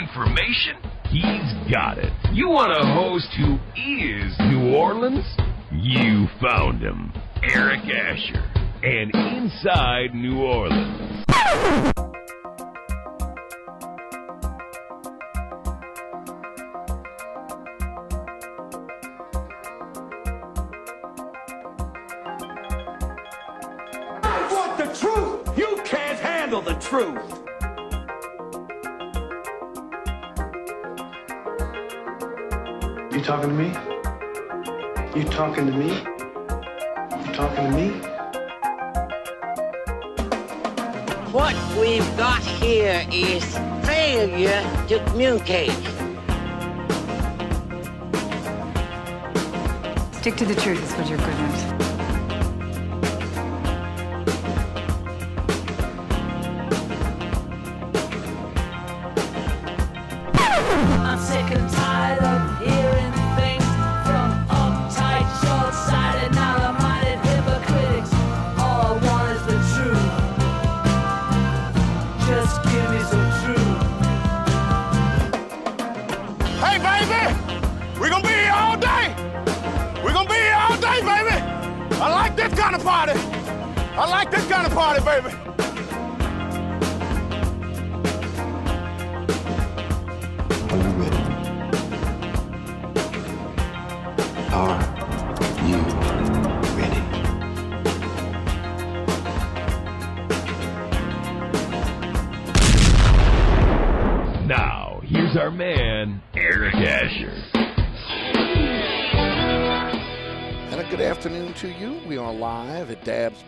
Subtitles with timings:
[0.00, 0.76] Information?
[1.10, 2.12] He's got it.
[2.32, 5.24] You want a host who is New Orleans?
[5.72, 7.12] You found him.
[7.42, 8.44] Eric Asher.
[8.82, 11.24] And Inside New Orleans.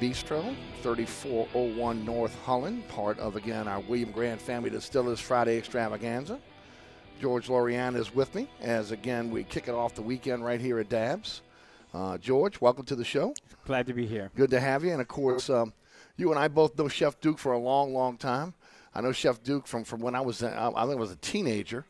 [0.03, 6.41] Bistro, 3401 North Holland, part of, again, our William Grant Family Distillers Friday Extravaganza.
[7.21, 10.81] George Lorian is with me as, again, we kick it off the weekend right here
[10.81, 11.43] at Dab's.
[11.95, 13.33] Uh, George, welcome to the show.
[13.65, 14.33] Glad to be here.
[14.35, 14.91] Good to have you.
[14.91, 15.73] And, of course, um,
[16.17, 18.55] you and I both know Chef Duke for a long, long time.
[18.97, 21.17] I know Chef Duke from, from when I was, uh, I think I was a
[21.17, 21.85] teenager.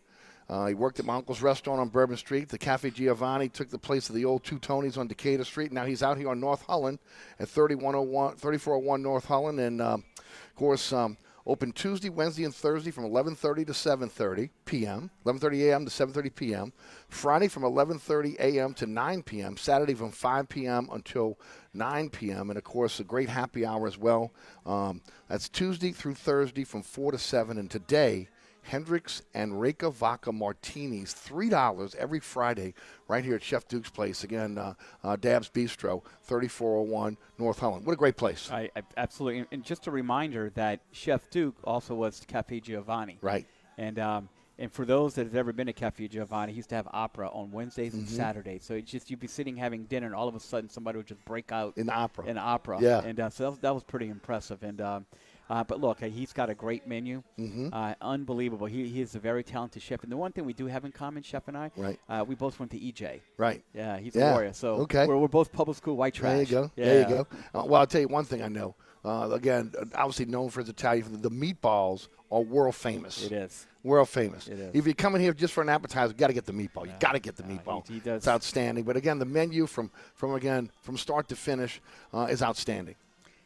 [0.52, 2.50] Uh, he worked at my uncle's restaurant on Bourbon Street.
[2.50, 5.72] The Cafe Giovanni took the place of the old Two Tonys on Decatur Street.
[5.72, 6.98] Now he's out here on North Holland
[7.40, 9.58] at 3101, 3401 North Holland.
[9.58, 15.10] And, um, of course, um, open Tuesday, Wednesday, and Thursday from 11:30 to 7:30 p.m.
[15.24, 15.86] 11:30 a.m.
[15.86, 16.72] to 7:30 p.m.
[17.08, 18.74] Friday from 11:30 a.m.
[18.74, 19.56] to 9 p.m.
[19.56, 20.86] Saturday from 5 p.m.
[20.92, 21.38] until
[21.72, 22.50] 9 p.m.
[22.50, 24.34] And of course, a great happy hour as well.
[24.66, 27.56] Um, that's Tuesday through Thursday from 4 to 7.
[27.56, 28.28] And today,
[28.62, 32.74] Hendrick's and Reyka Vodka Martinis, $3 every Friday
[33.08, 34.24] right here at Chef Duke's place.
[34.24, 37.84] Again, uh, uh, Dab's Bistro, 3401 North Holland.
[37.86, 38.48] What a great place.
[38.52, 43.18] I, I absolutely, and just a reminder that Chef Duke also was Cafe Giovanni.
[43.20, 43.46] Right.
[43.78, 44.28] And um,
[44.58, 47.28] and for those that have ever been to Cafe Giovanni, he used to have opera
[47.30, 48.10] on Wednesdays and Mhm.
[48.10, 48.62] Saturdays.
[48.64, 51.06] So it's just you'd be sitting having dinner, and all of a sudden somebody would
[51.06, 52.26] just break out In opera.
[52.26, 52.78] In opera.
[52.80, 53.00] Yeah.
[53.02, 54.62] And uh, so that was, that was pretty impressive.
[54.62, 55.06] And um,
[55.50, 57.22] uh, but look, uh, he's got a great menu.
[57.38, 57.70] Mhm.
[57.72, 58.66] Uh, unbelievable.
[58.66, 60.02] He, he is a very talented chef.
[60.02, 61.98] And the one thing we do have in common, Chef and I, Right.
[62.08, 63.20] uh, we both went to EJ.
[63.36, 63.62] Right.
[63.74, 64.30] Yeah, he's Yeah.
[64.30, 64.52] a warrior.
[64.52, 65.06] So Okay.
[65.06, 66.32] we're, we're both public school white trash.
[66.32, 66.70] There you go.
[66.76, 66.84] Yeah.
[66.84, 67.26] There you go.
[67.54, 68.74] Uh, well, I'll tell you one thing I know.
[69.04, 73.24] Uh, again, obviously known for his Italian, the meatballs are world famous.
[73.24, 73.66] It is.
[73.82, 74.46] World famous.
[74.46, 74.70] It is.
[74.74, 76.86] If you're coming here just for an appetizer, you got to get the meatball.
[76.86, 77.84] You got to get the meatball.
[77.88, 78.18] he does.
[78.18, 78.84] It's outstanding.
[78.84, 81.80] But again, the menu from from again from start to finish
[82.14, 82.94] uh, is outstanding.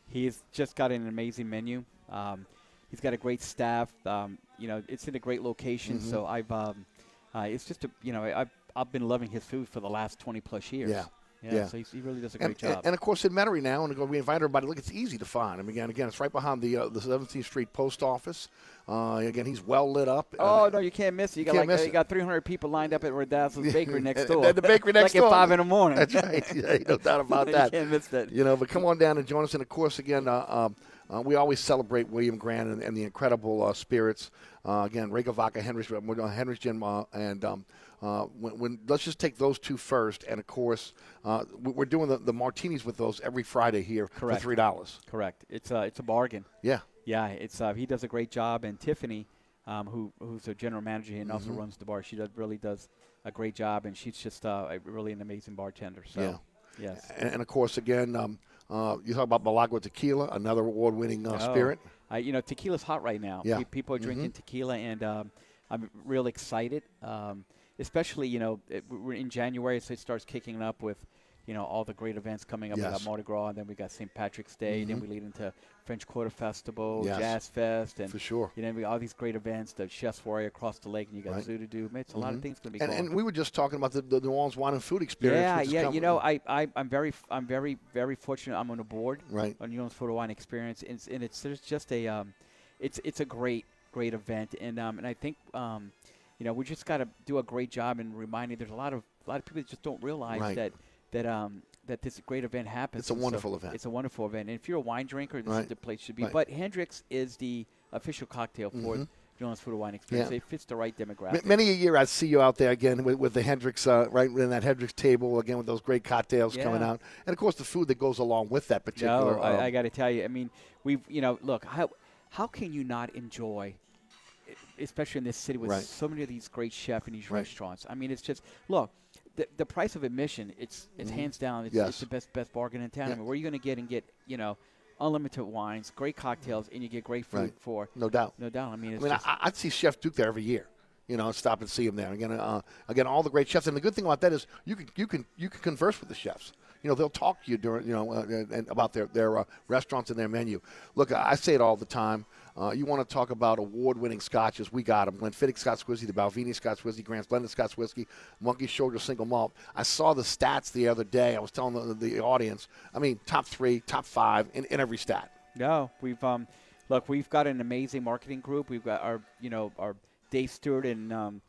[0.08, 1.84] He's just got an amazing menu.
[2.10, 2.46] Um,
[2.90, 3.90] he's got a great staff.
[4.06, 5.98] Um, you know, it's in a great location.
[5.98, 6.10] Mhm.
[6.10, 6.86] So I've, um,
[7.34, 10.18] uh, it's just a, you know, I've, I've been loving his food for the last
[10.20, 10.90] 20 plus years.
[10.90, 11.04] Yeah.
[11.46, 11.54] Yeah.
[11.54, 11.66] Yeah.
[11.66, 12.76] So he really does a And, great job.
[12.78, 14.66] and, and of course in Metairie now, and we invite everybody.
[14.66, 15.60] Look, it's easy to find.
[15.60, 18.48] I mean, again, again, it's right behind the uh, the 17th Street Post Office.
[18.88, 20.34] Uh, again, he's well lit up.
[20.38, 21.40] Oh Uh, no, you can't miss it.
[21.40, 24.46] You got like miss you got 300 people lined up at Randazzo's Bakery next door.
[24.46, 25.26] and the bakery next like door.
[25.28, 25.98] at five in the morning.
[25.98, 26.44] That's right.
[26.54, 27.72] Yeah, no doubt about You that.
[27.72, 28.30] can't miss that.
[28.30, 29.54] You know, but come on down and join us.
[29.54, 30.76] And of course, again, uh, um,
[31.12, 34.30] uh, we always celebrate William Grant and, and the incredible uh, spirits.
[34.64, 37.64] Uh, again, Reyka Vodka, Henry's, uh, Henry's Gin, uh, and um,
[38.06, 40.24] uh, when, when let's just take those two first.
[40.24, 40.92] And of course,
[41.24, 44.40] uh, we- we're doing the, the martinis with those every Friday here Correct.
[44.40, 45.00] for three dollars.
[45.10, 45.44] Correct.
[45.48, 46.44] It's a it's a bargain.
[46.62, 46.80] Yeah.
[47.04, 49.26] Yeah, it's uh, he does a great job, and Tiffany,
[49.66, 51.58] um, who who's a general manager here and also Mhm.
[51.58, 52.88] runs the bar, she does, really does
[53.24, 56.02] a great job, and she's just uh, a, really an amazing bartender.
[56.06, 56.36] So, Yeah.
[56.88, 57.10] yes.
[57.18, 58.38] And, and of course, again, um,
[58.70, 61.78] uh, you talk about Milagro Tequila, another award-winning uh, Oh, spirit.
[62.10, 63.42] I, you know, tequila's hot right now.
[63.44, 63.62] Yeah.
[63.70, 64.34] People are drinking Mhm.
[64.34, 65.30] tequila, and um,
[65.70, 66.82] I'm real excited.
[67.02, 67.44] Um,
[67.78, 70.96] especially, you know, it, we're in January, so it starts kicking up with,
[71.46, 72.78] you know, all the great events coming up.
[72.78, 72.92] We Yes.
[72.92, 74.12] got Mardi Gras, and then we got St.
[74.14, 75.02] Patrick's Day, then Mhm.
[75.02, 75.52] we lead into
[75.84, 77.18] French Quarter Festival, Yes.
[77.18, 78.50] Jazz Fest, and For sure.
[78.56, 79.72] You know, we all these great events.
[79.72, 81.44] The Chef Soirée across the lake, and you got Right.
[81.44, 81.88] Zoo to do.
[81.92, 83.76] Man, it's a lot of things going to be And, and we were just talking
[83.76, 85.70] about the, the New Orleans wine and food experience.
[85.70, 85.90] Yeah, yeah.
[85.92, 88.58] You know, I, I, I'm very, I'm very, very fortunate.
[88.58, 89.54] I'm on a board Right.
[89.60, 92.34] on New Orleans Photo Wine Experience, and it's, and it's there's just a, um,
[92.80, 95.92] it's, it's a great, great event, and um, and I think, um,
[96.38, 98.58] you know, we just got to do a great job in reminding.
[98.58, 100.56] There's a lot of, a lot of people that just don't realize Right.
[100.56, 100.72] that,
[101.12, 103.02] that, um, that this great event happens.
[103.04, 103.74] It's a And so wonderful event.
[103.74, 105.62] It's a wonderful event, and if you're a wine drinker, this Right.
[105.62, 106.24] is the place you should be.
[106.24, 106.32] Right.
[106.32, 109.08] But Hendrick's is the official cocktail for Mhm.
[109.38, 110.30] New Orleans Photo Wine Experience.
[110.30, 110.38] Yeah.
[110.38, 111.44] It fits the right M- demographic.
[111.44, 114.30] Many a year I see you out there again with, with the Hendrick's, uh, right
[114.30, 117.64] in that Hendrick's table again with those great cocktails coming out, and of course the
[117.64, 119.32] food that goes along with that particular.
[119.36, 120.24] No, um, I, I got to tell you.
[120.24, 120.50] I mean,
[120.84, 121.90] we've you know, look how
[122.30, 123.74] how can you not enjoy,
[124.78, 125.82] especially in this city with Right.
[125.82, 127.38] so many of these great these Right.
[127.40, 127.86] restaurants.
[127.88, 128.90] I mean, it's just look.
[129.36, 131.14] The, the price of admission, it's it's Mhm.
[131.14, 131.88] hands down, it's, Yes.
[131.90, 133.08] it's the best best bargain in town.
[133.08, 133.14] Yeah.
[133.14, 134.56] I mean, where are you going to get and get you know,
[134.98, 137.58] unlimited wines, great cocktails, and you get great food Right.
[137.60, 138.34] for no doubt.
[138.38, 138.72] no doubt.
[138.72, 140.66] I mean, I mean, I, I'd see Chef Duke there every year.
[141.06, 142.12] You know, stop and see him there.
[142.12, 143.66] Again, uh, again, all the great chefs.
[143.68, 146.08] And the good thing about that is you can you can you can converse with
[146.08, 146.52] the chefs.
[146.82, 149.38] You know, they'll talk to you during you know uh, and and about their their
[149.38, 150.60] uh, restaurants and their menu.
[150.94, 152.24] Look, I say it all the time.
[152.58, 154.72] Uh, you want to talk about award-winning scotches?
[154.72, 155.18] We got them.
[155.18, 158.06] Glenfiddich Scotch Whiskey, the Balvenie Scotch Whiskey, Grant's Blended Scotch Whiskey,
[158.40, 159.52] Monkey Shoulder Single Malt.
[159.74, 161.36] I saw the stats the other day.
[161.36, 162.68] I was telling the, the audience.
[162.94, 165.30] I mean, top three, top five in, in every stat.
[165.54, 166.46] No, we've um,
[166.88, 168.70] look, we've got an amazing marketing group.
[168.70, 169.96] We've got our, you know, our
[170.30, 171.40] Dave Stewart and um,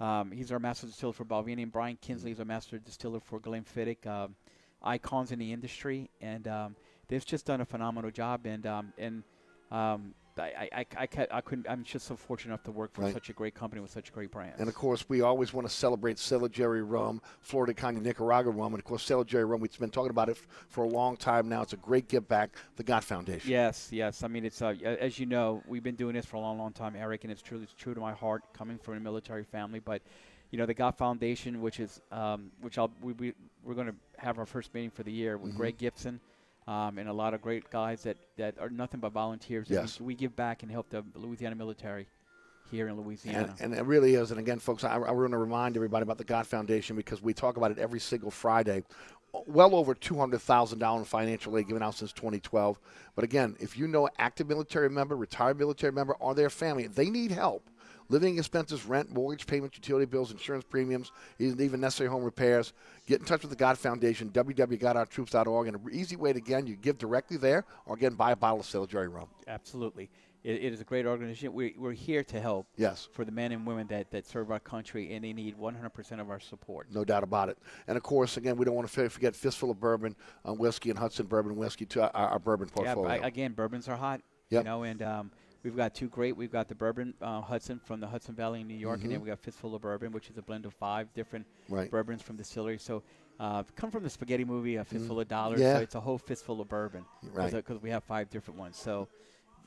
[0.00, 3.38] um, he's our master distiller for Balvenie, and Brian Kinsman is our master distiller for
[3.38, 4.06] Glenfiddich.
[4.06, 4.34] Um,
[4.82, 6.76] icons in the industry, and um,
[7.08, 8.46] they've just done a phenomenal job.
[8.46, 9.22] And um, and
[9.70, 11.66] um, I, I, I, I, ca- I couldn't.
[11.68, 13.12] I'm just so fortunate enough to work for Right.
[13.12, 14.58] such a great company with such a great brands.
[14.58, 18.52] And of course, we always want to celebrate Sailor Jerry rum, Flor de Caña Nicaragua
[18.52, 19.60] rum, and of course, Sailor Jerry rum.
[19.60, 21.62] We've been talking about it f- for a long time now.
[21.62, 22.50] It's a great give back.
[22.76, 23.50] The God Foundation.
[23.50, 24.22] Yes, yes.
[24.22, 26.72] I mean, it's uh, as you know, we've been doing this for a long, long
[26.72, 29.78] time, Eric, and it's truly it's true to my heart, coming from a military family.
[29.78, 30.02] But
[30.50, 33.34] you know, the God Foundation, which is um, which I'll we, we
[33.64, 35.56] we're going to have our first meeting for the year with Mhm.
[35.56, 36.20] Greg Gibson.
[36.66, 39.66] Um, and a lot of great guys that, that are nothing but volunteers.
[39.68, 40.00] Yes.
[40.00, 42.06] we, we give back and help the Louisiana military
[42.70, 43.54] here in Louisiana.
[43.60, 44.30] And, and it really is.
[44.30, 47.34] And again, folks, I, I want to remind everybody about the God Foundation because we
[47.34, 48.82] talk about it every single Friday.
[49.46, 52.78] Well over $200,000 in financial aid given out since 2012.
[53.14, 56.86] But again, if you know an active military member, retired military member, or their family,
[56.86, 57.68] they need help.
[58.08, 62.72] Living expenses, rent, mortgage payments, utility bills, insurance premiums, even necessary home repairs.
[63.06, 65.68] Get in touch with the God Foundation, www.godourtroops.org.
[65.68, 68.60] And an easy way to, again, you give directly there or, again, buy a bottle
[68.60, 69.28] of Sailor Jerry rum.
[69.46, 70.10] Absolutely.
[70.42, 71.54] It, it is a great organization.
[71.54, 73.08] We, we're here to help Yes.
[73.12, 76.28] for the men and women that, that serve our country, and they need 100% of
[76.28, 76.88] our support.
[76.92, 77.56] No doubt about it.
[77.88, 80.14] And of course, again, we don't want to forget Fistful of Bourbon
[80.46, 83.14] uh, whiskey and Hudson Bourbon whiskey to our, our bourbon portfolio.
[83.14, 84.20] Yeah, I, again, bourbons are hot.
[84.50, 84.60] Yep.
[84.60, 85.30] You know, and um,
[85.64, 86.36] we've got two great.
[86.36, 89.18] We've got the bourbon uh, Hudson from the Hudson Valley in New York, and then
[89.18, 89.22] Mhm.
[89.24, 91.90] we got Fistful of Bourbon, which is a blend of five different Right.
[91.90, 92.82] bourbons from distilleries.
[92.82, 93.02] So,
[93.40, 95.58] uh, come from the spaghetti movie, A Fistful of Dollars.
[95.58, 95.66] Mm-hmm.
[95.68, 95.76] Yeah.
[95.78, 97.04] So it's a whole fistful of bourbon.
[97.32, 97.50] Right.
[97.52, 98.76] Because we have five different ones.
[98.76, 99.08] So,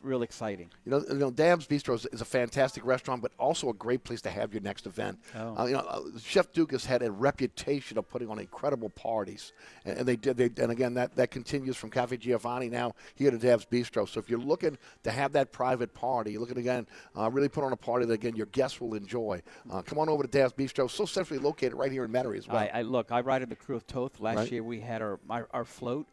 [0.01, 0.70] real exciting.
[0.86, 4.04] You know, you know, Dab's Bistro is, is a fantastic restaurant, but also a great
[4.04, 5.20] place to have your next event.
[5.36, 5.58] Oh.
[5.58, 9.54] Uh, you know, uh, Chef Duke has had a reputation of putting on incredible parties,
[9.86, 10.38] and, and they did.
[10.38, 14.08] They, and again, that, that continues from Cafe Giovanni now here to Dab's Bistro.
[14.08, 16.88] So if you're looking to have that private party, you're looking again,
[17.18, 19.42] uh, really put on a party that again your guests will enjoy.
[19.72, 22.48] Uh, come on over to Dab's Bistro, so centrally located right here in Metairie as
[22.48, 22.58] well.
[22.58, 23.12] I, I look.
[23.12, 24.20] I ride in the Krewe of Thoth.
[24.20, 24.51] Last Right.
[24.51, 26.08] year we had our, our our float.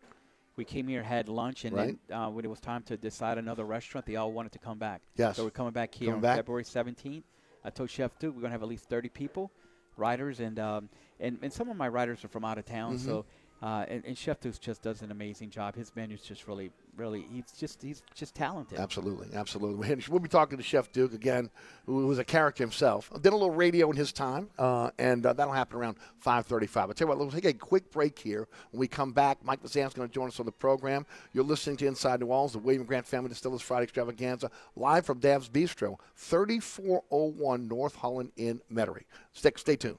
[0.56, 1.99] We came here, had lunch, and Right.
[2.08, 4.78] then uh, when it was time to decide another restaurant, they all wanted to come
[4.78, 5.02] back.
[5.16, 5.37] Yes.
[5.37, 6.37] So we're coming back here Coming on back.
[6.37, 7.25] February 17th.
[7.64, 9.50] I told Chef too, we're going to have at least 30 people.
[9.96, 10.88] riders, and um,
[11.20, 12.96] and and some of my riders are from out of town.
[12.96, 13.04] Mm-hmm.
[13.06, 13.25] So,
[13.64, 15.75] uh, and, and Chef Dukes just does an amazing job.
[15.75, 17.25] His menu's just really, really.
[17.33, 18.78] He's just he's just talented.
[18.78, 19.97] Absolutely, absolutely.
[20.11, 21.49] We'll be talking to Chef Duke again,
[21.87, 23.11] who was a character himself.
[23.23, 26.76] Did a little radio in his time, uh, and uh, that'll happen around 5:35.
[26.76, 28.47] I'll tell you what, let's take a quick break here.
[28.71, 31.06] When we come back, Mike Lazan's going to join us on the program.
[31.33, 35.21] You're listening to Inside New Orleans, the William Grant Family Distillers Friday Extravaganza, live from
[35.21, 39.04] Dab's Bistro, 3401 North Holland in Metairie.
[39.33, 39.99] Stick, stay tuned.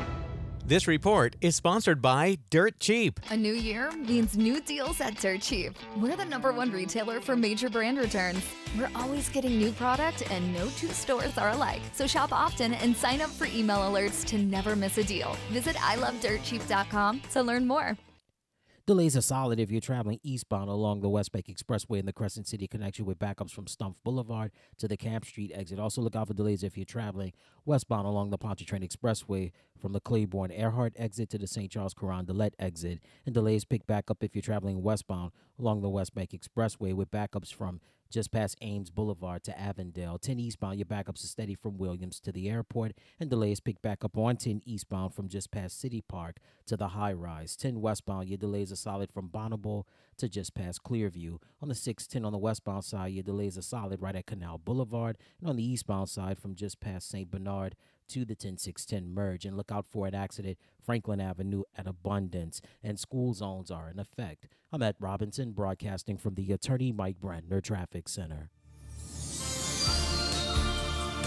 [0.71, 3.19] This report is sponsored by Dirt Cheap.
[3.29, 5.73] A new year means new deals at Dirt Cheap.
[5.97, 8.41] We're the number one retailer for major brand returns.
[8.77, 11.81] We're always getting new product, and no two stores are alike.
[11.91, 15.35] So shop often and sign up for email alerts to never miss a deal.
[15.49, 17.97] Visit ilovedirtcheap.com to learn more.
[18.91, 22.45] Delays are solid if you're traveling eastbound along the West Bank Expressway in the Crescent
[22.45, 25.79] City connection with backups from Stumpf Boulevard to the Camp Street exit.
[25.79, 27.31] Also, look out for delays if you're traveling
[27.63, 31.71] westbound along the Pontchartrain Expressway from the Claiborne Earhart exit to the St.
[31.71, 32.99] Charles Carondelet exit.
[33.25, 37.11] And delays pick back up if you're traveling westbound along the West Bank Expressway with
[37.11, 37.79] backups from
[38.11, 40.17] just past Ames Boulevard to Avondale.
[40.17, 44.03] 10 eastbound, your backups are steady from Williams to the airport, and delays pick back
[44.03, 46.37] up on 10 eastbound from just past City Park
[46.67, 47.55] to the high rise.
[47.55, 49.85] 10 westbound, your delays are solid from Bonnabel
[50.17, 51.39] to just past Clearview.
[51.61, 55.17] On the 610 on the westbound side, your delays are solid right at Canal Boulevard,
[55.39, 57.31] and on the eastbound side from just past St.
[57.31, 57.75] Bernard
[58.11, 59.45] to the 10610 merge.
[59.45, 63.99] And look out for an accident, Franklin Avenue at Abundance, and school zones are in
[63.99, 64.47] effect.
[64.71, 68.49] I'm at Robinson, broadcasting from the Attorney Mike Brandner Traffic Center.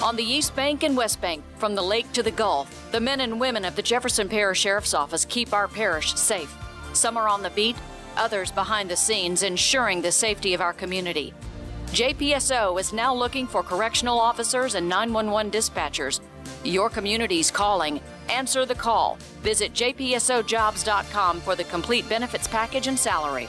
[0.03, 3.21] On the East Bank and West Bank, from the lake to the Gulf, the men
[3.21, 6.55] and women of the Jefferson Parish Sheriff's Office keep our parish safe.
[6.93, 7.77] Some are on the beat,
[8.17, 11.33] others behind the scenes, ensuring the safety of our community.
[11.87, 16.21] JPSO is now looking for correctional officers and 911 dispatchers.
[16.65, 18.01] Your community's calling.
[18.29, 19.19] Answer the call.
[19.43, 23.49] Visit jpsojobs.com for the complete benefits package and salary.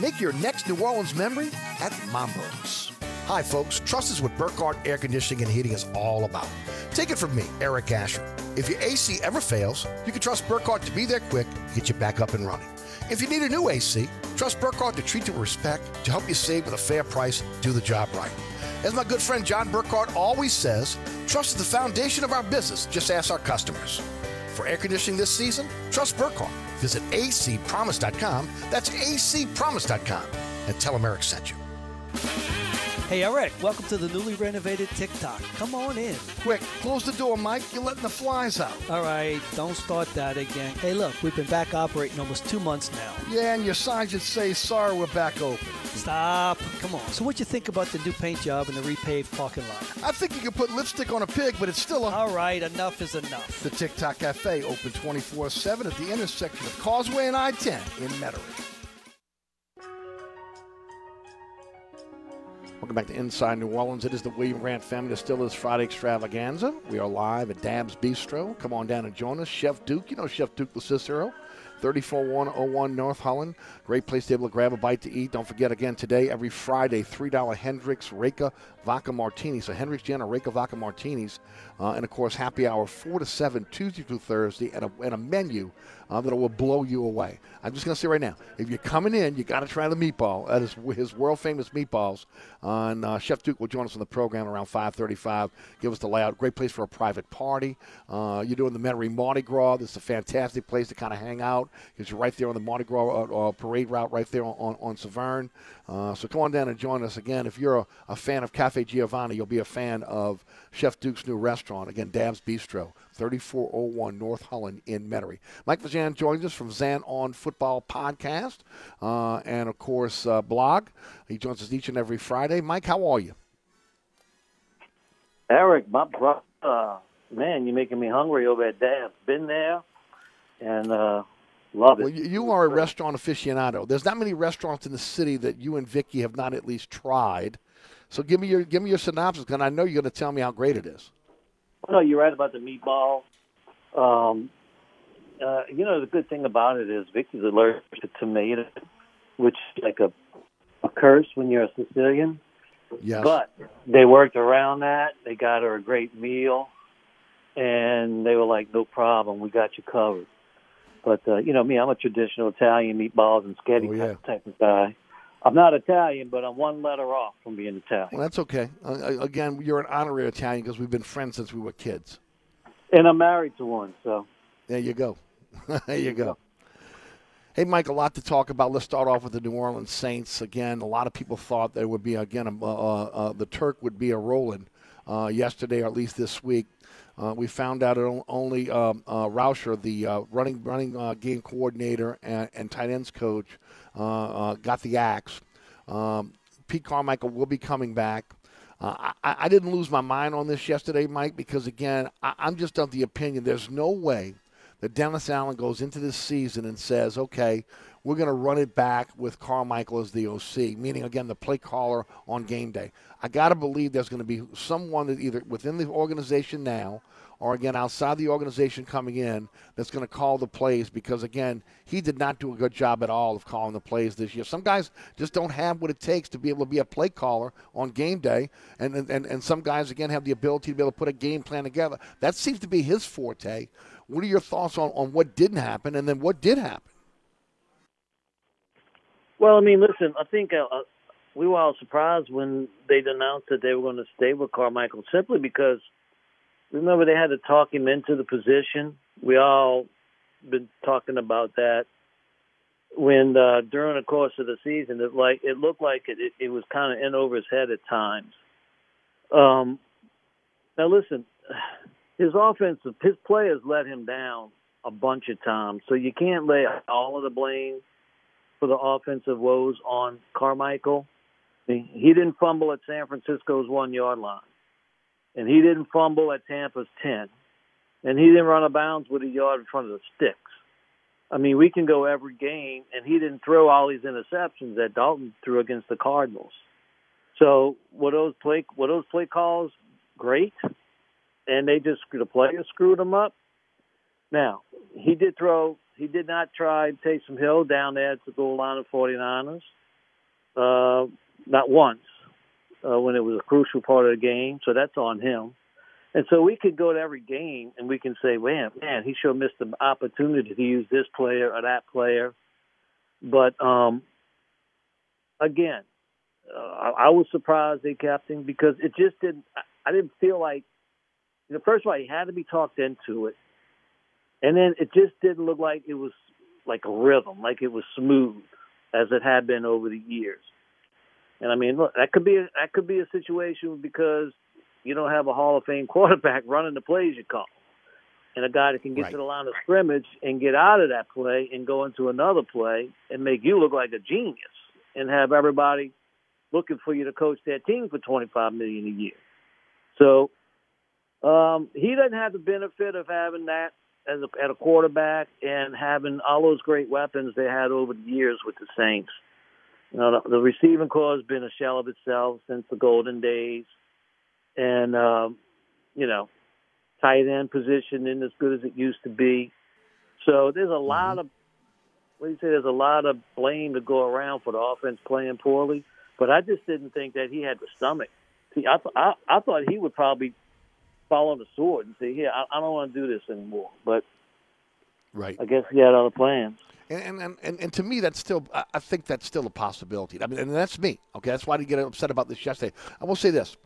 [0.00, 2.90] Make your next New Orleans memory at Mambo's.
[3.26, 3.80] Hi, folks.
[3.80, 6.48] Trust is what Burkhardt Air Conditioning and Heating is all about.
[6.90, 8.24] Take it from me, Eric Asher.
[8.56, 11.88] If your AC ever fails, you can trust Burkhardt to be there quick to get
[11.88, 12.68] you back up and running.
[13.08, 16.26] If you need a new AC, trust Burkhardt to treat you with respect, to help
[16.28, 18.32] you save with a fair price, do the job right.
[18.82, 20.98] As my good friend John Burkhardt always says,
[21.28, 22.86] trust is the foundation of our business.
[22.86, 24.02] Just ask our customers.
[24.54, 26.50] For air conditioning this season, trust Burkhardt.
[26.84, 28.46] Visit acpromise.com.
[28.70, 30.24] That's acpromise.com.
[30.66, 31.56] And tell them Eric sent you.
[33.08, 35.40] Hey, Eric, welcome to the newly renovated TikTok.
[35.56, 36.14] Come on in.
[36.42, 37.62] Quick, close the door, Mike.
[37.72, 38.76] You're letting the flies out.
[38.90, 40.74] All right, don't start that again.
[40.74, 43.14] Hey, look, we've been back operating almost two months now.
[43.30, 45.66] Yeah, and your sign should say, sorry, we're back open.
[45.94, 46.58] Stop.
[46.80, 47.06] Come on.
[47.08, 49.82] So, what you think about the new paint job and the repaved parking lot?
[50.04, 52.10] I think you could put lipstick on a pig, but it's still a.
[52.10, 53.62] All right, enough is enough.
[53.62, 58.08] The TikTok Cafe, open 24 7 at the intersection of Causeway and I 10 in
[58.08, 58.70] Metairie.
[62.80, 64.04] Welcome back to Inside New Orleans.
[64.04, 66.74] It is the William Grant Family Distillers Friday Extravaganza.
[66.90, 68.58] We are live at Dab's Bistro.
[68.58, 69.48] Come on down and join us.
[69.48, 71.32] Chef Duke, you know Chef Duke the Cicero.
[71.84, 73.54] 34101 North Holland.
[73.84, 75.32] Great place to be able to grab a bite to eat.
[75.32, 78.52] Don't forget again today, every Friday, $3 Hendrick's Reyka
[78.86, 79.60] Vodka Martini.
[79.60, 81.40] So Hendrick's Gin or Reyka Vodka Martinis.
[81.78, 85.12] Uh, and of course, happy hour 4 to 7 Tuesday through Thursday and a, and
[85.12, 85.70] a menu
[86.10, 87.38] uh, that will blow you away.
[87.62, 89.88] I'm just going to say right now, if you're coming in, you got to try
[89.88, 90.46] the meatball.
[90.48, 92.26] That is his world famous meatballs.
[92.62, 95.50] And uh, Chef Duke will join us on the program around 5:35.
[95.80, 96.36] Give us the layout.
[96.36, 97.76] Great place for a private party.
[98.08, 99.78] Uh, you're doing the Metairie Mardi Gras.
[99.78, 102.54] This is a fantastic place to kind of hang out because you're right there on
[102.54, 105.50] the Mardi Gras uh, uh, parade route, right there on on, on Severn.
[105.86, 107.46] Uh, so come on down and join us again.
[107.46, 111.26] If you're a, a fan of Cafe Giovanni, you'll be a fan of Chef Duke's
[111.26, 111.90] new restaurant.
[111.90, 112.92] Again, Dab's Bistro.
[113.12, 115.38] 3401 North Holland in Metairie.
[115.66, 118.58] Mike Vajan joins us from Zan On Football Podcast
[119.00, 120.88] uh, and, of course, uh, blog.
[121.28, 122.60] He joins us each and every Friday.
[122.60, 123.34] Mike, how are you?
[125.48, 126.96] Eric, my brother, uh,
[127.30, 129.12] man, you're making me hungry over at Dab's.
[129.26, 129.82] Been there
[130.60, 130.90] and
[131.74, 132.04] love it.
[132.04, 133.86] Well, you, you are a restaurant aficionado.
[133.86, 136.90] There's not many restaurants in the city that you and Vicky have not at least
[136.90, 137.58] tried.
[138.08, 140.32] So give me your give me your synopsis, and I know you're going to tell
[140.32, 141.10] me how great it is.
[141.90, 143.22] No, you're right about the meatball.
[143.96, 144.50] Um,
[145.44, 148.66] uh, you know, the good thing about it is Vicky's allergic to tomato,
[149.36, 150.12] which is like a,
[150.84, 152.40] a curse when you're a Sicilian.
[153.02, 153.22] Yes.
[153.24, 153.50] But
[153.86, 155.14] they worked around that.
[155.24, 156.68] They got her a great meal,
[157.56, 160.26] and they were like, "No problem, we got you covered."
[161.04, 164.14] But uh, you know me, I'm a traditional Italian meatballs and spaghetti Oh, yeah.
[164.26, 164.96] type of guy.
[165.46, 168.08] I'm not Italian, but I'm one letter off from being Italian.
[168.12, 168.70] Well, that's okay.
[168.84, 172.18] Uh, again, you're an honorary Italian because we've been friends since we were kids.
[172.92, 174.26] And I'm married to one, so
[174.68, 175.18] There you go.
[175.86, 176.38] there you go.
[177.54, 178.72] Hey, Mike, a lot to talk about.
[178.72, 180.40] Let's start off with the New Orleans Saints.
[180.40, 183.76] Again, a lot of people thought there would be, again, uh, uh, uh, the Turk
[183.80, 184.66] would be a rolling
[185.06, 186.66] uh, yesterday, or at least this week.
[187.16, 187.96] Uh, we found out
[188.28, 193.10] only um, uh, Roushar, the uh, running running uh, game coordinator and, and tight ends
[193.10, 193.46] coach,
[193.96, 195.40] uh, uh, got the axe.
[195.86, 196.32] Um,
[196.66, 198.24] Pete Carmichael will be coming back.
[198.80, 202.78] I, I didn't lose my mind on this yesterday, Mike, because again, I, I'm just
[202.78, 204.34] of the opinion there's no way
[204.80, 207.64] that Dennis Allen goes into this season and says, okay,
[208.04, 211.56] we're going to run it back with Carmichael as the OC, meaning, again, the play
[211.56, 212.92] caller on game day.
[213.22, 217.00] I got to believe there's going to be someone that either within the organization now
[217.40, 221.62] or, again, outside the organization coming in that's going to call the plays because, again,
[221.86, 224.44] he did not do a good job at all of calling the plays this year.
[224.44, 227.08] Some guys just don't have what it takes to be able to be a play
[227.08, 230.82] caller on game day, and, and, and some guys, again, have the ability to be
[230.82, 231.98] able to put a game plan together.
[232.20, 233.68] That seems to be his forte.
[234.08, 236.93] What are your thoughts on, on what didn't happen and then what did happen?
[239.44, 240.84] Well, I mean, listen, I think uh, uh,
[241.34, 245.02] we were all surprised when they announced that they were going to stay with Carmichael
[245.12, 245.80] simply because
[246.72, 248.96] remember they had to talk him into the position.
[249.20, 249.84] We all
[250.48, 251.84] been talking about that
[252.96, 256.32] when uh, during the course of the season, it like it looked like it, it,
[256.40, 258.32] it was kind of in over his head at times.
[259.30, 259.78] Um,
[260.78, 261.26] now listen,
[262.16, 264.52] his offensive his players let him down
[264.86, 267.82] a bunch of times, so you can't lay all of the blame
[268.64, 271.06] for the offensive woes on Carmichael.
[271.66, 274.40] He didn't fumble at San Francisco's one yard line,
[275.36, 277.28] and he didn't fumble at Tampa's ten,
[278.04, 280.38] and he didn't run a bounds with a yard in front of the sticks.
[281.30, 284.94] I mean, we can go every game, and he didn't throw all these interceptions that
[284.94, 286.52] Dalton threw against the Cardinals.
[287.38, 289.72] So, were those play were those play calls
[290.16, 290.54] great?
[291.46, 293.34] And they just the players screwed him up.
[294.32, 294.62] Now,
[294.94, 295.76] he did throw.
[295.96, 299.62] He did not try Taysom Hill down there at the goal line of 49ers.
[300.56, 301.08] Uh,
[301.46, 302.00] not once
[302.84, 304.60] uh, when it was a crucial part of the game.
[304.64, 305.54] So that's on him.
[306.14, 309.14] And so we could go to every game and we can say, man, man, he
[309.20, 312.34] sure missed the opportunity to use this player or that player.
[313.20, 314.02] But um,
[315.40, 315.82] again,
[316.54, 319.44] uh, I, I was surprised they kept him because it just didn't.
[319.56, 320.62] I, I didn't feel like,
[321.48, 323.36] you know, first of all, he had to be talked into it,
[324.44, 326.12] and then it just didn't look like it was
[326.66, 328.42] like a rhythm, like it was smooth
[328.94, 330.42] as it had been over the years.
[331.40, 334.32] And I mean, look, that could be a, that could be a situation because
[334.82, 337.46] you don't have a Hall of Fame quarterback running the plays you call,
[338.36, 339.10] and a guy that can get Right.
[339.12, 342.42] to the line of scrimmage and get out of that play and go into another
[342.42, 344.36] play and make you look like a genius
[344.94, 345.90] and have everybody
[346.52, 349.18] looking for you to coach that team for twenty five million a year.
[349.98, 350.30] So
[351.26, 353.70] um, he doesn't have the benefit of having that
[354.08, 358.10] as a, at a quarterback and having all those great weapons they had over the
[358.10, 359.10] years with the Saints.
[359.92, 363.20] You know, the, the receiving core has been a shell of itself since the golden
[363.20, 363.64] days,
[364.56, 365.36] and um,
[365.94, 366.28] you know,
[367.00, 369.52] tight end position isn't as good as it used to be.
[370.26, 371.28] So there's a lot of
[372.18, 372.48] what do you say?
[372.48, 375.84] There's a lot of blame to go around for the offense playing poorly,
[376.18, 378.08] but I just didn't think that he had the stomach.
[378.54, 380.32] See, I th- I, I thought he would probably
[381.14, 383.70] fall on the sword and say, "Here, I, I don't want to do this anymore."
[383.84, 384.04] But
[385.14, 385.36] Right.
[385.40, 386.58] I guess he had other plans.
[386.90, 390.22] And, and, and, and to me, that's still, I think that's still a possibility.
[390.22, 390.98] I mean, and that's me.
[391.14, 392.74] Okay, that's why I didn't get upset about this yesterday.
[393.00, 393.56] I will say this: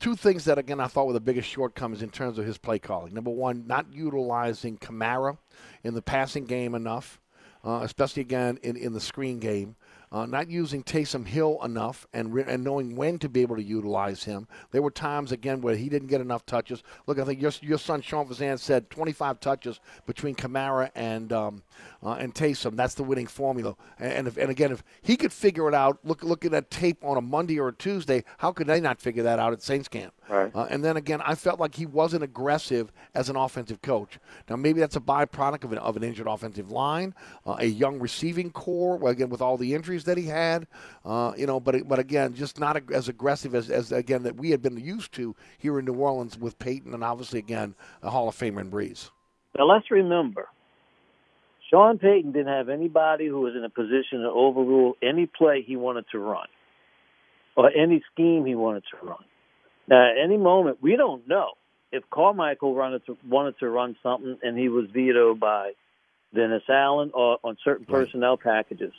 [0.00, 2.78] two things that again I thought were the biggest shortcomings in terms of his play
[2.78, 3.14] calling.
[3.14, 5.38] Number one, not utilizing Kamara
[5.82, 7.20] in the passing game enough,
[7.64, 9.76] uh, especially again in, in the screen game.
[10.12, 13.62] Uh, not using Taysom Hill enough and re- and knowing when to be able to
[13.62, 14.46] utilize him.
[14.70, 16.82] There were times again where he didn't get enough touches.
[17.06, 21.62] Look, I think your, your son Sean Fazan said 25 touches between Kamara and um,
[22.02, 22.76] uh, and Taysom.
[22.76, 23.74] That's the winning formula.
[23.98, 26.70] And and, if, and again, if he could figure it out, look look at that
[26.70, 28.22] tape on a Monday or a Tuesday.
[28.36, 30.12] How could they not figure that out at Saints camp?
[30.28, 30.54] Right.
[30.54, 34.18] Uh, and then again, I felt like he wasn't aggressive as an offensive coach.
[34.48, 37.98] Now, maybe that's a byproduct of an, of an injured offensive line, uh, a young
[37.98, 40.66] receiving core, well, again, with all the injuries that he had.
[41.04, 44.36] Uh, you know, but but again, just not ag- as aggressive as, as, again, that
[44.36, 48.10] we had been used to here in New Orleans with Payton and obviously, again, a
[48.10, 49.10] Hall of Famer in Brees.
[49.58, 50.48] Now let's remember,
[51.68, 55.76] Sean Payton didn't have anybody who was in a position to overrule any play he
[55.76, 56.46] wanted to run
[57.56, 59.24] or any scheme he wanted to run.
[59.88, 61.52] Now, at any moment, we don't know
[61.90, 65.72] if Carmichael wanted to, wanted to run something and he was vetoed by
[66.34, 68.92] Dennis Allen or on certain personnel packages.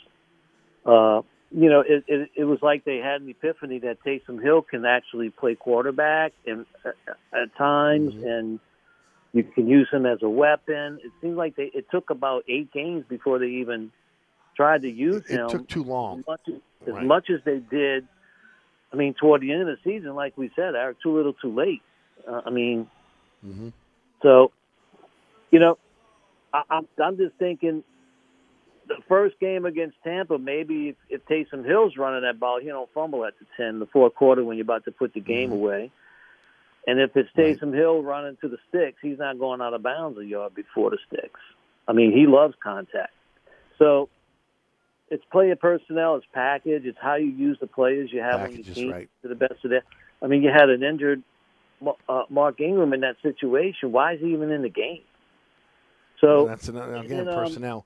[0.86, 4.62] Uh, you know, it, it, it was like they had an epiphany that Taysom Hill
[4.62, 6.90] can actually play quarterback and uh,
[7.32, 8.60] at times, and
[9.34, 11.00] you can use him as a weapon.
[11.04, 13.92] It seemed like they it took about eight games before they even
[14.56, 15.46] tried to use It him.
[15.46, 16.20] It took too long.
[16.20, 18.08] As much as, as much as they did,
[18.94, 21.54] I mean, toward the end of the season, like we said, Eric, too little, too
[21.54, 21.82] late.
[22.28, 22.88] Uh, I mean,
[23.46, 23.70] Mm-hmm.
[24.22, 24.52] so
[25.52, 25.78] you know,
[26.54, 27.84] I, I'm I'm just thinking
[28.88, 32.90] the first game against Tampa, maybe if, if Taysom Hill's running that ball, he don't
[32.94, 35.92] fumble at the ten, the fourth quarter when you're about to put the game away.
[36.86, 40.18] And if it's Taysom Hill running to the sticks, he's not going out of bounds
[40.18, 41.40] a yard before the sticks.
[41.88, 43.14] I mean, he loves contact.
[43.80, 44.10] So
[45.14, 48.66] it's player personnel, it's package, it's how you use the players you have on Package
[48.66, 49.10] your team right.
[49.22, 49.84] to the best of their.
[50.22, 51.22] I mean, you had an injured
[52.10, 53.92] uh, Mark Ingram in that situation.
[53.92, 55.02] Why is he even in the game?
[56.20, 57.86] So that's another, again and, um, personnel.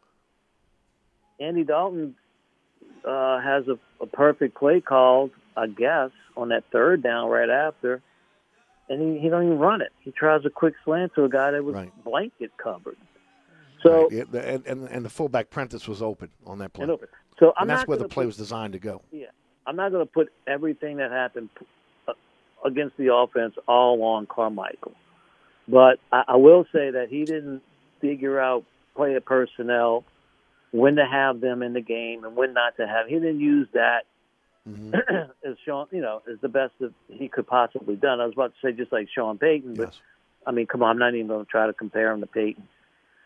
[1.39, 2.15] Andy Dalton
[3.05, 8.01] uh, has a, a perfect play called, I guess, on that third down right after,
[8.87, 9.91] and he, he don't even run it.
[9.99, 12.03] He tries a quick slant to a guy that was Right.
[12.03, 12.97] blanket covered.
[13.83, 14.31] So Right.
[14.31, 16.83] The- and, and and the fullback Prentice was open on that play.
[16.83, 17.07] And open.
[17.39, 19.01] So I'm and that's where the play put- was designed to go.
[19.11, 19.27] yeah,
[19.65, 21.49] I'm not going to put everything that happened
[22.07, 22.13] uh,
[22.65, 24.93] against the offense all on Carmichael,
[25.67, 27.61] but I, I will say that he didn't
[28.01, 28.63] figure out
[28.95, 30.03] player personnel,
[30.71, 33.07] when to have them in the game and when not to have.
[33.07, 34.05] He didn't use that
[34.67, 34.95] Mm-hmm.
[35.49, 38.19] as Sean, you know, as the best that he could possibly done.
[38.19, 39.93] I was about to say just like Sean Payton, but
[40.45, 42.67] I mean, come on, I'm not even going to try to compare him to Payton.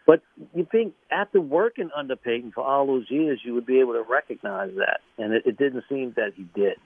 [0.06, 0.22] But
[0.56, 4.04] you think after working under Payton for all those years, you would be able to
[4.10, 6.78] recognize that, and it, it didn't seem that he did.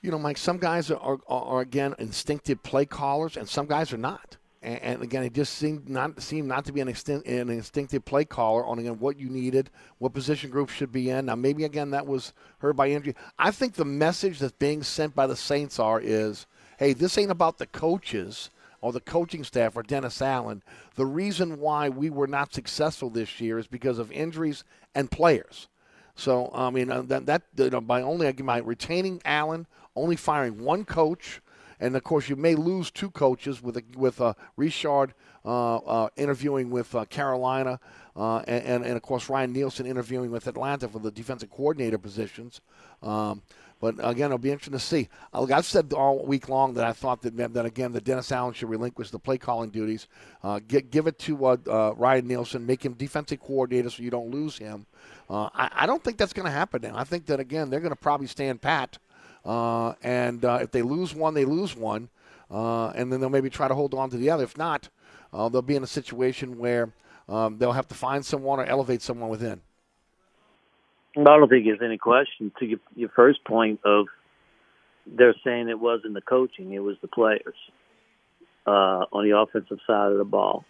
[0.00, 3.92] You know, Mike, some guys are, are, are again instinctive play callers, and some guys
[3.92, 4.38] are not.
[4.62, 8.24] And, and again, it just seemed not seemed not to be an, an instinctive play
[8.24, 11.26] caller on again what you needed, what position group should be in.
[11.26, 13.14] Now, maybe again that was heard by injury.
[13.38, 16.46] I think the message that's being sent by the Saints are is,
[16.78, 20.62] hey, this ain't about the coaches or the coaching staff or Dennis Allen.
[20.94, 24.64] The reason why we were not successful this year is because of injuries
[24.94, 25.68] and players.
[26.14, 29.66] So I mean uh, that that you know, by only by retaining Allen,
[29.96, 31.40] only firing one coach,
[31.78, 35.14] and of course you may lose two coaches with a, with uh, Richard
[35.44, 37.80] uh, uh, interviewing with uh, Carolina,
[38.16, 41.98] uh, and, and and of course Ryan Nielsen interviewing with Atlanta for the defensive coordinator
[41.98, 42.60] positions.
[43.02, 43.42] Um,
[43.80, 45.08] but again, it'll be interesting to see.
[45.32, 48.52] Uh, I've said all week long that I thought that that again that Dennis Allen
[48.52, 50.06] should relinquish the play calling duties,
[50.42, 54.10] uh, get, give it to uh, uh, Ryan Nielsen, make him defensive coordinator so you
[54.10, 54.86] don't lose him.
[55.30, 56.94] Uh, I, I don't think that's going to happen now.
[56.94, 58.98] I think that again they're going to probably stand pat,
[59.44, 62.10] uh, and if they lose one, they lose one,
[62.50, 64.44] and then they'll maybe try to hold on to the other.
[64.44, 64.90] If not,
[65.32, 66.92] they'll be in a situation where
[67.30, 69.62] um, they'll have to find someone or elevate someone within.
[71.28, 74.06] I don't think there's any question to your, your first point of
[75.06, 77.54] they're saying it wasn't the coaching, it was the players
[78.66, 80.64] uh, on the offensive side of the ball.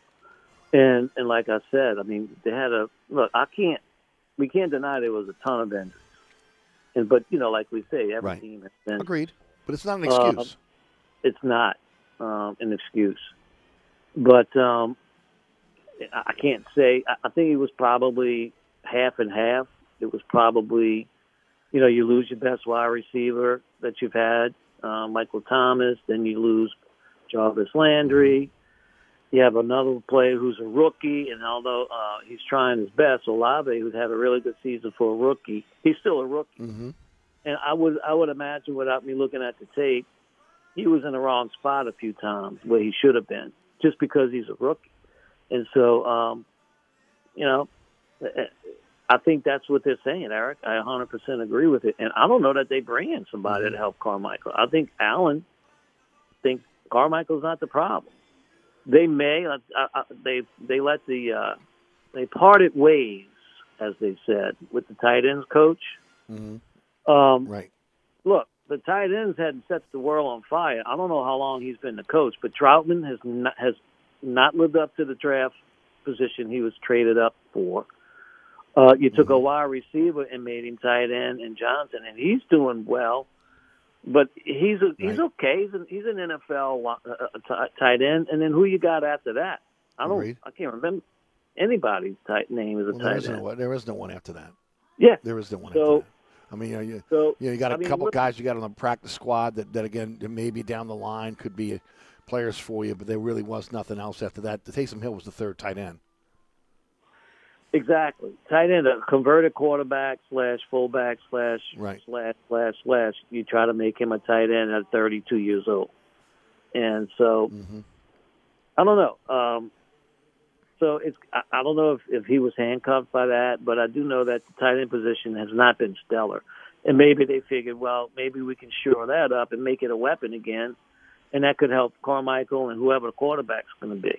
[0.72, 3.30] And and like I said, I mean they had a look.
[3.34, 3.80] I can't
[4.38, 5.92] we can't deny there was a ton of injuries.
[6.94, 8.40] And but you know, like we say, every Right.
[8.40, 9.32] team has been Agreed,
[9.66, 10.56] but it's not an Uh, excuse.
[11.24, 11.76] it's not
[12.20, 13.18] um, an excuse.
[14.16, 14.96] But um,
[16.12, 17.02] I I can't say.
[17.08, 18.52] I- I think it was probably
[18.84, 19.66] half and half.
[20.00, 21.08] It was probably,
[21.72, 26.26] you know, you lose your best wide receiver that you've had, uh, Michael Thomas, then
[26.26, 26.74] you lose
[27.30, 28.50] Jarvis Landry.
[29.30, 33.78] You have another player who's a rookie, and although uh, he's trying his best, Olave,
[33.78, 36.58] who's had a really good season for a rookie, he's still a rookie.
[36.58, 36.90] Mm-hmm.
[37.44, 40.06] And I would I would imagine without me looking at the tape,
[40.74, 43.98] he was in the wrong spot a few times where he should have been, just
[44.00, 44.90] because he's a rookie.
[45.50, 46.44] And so, um,
[47.34, 47.68] you know,
[49.10, 50.58] I think that's what they're saying, Eric.
[50.62, 51.96] I 100% agree with it.
[51.98, 54.52] And I don't know that they bring in somebody to help Carmichael.
[54.54, 55.44] I think Allen
[56.44, 58.14] thinks Carmichael's not the problem.
[58.86, 59.58] They may uh,
[59.94, 61.54] uh, they they let the uh,
[62.14, 63.26] they parted ways,
[63.80, 65.82] as they said, with the tight ends coach.
[66.30, 67.12] Mm-hmm.
[67.12, 67.70] Um, right.
[68.24, 70.82] Look, the tight ends hadn't set the world on fire.
[70.86, 73.74] I don't know how long he's been the coach, but Trautman has not, has
[74.22, 75.54] not lived up to the draft
[76.04, 77.86] position he was traded up for.
[78.76, 82.40] Uh, you took a wide receiver and made him tight end and Johnson, and he's
[82.50, 83.26] doing well.
[84.06, 85.64] But he's a, he's okay.
[85.64, 89.04] He's an, he's an NFL uh, uh, t- tight end, and then who you got
[89.04, 89.60] after that?
[89.98, 90.16] I don't.
[90.18, 90.38] Agreed.
[90.42, 91.04] I can't remember
[91.58, 93.42] anybody's tight name is a Well, tight is end.
[93.42, 94.52] no, there is no one after that.
[94.98, 95.16] Yeah.
[95.22, 96.06] There is no one So- after that.
[96.52, 98.14] I mean, you, know, you, So, you, know, you got a I mean, couple look-
[98.14, 101.54] guys you got on the practice squad that, that again, maybe down the line could
[101.54, 101.80] be
[102.26, 104.64] players for you, but there really was nothing else after that.
[104.64, 106.00] Taysom Hill was the third tight end.
[107.72, 108.32] Exactly.
[108.48, 112.00] Tight end, a converted quarterback slash fullback slash Right.
[112.04, 113.14] slash slash slash.
[113.30, 115.90] You try to make him a tight end at 32 years old,
[116.74, 117.80] and so Mm-hmm.
[118.76, 119.34] I don't know.
[119.34, 119.70] Um,
[120.80, 123.86] so it's I, I don't know if, if he was handcuffed by that, but I
[123.86, 126.42] do know that the tight end position has not been stellar,
[126.84, 129.96] and maybe they figured, well, maybe we can shore that up and make it a
[129.96, 130.74] weapon again,
[131.32, 134.18] and that could help Carmichael and whoever the quarterback's going to be.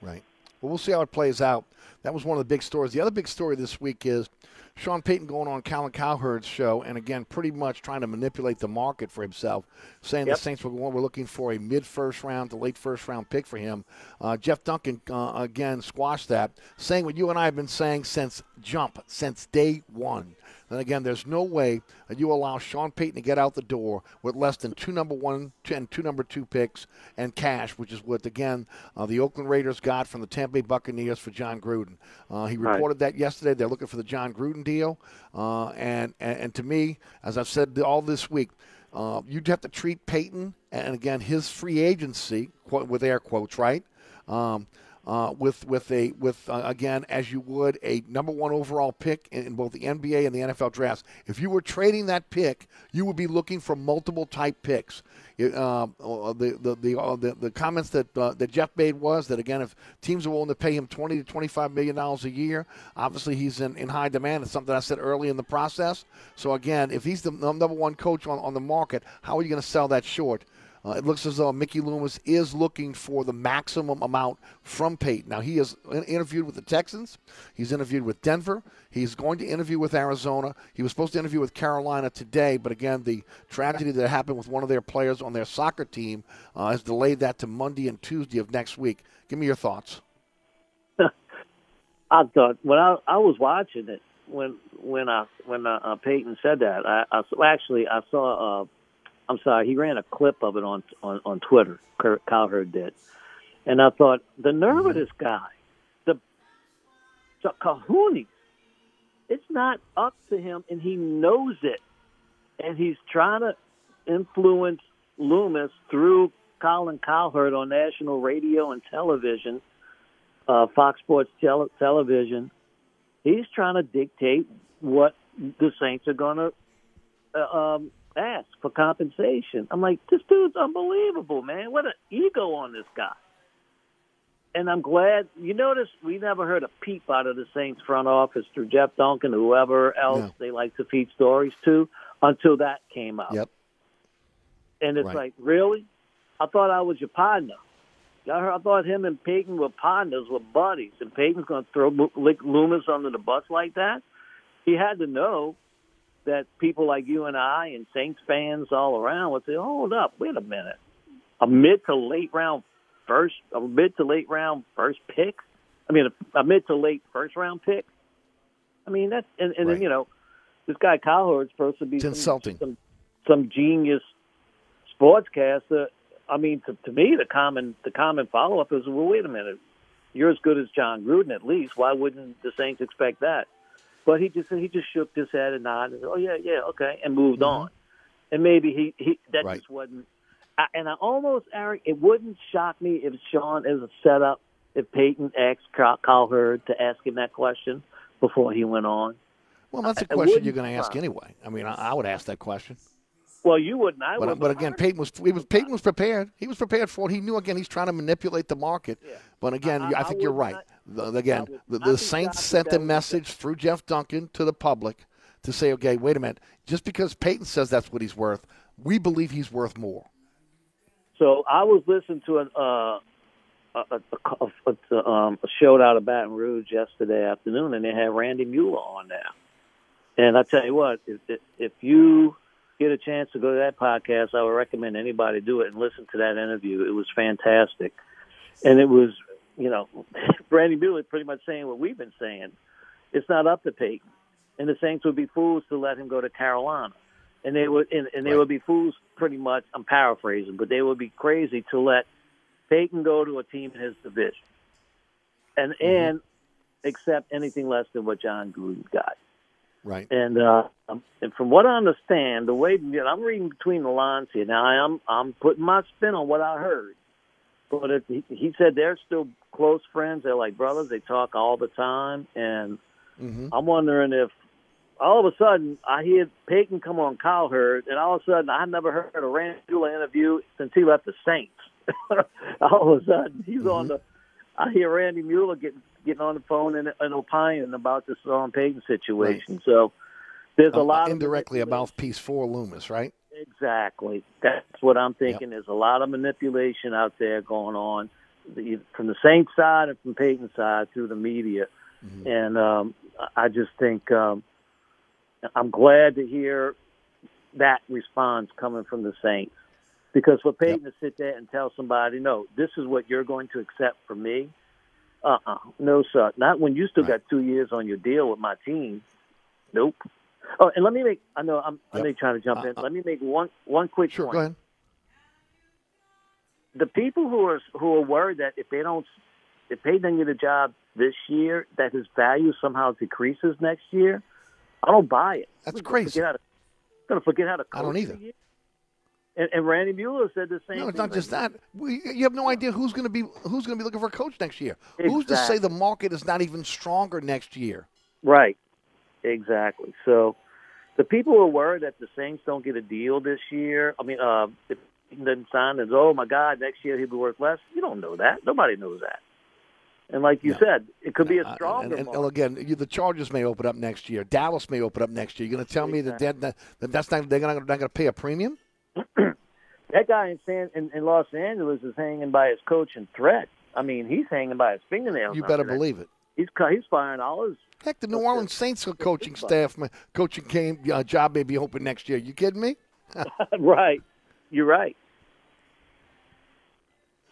[0.00, 0.24] Right.
[0.62, 1.66] Well, we'll see how it plays out.
[2.02, 2.92] That was one of the big stories.
[2.92, 4.28] The other big story this week is
[4.74, 8.68] Sean Payton going on Colin Cowherd's show, and again, pretty much trying to manipulate the
[8.68, 9.66] market for himself,
[10.00, 10.36] saying Yep.
[10.36, 13.46] the Saints were, were looking for a mid first round to late first round pick
[13.46, 13.84] for him.
[14.20, 18.04] Uh, Jeff Duncan, uh, again, squashed that, saying what you and I have been saying
[18.04, 20.34] since jump, since day one.
[20.70, 24.02] And again, there's no way that you allow Sean Payton to get out the door
[24.22, 26.86] with less than two number one and two number two picks
[27.18, 30.60] and cash, which is what again uh, the Oakland Raiders got from the Tampa Bay
[30.62, 31.91] Buccaneers for Jon Gruden.
[32.30, 32.74] Uh, he Right.
[32.74, 33.54] reported that yesterday.
[33.54, 34.98] They're looking for the Jon Gruden deal,
[35.34, 38.50] uh, and, and and to me, as I've said all this week,
[38.92, 43.58] uh, you'd have to treat Payton and again his free agency quote, with air quotes,
[43.58, 43.84] right?
[44.28, 44.66] Um,
[45.06, 49.28] uh, with with a with uh, again as you would a number one overall pick
[49.32, 51.02] in, in both the NBA and the NFL drafts.
[51.26, 55.02] If you were trading that pick, you would be looking for multiple type picks.
[55.38, 58.94] It, um, uh, the the the, uh, the the comments that uh, that Jeff made
[58.94, 61.96] was that again, if teams are willing to pay him twenty to twenty five million
[61.96, 64.44] dollars a year, obviously he's in, in high demand.
[64.44, 66.04] It's something I said early in the process.
[66.36, 69.48] So again, if he's the number one coach on, on the market, how are you
[69.48, 70.44] going to sell that short?
[70.84, 75.28] Uh, it looks as though Mickey Loomis is looking for the maximum amount from Payton.
[75.28, 77.18] Now, he has interviewed with the Texans.
[77.54, 78.62] He's interviewed with Denver.
[78.90, 80.56] He's going to interview with Arizona.
[80.74, 84.48] He was supposed to interview with Carolina today, but again, the tragedy that happened with
[84.48, 86.24] one of their players on their soccer team
[86.56, 89.04] uh, has delayed that to Monday and Tuesday of next week.
[89.28, 90.00] Give me your thoughts.
[92.10, 96.36] I thought when I I was watching it when when I when uh, uh, Payton
[96.42, 98.64] said that I, I actually I saw uh,
[99.28, 101.80] I'm sorry he ran a clip of it on on on Twitter
[102.28, 102.94] Cowherd did
[103.66, 105.46] and I thought the nerve of this guy
[106.06, 106.18] the
[107.42, 108.26] the kahoonies
[109.32, 111.80] it's not up to him and he knows it.
[112.62, 113.54] And he's trying to
[114.06, 114.82] influence
[115.16, 119.62] Loomis through Colin Cowherd on national radio and television
[120.46, 122.50] uh, Fox Sports tel- television.
[123.24, 124.46] He's trying to dictate
[124.80, 126.52] what the Saints are going to
[127.34, 129.68] uh, um, ask for compensation.
[129.70, 131.72] I'm like, this dude's unbelievable, man.
[131.72, 133.12] What an ego on this guy.
[134.54, 138.06] And I'm glad you notice we never heard a peep out of the Saints front
[138.06, 140.34] office through Jeff Duncan, whoever else No.
[140.38, 141.88] they like to feed stories to,
[142.20, 143.32] until that came out.
[143.32, 143.48] Yep.
[144.82, 145.16] And it's Right.
[145.16, 145.86] like, really?
[146.38, 147.54] I thought I was your partner.
[148.30, 152.42] I, thought him and Payton were partners, were buddies, and Payton's going to throw Lick
[152.44, 154.02] Loomis under the bus like that.
[154.64, 155.56] He had to know
[156.24, 160.14] that people like you and I and Saints fans all around would say, "Hold up,
[160.18, 160.78] wait a minute,
[161.40, 162.62] a mid to late round
[163.06, 165.36] first, a mid to late round first pick.
[165.88, 167.84] I mean, a, a mid to late first round pick.
[168.86, 170.06] I mean, that's and, and then you know,
[170.66, 172.58] this guy Cowherd's supposed to be some, insulting.
[172.58, 172.76] some
[173.26, 174.02] some genius
[174.98, 175.86] sportscaster.
[176.28, 179.28] I mean, to, to me, the common the common follow up is, well, wait a
[179.28, 179.58] minute,
[180.12, 181.72] you're as good as Jon Gruden at least.
[181.76, 183.46] Why wouldn't the Saints expect that?
[184.04, 186.60] But he just he just shook his head and nodded and said, "Oh yeah, yeah,
[186.70, 187.62] okay," and moved Mm-hmm.
[187.62, 187.70] on.
[188.30, 189.58] And maybe he he that Right.
[189.58, 190.06] just wasn't.
[190.58, 194.40] I, and I almost, Eric, it wouldn't shock me if Sean is a setup
[194.74, 197.82] if Payton asked Hurd to ask him that question
[198.20, 199.14] before he went on.
[199.70, 201.34] Well, that's a question you're going to ask anyway.
[201.44, 202.76] I mean, I, I would ask that question.
[203.44, 204.02] Well, you wouldn't.
[204.02, 204.38] I But, would.
[204.40, 206.30] but again, Payton was he was Payton was prepared.
[206.36, 207.12] He was prepared for it.
[207.14, 208.98] He knew again he's trying to manipulate the market.
[209.40, 210.54] But again, I- I, I think you're right.
[210.54, 215.06] not- The- again, the, the Saints sent a message through Jeff Duncan to the public
[215.42, 216.38] to say, okay, wait a minute.
[216.66, 218.46] Just because Payton says that's what he's worth,
[218.80, 220.06] we believe he's worth more.
[221.18, 222.98] So I was listening to an, uh,
[223.74, 224.46] a, a,
[224.92, 228.78] a, um, a show out of Baton Rouge yesterday afternoon, and they had Randy Mueller
[228.78, 229.24] on there.
[230.18, 232.36] And I tell you what, if, if you
[232.78, 235.76] get a chance to go to that podcast, I would recommend anybody do it and
[235.76, 236.84] listen to that interview.
[236.86, 237.94] It was fantastic,
[238.64, 239.10] and it was,
[239.56, 239.88] you know,
[240.50, 242.52] Randy Mueller pretty much saying what we've been saying.
[243.12, 244.08] It's not up to Payton,
[244.58, 246.94] and the Saints would be fools to let him go to Carolina
[247.44, 250.82] and they would and, and they would be fools pretty much I'm paraphrasing, but they
[250.82, 252.06] would be crazy to let
[252.70, 254.44] Payton go to a team in his division.
[255.56, 255.86] And mm-hmm.
[255.86, 256.20] and
[256.84, 259.16] accept anything less than what Jon Gruden got.
[259.84, 260.06] Right.
[260.10, 260.68] And uh
[261.20, 264.44] and from what I understand, the way you know, I'm reading between the lines here.
[264.44, 266.94] Now I am I'm putting my spin on what I heard.
[267.70, 270.24] But it, he, he said they're still close friends.
[270.24, 270.88] They're like brothers.
[270.90, 272.78] They talk all the time, and
[273.20, 273.48] Mm-hmm.
[273.52, 274.30] I'm wondering if
[275.00, 278.50] all of a sudden I hear Payton come on Hurd, and all of a sudden
[278.50, 281.52] I never heard a Randy Mueller interview since he left the Saints.
[282.60, 283.88] all of a sudden he's on Mm-hmm.
[283.88, 284.00] the.
[284.56, 288.50] I hear Randy Mueller getting getting on the phone and, and opining about the Sean
[288.50, 289.62] Payton situation.
[289.64, 289.92] So
[290.56, 293.14] there's a Um, lot of indirectly a mouthpiece for Loomis, right?
[293.32, 294.24] Exactly.
[294.42, 295.50] That's what I'm thinking.
[295.50, 298.10] There's a lot of manipulation out there going on
[298.96, 301.66] from the Saints side and from Payton's side through the media.
[302.26, 302.94] And um,
[303.36, 304.42] I just think um,
[305.54, 306.74] I'm glad to hear
[307.54, 309.54] that response coming from the Saints.
[310.12, 313.48] Because for Payton to sit there and tell somebody, no, this is what you're going
[313.54, 314.50] to accept from me,
[315.24, 316.32] uh uh no, sir.
[316.36, 319.02] Not when you still got two years on your deal with my team.
[319.72, 319.96] Nope.
[320.60, 322.74] Oh, and let me make, I know I'm, I know you're trying to jump in.
[322.76, 324.32] Let me make one, one quick Sure, point.
[324.34, 324.54] go ahead.
[326.74, 329.06] The people who are, who are worried that if they don't,
[329.70, 334.22] if Payton doesn't get a job this year, that his value somehow decreases next year,
[334.82, 335.48] I don't buy it.
[335.64, 336.20] That's I'm crazy.
[336.20, 336.38] Gonna
[337.08, 337.64] going to forget how to.
[337.72, 338.18] I don't either.
[339.34, 340.80] And, and Randy Mueller said the same.
[340.80, 341.52] No, it's not just that.
[341.74, 344.08] We, you have no idea who's going to be who's going to be looking for
[344.08, 344.76] a coach next year.
[344.98, 347.86] Who's to say the market is not even stronger next year?
[348.22, 348.58] Right.
[349.24, 349.94] Exactly.
[350.04, 350.36] So
[350.96, 354.02] the people who are worried that the Saints don't get a deal this year, I
[354.02, 357.40] mean, uh, if he doesn't sign, and oh my God, next year he'll be worth
[357.40, 357.58] less.
[357.74, 358.44] You don't know that.
[358.44, 359.20] Nobody knows that.
[360.10, 362.84] And like you said, it could be a stronger and, and, well, again, you, the
[362.84, 364.24] Chargers may open up next year.
[364.24, 365.48] Dallas may open up next year.
[365.48, 367.80] You're going to tell me that, that, that, that that's not they're not, not going
[367.80, 368.58] to pay a premium?
[369.92, 373.48] That guy in San in, in Los Angeles is hanging by his coaching threat.
[373.74, 375.36] I mean, he's hanging by his fingernails.
[375.36, 376.08] You better believe it.
[376.36, 377.56] He's he's firing all his.
[377.84, 381.82] Heck, the New Orleans Saints coaching staff, my coaching game uh, job may be open
[381.82, 382.16] next year.
[382.16, 382.76] You kidding me?
[383.58, 384.00] right.
[384.50, 384.96] You're right.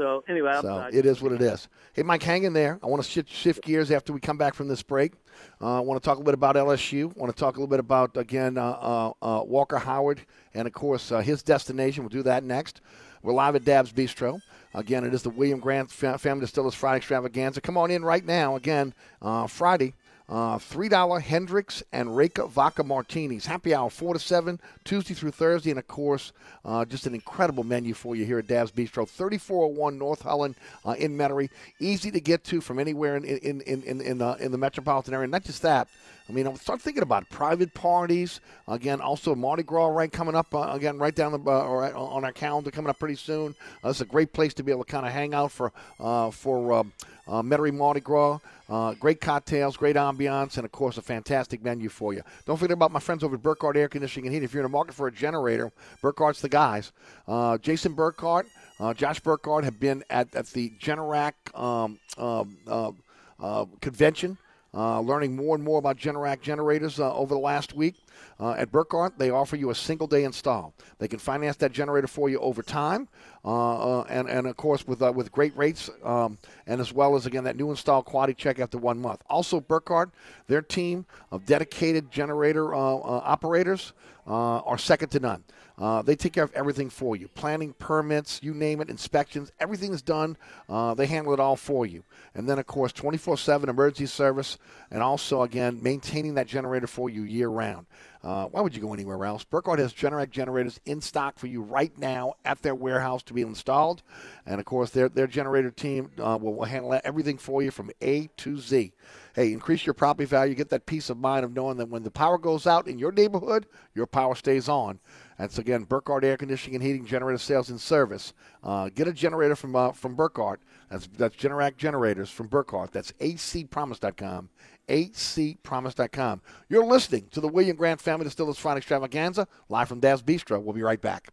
[0.01, 1.69] So anyway, I'm, So it is what it is.
[1.93, 2.79] Hey, Mike, hang in there.
[2.83, 5.13] I want to shift, shift gears after we come back from this break.
[5.61, 7.15] Uh, I want to talk a little bit about LSU.
[7.15, 10.23] I want to talk a little bit about, again, uh, uh, uh, Walker Howard
[10.55, 12.03] and, of course, uh, his destination.
[12.03, 12.81] We'll do that next.
[13.23, 14.41] We're live at Dab's Bistro.
[14.73, 17.61] Again, it is the William Grant Family Distillers Friday Extravaganza.
[17.61, 18.57] Come on in right now.
[18.57, 19.93] Again, uh, Friday.
[20.31, 23.47] Uh, $3 Hendrick's and Reyka Vodka Martinis.
[23.47, 25.71] Happy hour 4 to 7, Tuesday through Thursday.
[25.71, 26.33] And, of course,
[26.64, 29.09] uh, just an incredible menu for you here at Dab's Bistro.
[29.09, 31.51] 3401 North Holland uh, in Metairie.
[31.81, 35.27] Easy to get to from anywhere in, in, in, in, in, in the metropolitan area.
[35.27, 35.88] Not just that.
[36.31, 38.40] I mean, start thinking about private parties.
[38.69, 40.55] Again, also Mardi Gras right coming up.
[40.55, 43.57] Uh, again, right down the uh, right on our calendar coming up pretty soon.
[43.83, 46.73] Uh, a great place to be able to kind of hang out for uh, for
[46.73, 46.93] um,
[47.27, 48.38] uh, Metairie Mardi Gras.
[48.69, 52.23] Uh, great cocktails, great ambiance, and of course a fantastic menu for you.
[52.47, 54.45] Don't forget about my friends over at Burkhardt Air Conditioning and Heat.
[54.45, 56.93] If you're in the market for a generator, Burkhardt's the guys.
[57.27, 58.47] Uh, Jason Burkhardt,
[58.79, 62.92] uh, Josh Burkhardt have been at, at the Generac um, um, uh,
[63.40, 64.38] uh, convention.
[64.73, 67.96] Uh, learning more and more about Generac generators uh, over the last week.
[68.38, 70.73] Uh, at Burkhardt, they offer you a single day install.
[70.98, 73.08] They can finance that generator for you over time,
[73.44, 77.16] uh, uh, and and of course with uh, with great rates, um, and as well
[77.16, 79.23] as again that new install quality check after one month.
[79.29, 80.10] Also, Burkhardt,
[80.46, 83.92] their team of dedicated generator operators
[84.27, 85.42] are second to none.
[85.81, 89.94] Uh, they take care of everything for you planning, permits, you name it, inspections, everything
[89.94, 90.37] is done.
[90.68, 92.04] Uh, they handle it all for you.
[92.35, 94.58] And then, of course, 24 7 emergency service,
[94.90, 97.87] and also, again, maintaining that generator for you year round.
[98.22, 99.44] Uh, why would you go anywhere else?
[99.44, 103.40] Burkhardt has Generac generators in stock for you right now at their warehouse to be
[103.40, 104.02] installed.
[104.44, 107.90] And, of course, their, their generator team uh, will, will handle everything for you from
[108.02, 108.92] A to Z
[109.35, 112.10] hey, increase your property value, get that peace of mind of knowing that when the
[112.10, 114.98] power goes out in your neighborhood, your power stays on.
[115.41, 118.35] That's again Burkhardt Air Conditioning and Heating Generator Sales and Service.
[118.63, 120.61] Uh, get a generator from uh, from Burkhardt.
[120.91, 122.93] That's that's Generac generators from Burkhardt.
[122.93, 124.51] That's acpromise.com.
[124.87, 126.43] acpromise.com.
[126.69, 130.63] You're listening to the William Grant Family Distillers Friday Extravaganza live from Dab's Bistro.
[130.63, 131.33] We'll be right back.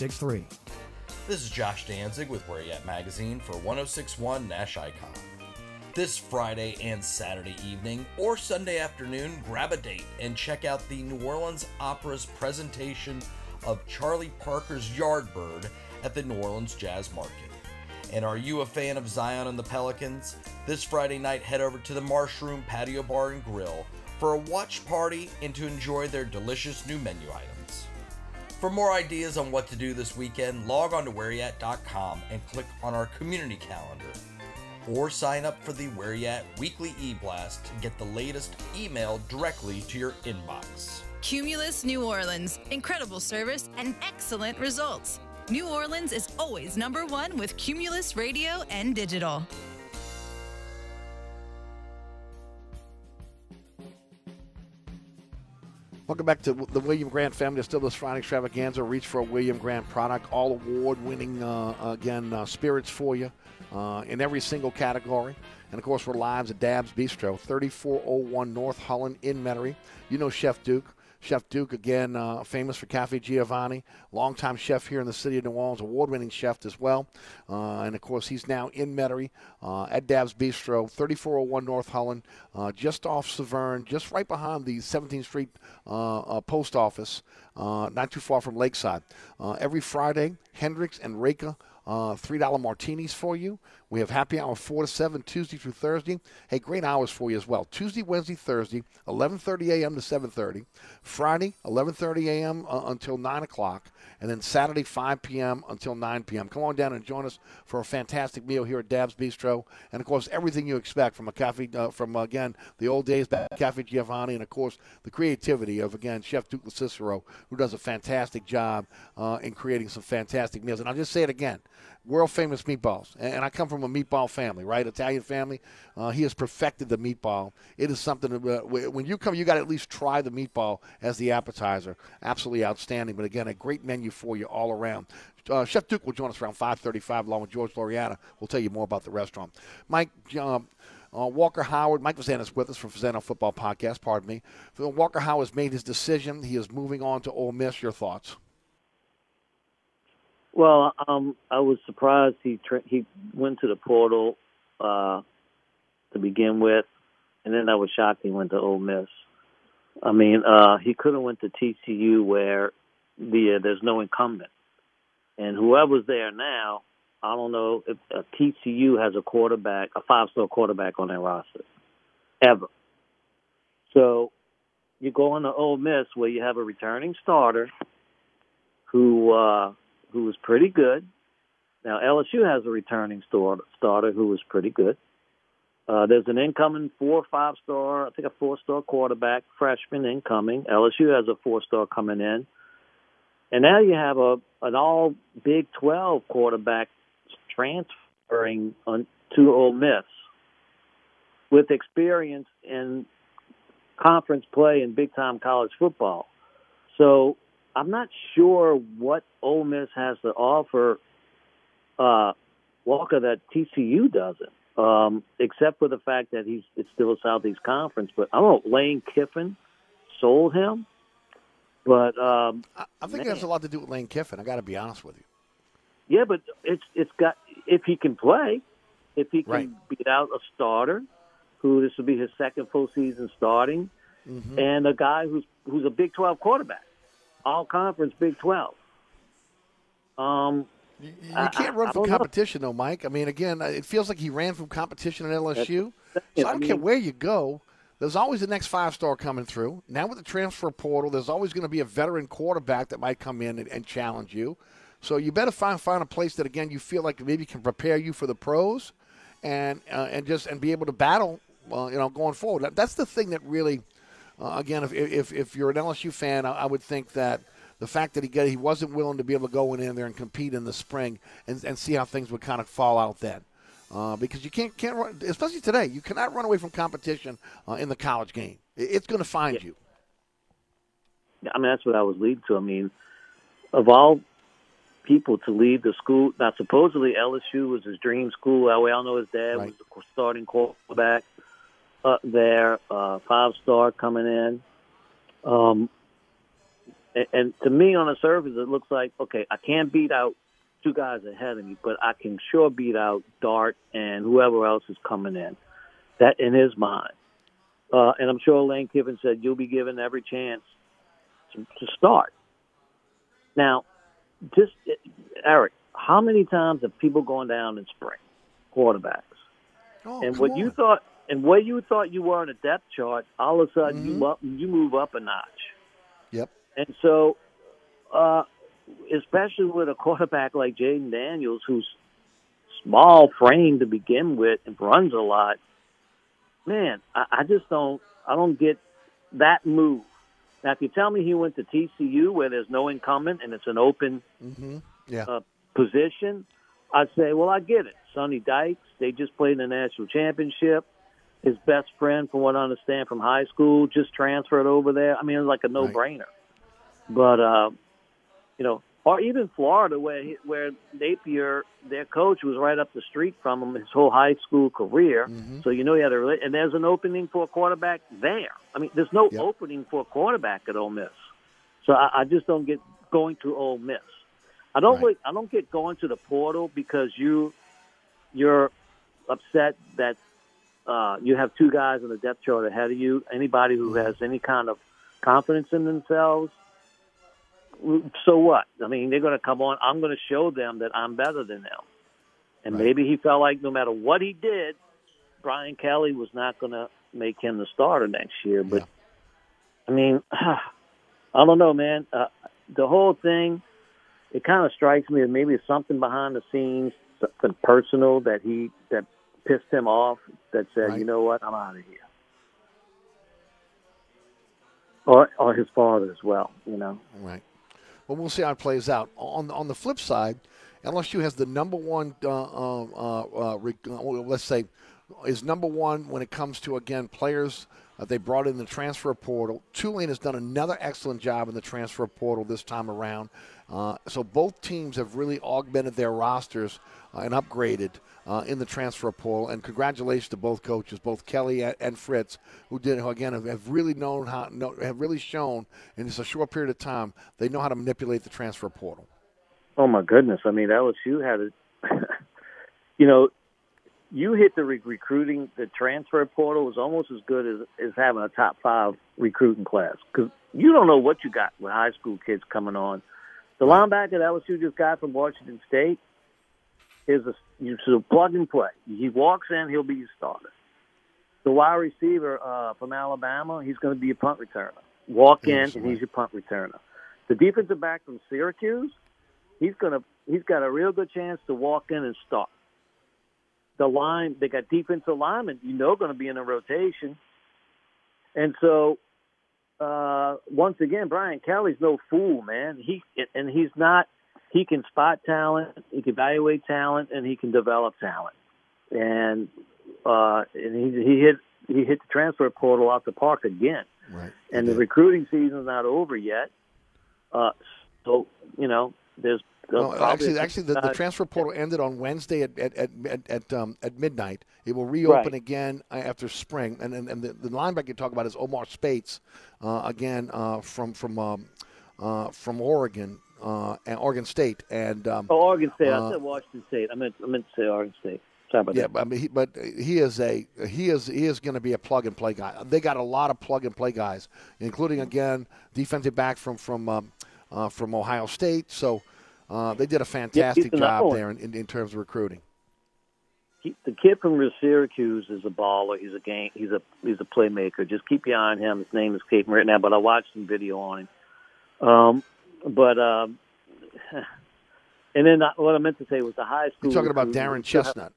[0.00, 1.20] 7663.
[1.28, 5.12] This is Josh Danzig with Where Y'at Magazine for 1061 Nash Icon.
[5.92, 11.02] This Friday and Saturday evening or Sunday afternoon, grab a date and check out the
[11.02, 13.20] New Orleans Opera's presentation
[13.66, 15.68] of Charlie Parker's Yardbird
[16.02, 17.50] at the New Orleans Jazz Market.
[18.10, 20.36] And are you a fan of Zion and the Pelicans?
[20.64, 23.84] This Friday night, head over to the Marshroom Patio Bar and Grill
[24.18, 27.59] for a watch party and to enjoy their delicious new menu items.
[28.60, 32.66] For more ideas on what to do this weekend, log on to whereyat.com and click
[32.82, 34.04] on our community calendar.
[34.86, 39.18] Or sign up for the Where You At weekly e-blast to get the latest email
[39.30, 41.00] directly to your inbox.
[41.22, 42.58] Cumulus New Orleans.
[42.70, 45.20] Incredible service and excellent results.
[45.48, 49.42] New Orleans is always number one with Cumulus Radio and Digital.
[56.10, 58.82] Welcome back to the William Grant Family Distillers Friday Extravaganza.
[58.82, 60.26] Reach for a William Grant product.
[60.32, 63.30] All award winning, uh, again, uh, spirits for you
[63.72, 65.36] uh, in every single category.
[65.70, 69.76] And of course, we're live at Dab's Bistro, 3401 North Holland in Metairie.
[70.08, 70.92] You know Chef Duke.
[71.20, 75.44] Chef Duke, again, uh, famous for Cafe Giovanni, longtime chef here in the city of
[75.44, 77.06] New Orleans, award winning chef as well.
[77.48, 79.28] Uh, and of course, he's now in Metairie
[79.62, 82.22] uh, at Dab's Bistro, 3401 North Holland,
[82.54, 85.50] uh, just off Severn, just right behind the 17th Street
[85.86, 87.22] uh, uh, Post Office,
[87.54, 89.02] not too far from Lakeside.
[89.58, 91.56] every Friday, Hendrick's and Reyka.
[91.86, 93.58] Uh, $3 martinis for you.
[93.90, 96.20] We have happy hour 4 to 7 Tuesday through Thursday.
[96.46, 97.64] Hey, great hours for you as well.
[97.64, 99.96] Tuesday, Wednesday, Thursday, 11:30 a.m.
[99.96, 100.64] to 7:30.
[101.02, 102.66] Friday, 11:30 a.m.
[102.68, 105.64] Uh, until 9 o'clock, and then Saturday, 5 p.m.
[105.68, 106.48] until 9 p.m.
[106.48, 110.00] Come on down and join us for a fantastic meal here at Dab's Bistro, and
[110.00, 113.48] of course everything you expect from a cafe, uh, from again the old days back
[113.56, 117.78] Cafe Giovanni, and of course the creativity of again Chef Duke Cicero, who does a
[117.78, 118.86] fantastic job
[119.16, 120.78] uh, in creating some fantastic meals.
[120.78, 121.58] And I'll just say it again
[122.04, 123.14] world famous meatballs.
[123.18, 124.86] And I come from a meatball family, right?
[124.86, 125.60] Italian family.
[125.96, 127.52] Uh, he has perfected the meatball.
[127.76, 130.78] It is something, uh, when you come, you got to at least try the meatball
[131.02, 131.96] as the appetizer.
[132.22, 133.16] Absolutely outstanding.
[133.16, 135.06] But again, a great menu for you all around.
[135.48, 138.16] Uh, Chef Duke will join us around 5:35 along with George Loriana.
[138.38, 139.54] We'll tell you more about the restaurant.
[139.88, 140.10] Mike.
[140.38, 140.68] Um,
[141.12, 144.00] uh, Walker Howard, Mike Fazan is with us from Fazano Football Podcast.
[144.00, 144.42] Pardon me.
[144.78, 146.44] Walker Howard has made his decision.
[146.44, 147.82] He is moving on to Ole Miss.
[147.82, 148.36] Your thoughts?
[150.52, 154.36] Well, um, I was surprised he tra- he went to the portal
[154.80, 155.22] uh,
[156.12, 156.86] to begin with,
[157.44, 159.06] and then I was shocked he went to Ole Miss.
[160.02, 162.72] I mean, uh, he could have went to TCU where
[163.18, 164.50] the uh, there's no incumbent,
[165.38, 166.82] and whoever's there now,
[167.22, 171.20] I don't know if uh, TCU has a quarterback, a five star quarterback on their
[171.20, 171.64] roster,
[172.42, 172.66] ever.
[173.94, 174.32] So
[175.00, 177.70] you go into Ole Miss where you have a returning starter
[178.92, 179.72] who uh,
[180.12, 181.06] who was pretty good.
[181.84, 184.96] Now LSU has a returning starter who was pretty good.
[185.88, 190.04] Uh, there's an incoming four or five star, I think a four star quarterback, freshman
[190.04, 190.64] incoming.
[190.70, 192.46] LSU has a four star coming in.
[193.50, 196.88] And now you have a an all Big 12 quarterback
[197.54, 200.04] transferring on, to Ole Miss
[201.50, 203.06] with experience in
[204.00, 206.28] conference play and big time college football.
[206.98, 207.36] So
[207.80, 211.00] I'm not sure what Ole Miss has to offer
[211.98, 212.34] uh,
[212.84, 217.62] Walker that TCU doesn't, um, except for the fact that he's it's still a Southeast
[217.62, 218.10] Conference.
[218.14, 218.70] But I don't know.
[218.70, 219.56] Lane Kiffin
[220.20, 220.84] sold him,
[221.86, 223.28] but um, I, I think man.
[223.28, 224.38] it has a lot to do with Lane Kiffin.
[224.38, 225.24] I got to be honest with you.
[226.18, 228.60] Yeah, but it's it's got if he can play,
[229.16, 229.88] if he can right.
[229.88, 231.02] beat out a starter,
[231.60, 233.88] who this will be his second full season starting,
[234.28, 234.58] mm-hmm.
[234.58, 236.82] and a guy who's who's a Big Twelve quarterback
[237.44, 238.74] all conference Big Twelve.
[240.18, 240.66] Um,
[241.00, 243.04] you, you can't run I, from I competition, though, Mike.
[243.04, 245.66] I mean, again, it feels like he ran from competition at LSU.
[245.66, 247.62] so I don't I mean, care where you go.
[247.98, 249.82] There's always the next five star coming through.
[249.86, 253.18] Now with the transfer portal, there's always going to be a veteran quarterback that might
[253.18, 254.56] come in and, and challenge you.
[255.02, 257.96] So you better find find a place that again you feel like maybe can prepare
[257.96, 258.92] you for the pros,
[259.42, 261.40] and uh, and just and be able to battle,
[261.72, 262.74] uh, you know, going forward.
[262.74, 263.82] That's the thing that really
[264.40, 267.42] uh, again, if, if if you're an LSU fan, I, I, would think that
[267.78, 270.06] the fact that he got, he wasn't willing to be able to go in there
[270.06, 273.20] and compete in the spring and, and see how things would kind of fall out
[273.20, 273.42] then.
[273.92, 275.86] Uh, because you can't can't run, especially today.
[275.86, 277.38] You cannot run away from competition
[277.68, 278.58] uh, in the college game.
[278.76, 279.66] It's going to find yeah.
[279.66, 279.76] you.
[281.52, 282.56] I mean, that's what I was leading to.
[282.56, 282.90] I mean,
[283.72, 284.20] of all
[285.02, 288.82] people to leave the school, now supposedly LSU was his dream school.
[288.82, 289.66] We all know his dad right.
[289.66, 291.24] was the starting quarterback
[292.04, 294.62] up there, uh, five star coming in.
[295.44, 295.88] Um,
[297.14, 300.34] and, and to me, on the surface, it looks like okay, I can't beat out
[300.82, 304.84] two guys ahead of me, but I can sure beat out Dart and whoever else
[304.88, 305.56] is coming in.
[306.18, 307.12] That in his mind,
[307.92, 310.60] uh, and I'm sure Lane Kiffin said you'll be given every chance
[311.54, 312.32] to, to start.
[313.56, 313.84] Now,
[314.54, 314.72] just
[315.44, 318.18] Eric, how many times have people gone down in spring
[318.76, 319.22] quarterbacks?
[320.04, 320.56] Oh, and what on.
[320.56, 323.72] you thought and where you thought you were on a depth chart, all of a
[323.72, 324.18] sudden mm-hmm.
[324.18, 325.44] you up, you move up a notch.
[326.32, 326.50] Yep.
[326.76, 327.36] And so,
[328.12, 328.42] uh,
[329.16, 331.86] especially with a quarterback like Jayden Daniels, who's
[332.82, 335.58] small frame to begin with and runs a lot,
[336.66, 338.78] man, I, I just don't I don't get
[339.34, 340.02] that move.
[340.64, 343.66] Now, if you tell me he went to TCU where there's no incumbent and it's
[343.66, 344.78] an open mm-hmm.
[345.06, 345.24] yeah.
[345.24, 345.40] uh,
[345.74, 346.44] position,
[346.92, 347.94] I'd say, well, I get it.
[348.14, 350.84] Sonny Dykes, they just played in the national championship.
[351.42, 355.16] His best friend, from what I understand, from high school, just transferred over there.
[355.16, 356.24] I mean, it was like a no-brainer.
[357.08, 357.70] But uh,
[358.58, 363.00] you know, or even Florida, where he, where Napier, their coach, was right up the
[363.08, 365.26] street from him his whole high school career.
[365.28, 365.62] Mm-hmm.
[365.62, 368.52] So you know he had a and there's an opening for a quarterback there.
[368.74, 371.08] I mean, there's no opening for a quarterback at Ole Miss.
[371.86, 372.78] So I, I just don't get
[373.10, 373.98] going to Ole Miss.
[374.74, 375.00] I don't.
[375.00, 377.54] Really, I don't get going to the portal because you
[378.32, 378.70] you're
[379.28, 380.16] upset that
[380.86, 383.24] uh, you have two guys on the depth chart ahead of you.
[383.32, 384.78] Anybody who has any kind of
[385.20, 386.50] confidence in themselves,
[388.24, 388.64] so what?
[388.82, 389.78] I mean, they're going to come on.
[389.82, 391.80] I'm going to show them that I'm better than them.
[392.64, 394.76] And maybe he felt like no matter what he did,
[395.42, 398.62] Brian Kelly was not going to make him the starter next year.
[398.62, 398.86] But
[399.88, 400.58] I mean, I
[401.34, 402.06] don't know, man.
[402.12, 402.26] Uh,
[402.68, 403.62] the whole thing,
[404.30, 408.42] it kind of strikes me as maybe it's something behind the scenes, something personal that
[408.42, 409.06] he that
[409.44, 410.18] pissed him off.
[410.52, 411.98] That said, you know what, I'm out of here.
[415.06, 416.50] Or or his father as well.
[416.66, 417.00] You know.
[417.20, 417.42] Right.
[418.06, 419.10] Well, we'll see how it plays out.
[419.16, 420.38] On on the flip side,
[420.84, 422.14] LSU has the number one.
[422.22, 424.64] Uh, uh, uh, uh, uh, let's say
[425.26, 427.66] is number one when it comes to again players
[428.00, 429.62] uh, they brought in the transfer portal.
[429.72, 433.28] Tulane has done another excellent job in the transfer portal this time around.
[433.68, 436.80] Uh, so both teams have really augmented their rosters
[437.14, 437.90] uh, and upgraded
[438.26, 439.48] uh, in the transfer portal.
[439.48, 443.44] And congratulations to both coaches, both Kelly and, and Fritz, who did who again have,
[443.44, 445.66] have really known how know, have really shown
[445.96, 449.06] in just a short period of time they know how to manipulate the transfer portal.
[449.76, 450.40] Oh my goodness!
[450.44, 451.52] I mean, LSU had it.
[452.98, 453.28] you know,
[454.10, 455.48] you hit the re- recruiting.
[455.56, 459.94] The transfer portal was almost as good as as having a top five recruiting class
[460.12, 463.02] because you don't know what you got with high school kids coming on.
[463.58, 465.98] The linebacker that LSU just got from Washington State
[467.06, 468.68] is a you should plug and play.
[468.86, 470.50] He walks in, he'll be your starter.
[471.44, 474.72] The wide receiver uh, from Alabama, he's going to be a punt returner.
[475.08, 476.78] Walk in, and he's your punt returner.
[477.28, 478.92] The defensive back from Syracuse,
[479.58, 482.50] he's going to he's got a real good chance to walk in and start.
[483.78, 487.16] The line, they got defensive linemen, you know, going to be in a rotation,
[488.34, 488.98] and so
[489.80, 492.78] uh, once again, Brian Kelly's no fool, man.
[492.78, 493.02] He
[493.34, 494.08] and he's not.
[494.50, 498.34] He can spot talent, he can evaluate talent, and he can develop talent.
[498.90, 499.48] And
[500.04, 501.36] uh, and he he hit
[501.68, 503.84] he hit the transfer portal out the park again.
[504.10, 504.32] Right.
[504.52, 506.50] And the recruiting season's not over yet.
[507.32, 507.50] Uh,
[508.04, 508.26] so
[508.58, 512.42] you know, there's uh, No, actually, actually, the, the uh, transfer portal ended on Wednesday
[512.42, 514.44] at at at, at, at, um, at midnight.
[514.66, 515.34] It will reopen Right.
[515.34, 518.66] again uh, after spring, and and, and the, the linebacker you talk about is Omar
[518.66, 519.20] Speights,
[519.62, 521.44] uh, again uh, from from um,
[522.00, 525.88] uh, from Oregon uh, and Oregon State, and um, Oh, Oregon State.
[525.88, 526.88] uh, I said Washington State.
[526.92, 528.20] I meant I meant to say Oregon State.
[528.50, 528.92] Sorry about yeah, that.
[528.92, 531.72] but, I mean, he, but he is a he is he is going to be
[531.72, 532.62] a plug and play guy.
[532.64, 534.28] They got a lot of plug and play guys,
[534.58, 537.12] including again defensive back from from um,
[537.52, 538.70] uh, from Ohio State.
[538.70, 539.02] So
[539.48, 542.40] uh, they did a fantastic job there in, in, in terms of recruiting.
[543.62, 545.98] He, the kid from Syracuse is a baller.
[545.98, 546.50] He's a game.
[546.54, 547.88] He's a he's a playmaker.
[547.88, 548.78] Just keep your eye on him.
[548.78, 551.88] His name is escaping right now, but I watched some video on him.
[551.88, 552.22] Um,
[552.66, 553.38] but um,
[555.14, 556.92] and then I, what I meant to say was the high school.
[556.92, 558.12] You're talking about Darren Chestnut.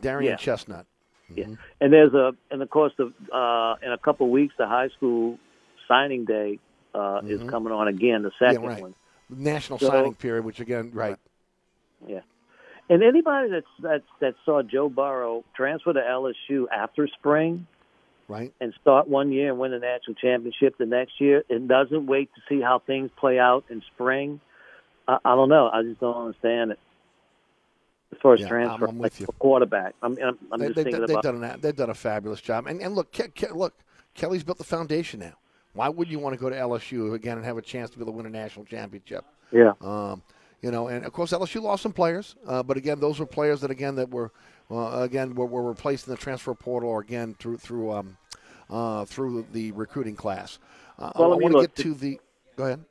[0.00, 0.36] Darren Yeah.
[0.36, 0.86] Chestnut.
[1.34, 1.46] Yeah,
[1.80, 4.88] and there's a and of course the uh, in a couple of weeks the high
[4.88, 5.38] school
[5.88, 6.58] signing day
[6.94, 7.48] uh, is Mhm.
[7.48, 8.22] coming on again.
[8.22, 8.82] The Yeah, second right.
[8.82, 8.94] one.
[9.30, 11.16] National So- signing period, which again, right.
[12.06, 12.20] Yeah.
[12.90, 17.66] And anybody that's that that saw Joe Burrow transfer to LSU after spring,
[18.28, 22.06] right, and start one year and win a national championship the next year, and doesn't
[22.06, 24.40] wait to see how things play out in spring,
[25.08, 25.68] I, I don't know.
[25.72, 26.78] I just don't understand it.
[28.12, 29.26] As far as Yeah, I'm- I'm like you.
[29.38, 31.22] quarterback, I'm I'm, I'm they, just they, thinking they've about.
[31.24, 32.66] done an, they've done a fabulous job.
[32.66, 33.74] And and look, Ke- Ke- look,
[34.14, 35.34] Kelly's built the foundation now.
[35.72, 38.02] Why would you want to go to LSU again and have a chance to be
[38.04, 39.24] able to win a national championship?
[39.50, 39.72] Yeah.
[39.80, 40.22] Um,
[40.62, 43.60] you know, and of course LSU lost some players, uh, but again, those were players
[43.62, 44.30] that again that were
[44.70, 48.16] uh, again were, were replaced in the transfer portal or again through through um,
[48.70, 50.58] uh, through the recruiting class.
[50.98, 52.20] Uh, Well, I I mean, want to get to the.
[52.56, 52.84] Go ahead.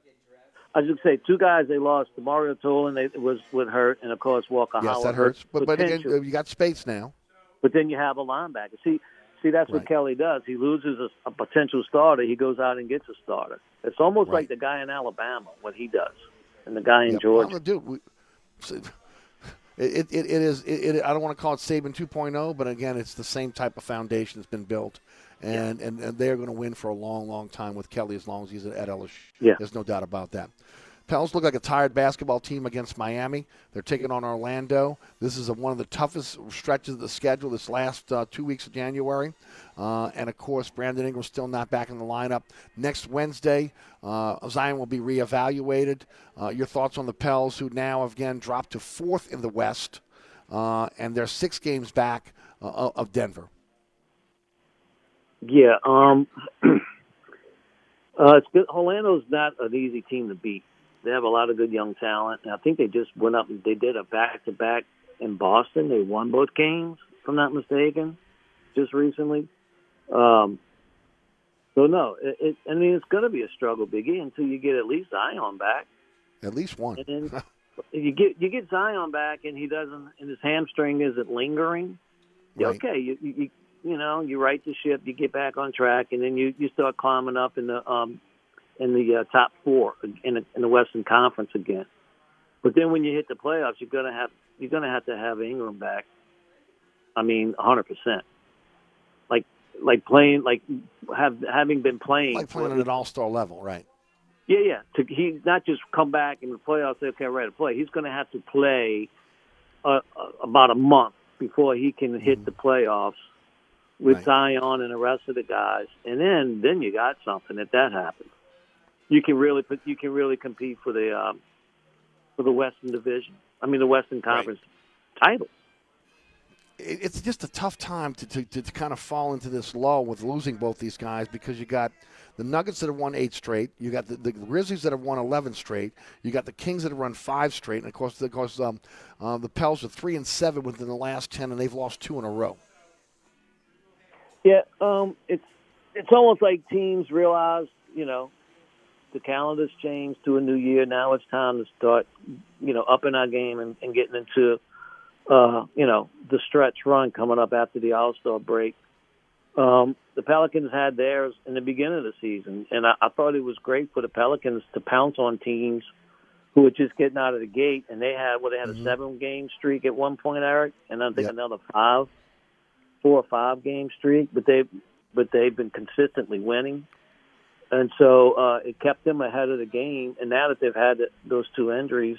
[0.75, 2.09] I was just say two guys they lost.
[2.19, 5.45] Mario Tolan they was with hurt, and of course Walker Yes, Howard that hurts.
[5.51, 7.13] But but again, you got space now.
[7.61, 8.75] But then you have a linebacker.
[8.83, 8.99] See,
[9.41, 9.87] see, that's what Right.
[9.87, 10.41] Kelly does.
[10.45, 12.23] He loses a, a potential starter.
[12.23, 13.61] He goes out and gets a starter.
[13.83, 16.15] It's almost like the guy in Alabama, what he does,
[16.65, 17.21] and the guy in Yep.
[17.21, 17.49] Georgia.
[17.51, 17.99] Well, dude, we,
[19.77, 20.63] it, it, it is.
[20.63, 23.51] It, it, I don't want to call it Saban 2.0, but again, it's the same
[23.51, 24.99] type of foundation that's been built,
[25.41, 28.27] and and, and they're going to win for a long, long time with Kelly as
[28.27, 29.09] long as he's at LSU.
[29.39, 29.53] Yeah.
[29.57, 30.49] There's no doubt about that.
[31.07, 33.45] Pels look like a tired basketball team against Miami.
[33.73, 34.97] They're taking on Orlando.
[35.19, 38.45] This is a, one of the toughest stretches of the schedule this last uh, two
[38.45, 39.33] weeks of January.
[39.77, 42.43] Uh, and of course, Brandon Ingram's still not back in the lineup.
[42.77, 46.03] Next Wednesday, uh, Zion will be reevaluated.
[46.41, 49.99] Uh, your thoughts on the Pels, who now again dropped to fourth in the West,
[50.49, 53.49] uh, and they're six games back uh, of Denver.
[55.41, 56.27] Yeah, um,
[58.17, 58.39] uh.
[58.69, 60.63] Orlando's not an easy team to beat.
[61.03, 62.41] They have a lot of good young talent.
[62.43, 63.47] And I think they just went up.
[63.49, 64.85] They did a back to back
[65.19, 65.89] in Boston.
[65.89, 68.17] They won both games, if I'm not mistaken,
[68.75, 69.47] just recently.
[70.13, 70.59] Um,
[71.75, 74.59] so no, it, it, I mean it's going to be a struggle, Biggie, until you
[74.59, 75.87] get at least Zion back.
[76.43, 76.97] At least one.
[76.99, 77.43] And then
[77.91, 81.97] you get you get Zion back, and he doesn't, and his hamstring isn't lingering.
[82.55, 82.75] Right.
[82.75, 83.49] Okay, you, you
[83.83, 86.69] you know you right the ship, you get back on track, and then you you
[86.69, 88.21] start climbing up in the um
[88.79, 91.85] in the uh, top four in the, in the Western Conference again.
[92.61, 95.41] But then when you hit the playoffs, you're gonna have you're gonna have to have
[95.41, 96.05] Ingram back.
[97.15, 98.23] I mean, 100 percent.
[99.29, 99.45] Like
[99.81, 100.61] like playing like
[101.15, 103.85] have having been playing Like playing at an all star level, right?
[104.47, 104.81] yeah, yeah.
[104.95, 106.99] To, he not just come back in the playoffs.
[106.99, 107.77] Say, okay, I'm ready to play.
[107.77, 109.09] He's going to have to play
[109.85, 109.99] uh, uh,
[110.41, 113.13] about a month before he can hit the playoffs
[113.99, 115.87] with Zion and the rest of the guys.
[116.05, 117.57] And then, then you got something.
[117.57, 118.29] If that happens,
[119.13, 121.39] you can really put, you can really compete for the um,
[122.35, 123.35] for the Western Division.
[123.61, 124.59] I mean, the Western Conference
[125.23, 125.47] title.
[126.79, 130.23] it's just a tough time to, to, to, kind of fall into this lull with
[130.23, 131.91] losing both these guys because you got
[132.37, 135.19] the Nuggets that have won eight straight, you got the, the Grizzlies that have won
[135.19, 135.93] 11 straight,
[136.23, 138.79] you got the Kings that have run five straight, and of course, of course um,
[139.21, 142.17] uh, the Pels are three and seven within the last 10, and they've lost two
[142.17, 142.57] in a row.
[144.43, 145.45] Yeah, um, it's
[145.93, 148.31] it's almost like teams realize, you know,
[149.13, 150.85] the calendar's changed to a new year.
[150.85, 152.07] Now it's time to start,
[152.59, 154.59] you know, upping our game and, and getting into,
[155.29, 158.75] uh, you know, the stretch run coming up after the All Star break.
[159.55, 163.35] Um, the Pelicans had theirs in the beginning of the season, and I, I thought
[163.35, 165.83] it was great for the Pelicans to pounce on teams
[166.55, 168.83] who were just getting out of the gate, and they had well, they had a
[168.83, 172.07] seven game streak at one point, Eric, and I think another five,
[173.01, 174.63] four or five game streak, but they
[175.13, 176.87] but they've been consistently winning,
[177.73, 180.15] and so uh, it kept them ahead of the game.
[180.21, 182.17] And now that they've had those two injuries,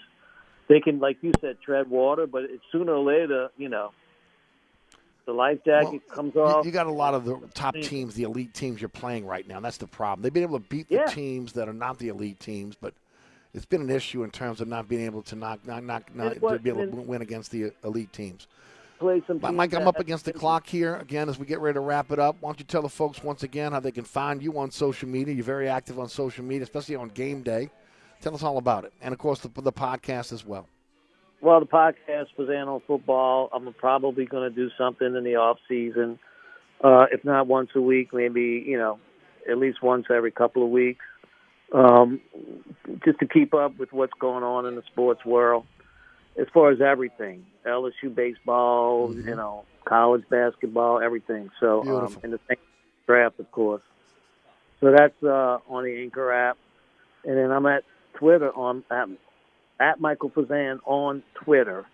[0.69, 2.27] they can, like you said, tread water.
[2.27, 3.93] But it's sooner or later, you know,
[5.27, 6.67] the life jacket comes off.
[6.67, 9.57] you got a lot of the top teams, the elite teams you're playing right now.
[9.57, 10.23] and That's the problem.
[10.23, 11.07] They've been able to beat the Yeah.
[11.07, 12.93] teams that are not the elite teams, but
[13.55, 16.35] it's been an issue in terms of not being able to knock, not, not, not
[16.41, 18.49] to be able to win against the elite teams.
[18.99, 19.41] Play some.
[19.55, 22.19] Mike, I'm up against the clock here again as we get ready to wrap it
[22.19, 22.37] up.
[22.41, 25.09] Why don't you tell the folks once again how they can find you on social
[25.09, 25.35] media?
[25.35, 27.71] You're very active on social media, especially on game day.
[28.21, 30.67] Tell us all about it, and of course the, the podcast as well.
[31.41, 33.51] Well, the podcast was Animal football.
[33.53, 36.19] I'm probably going to do something in the off season,
[36.83, 38.99] uh, if not once a week, maybe you know,
[39.51, 41.05] at least once every couple of weeks,
[41.75, 42.21] um,
[43.05, 45.67] just to keep up with what's going on in the sports world,
[46.39, 51.51] as far as everything, LSU baseball, you know, college basketball, everything.
[51.61, 52.59] So, um, and the same
[53.07, 53.83] draft, of course.
[54.81, 56.59] So that's uh, on the Anchor app,
[57.25, 57.85] and then I'm at
[58.19, 59.09] Twitter on at,
[59.81, 61.87] at Michael Fazan on Twitter.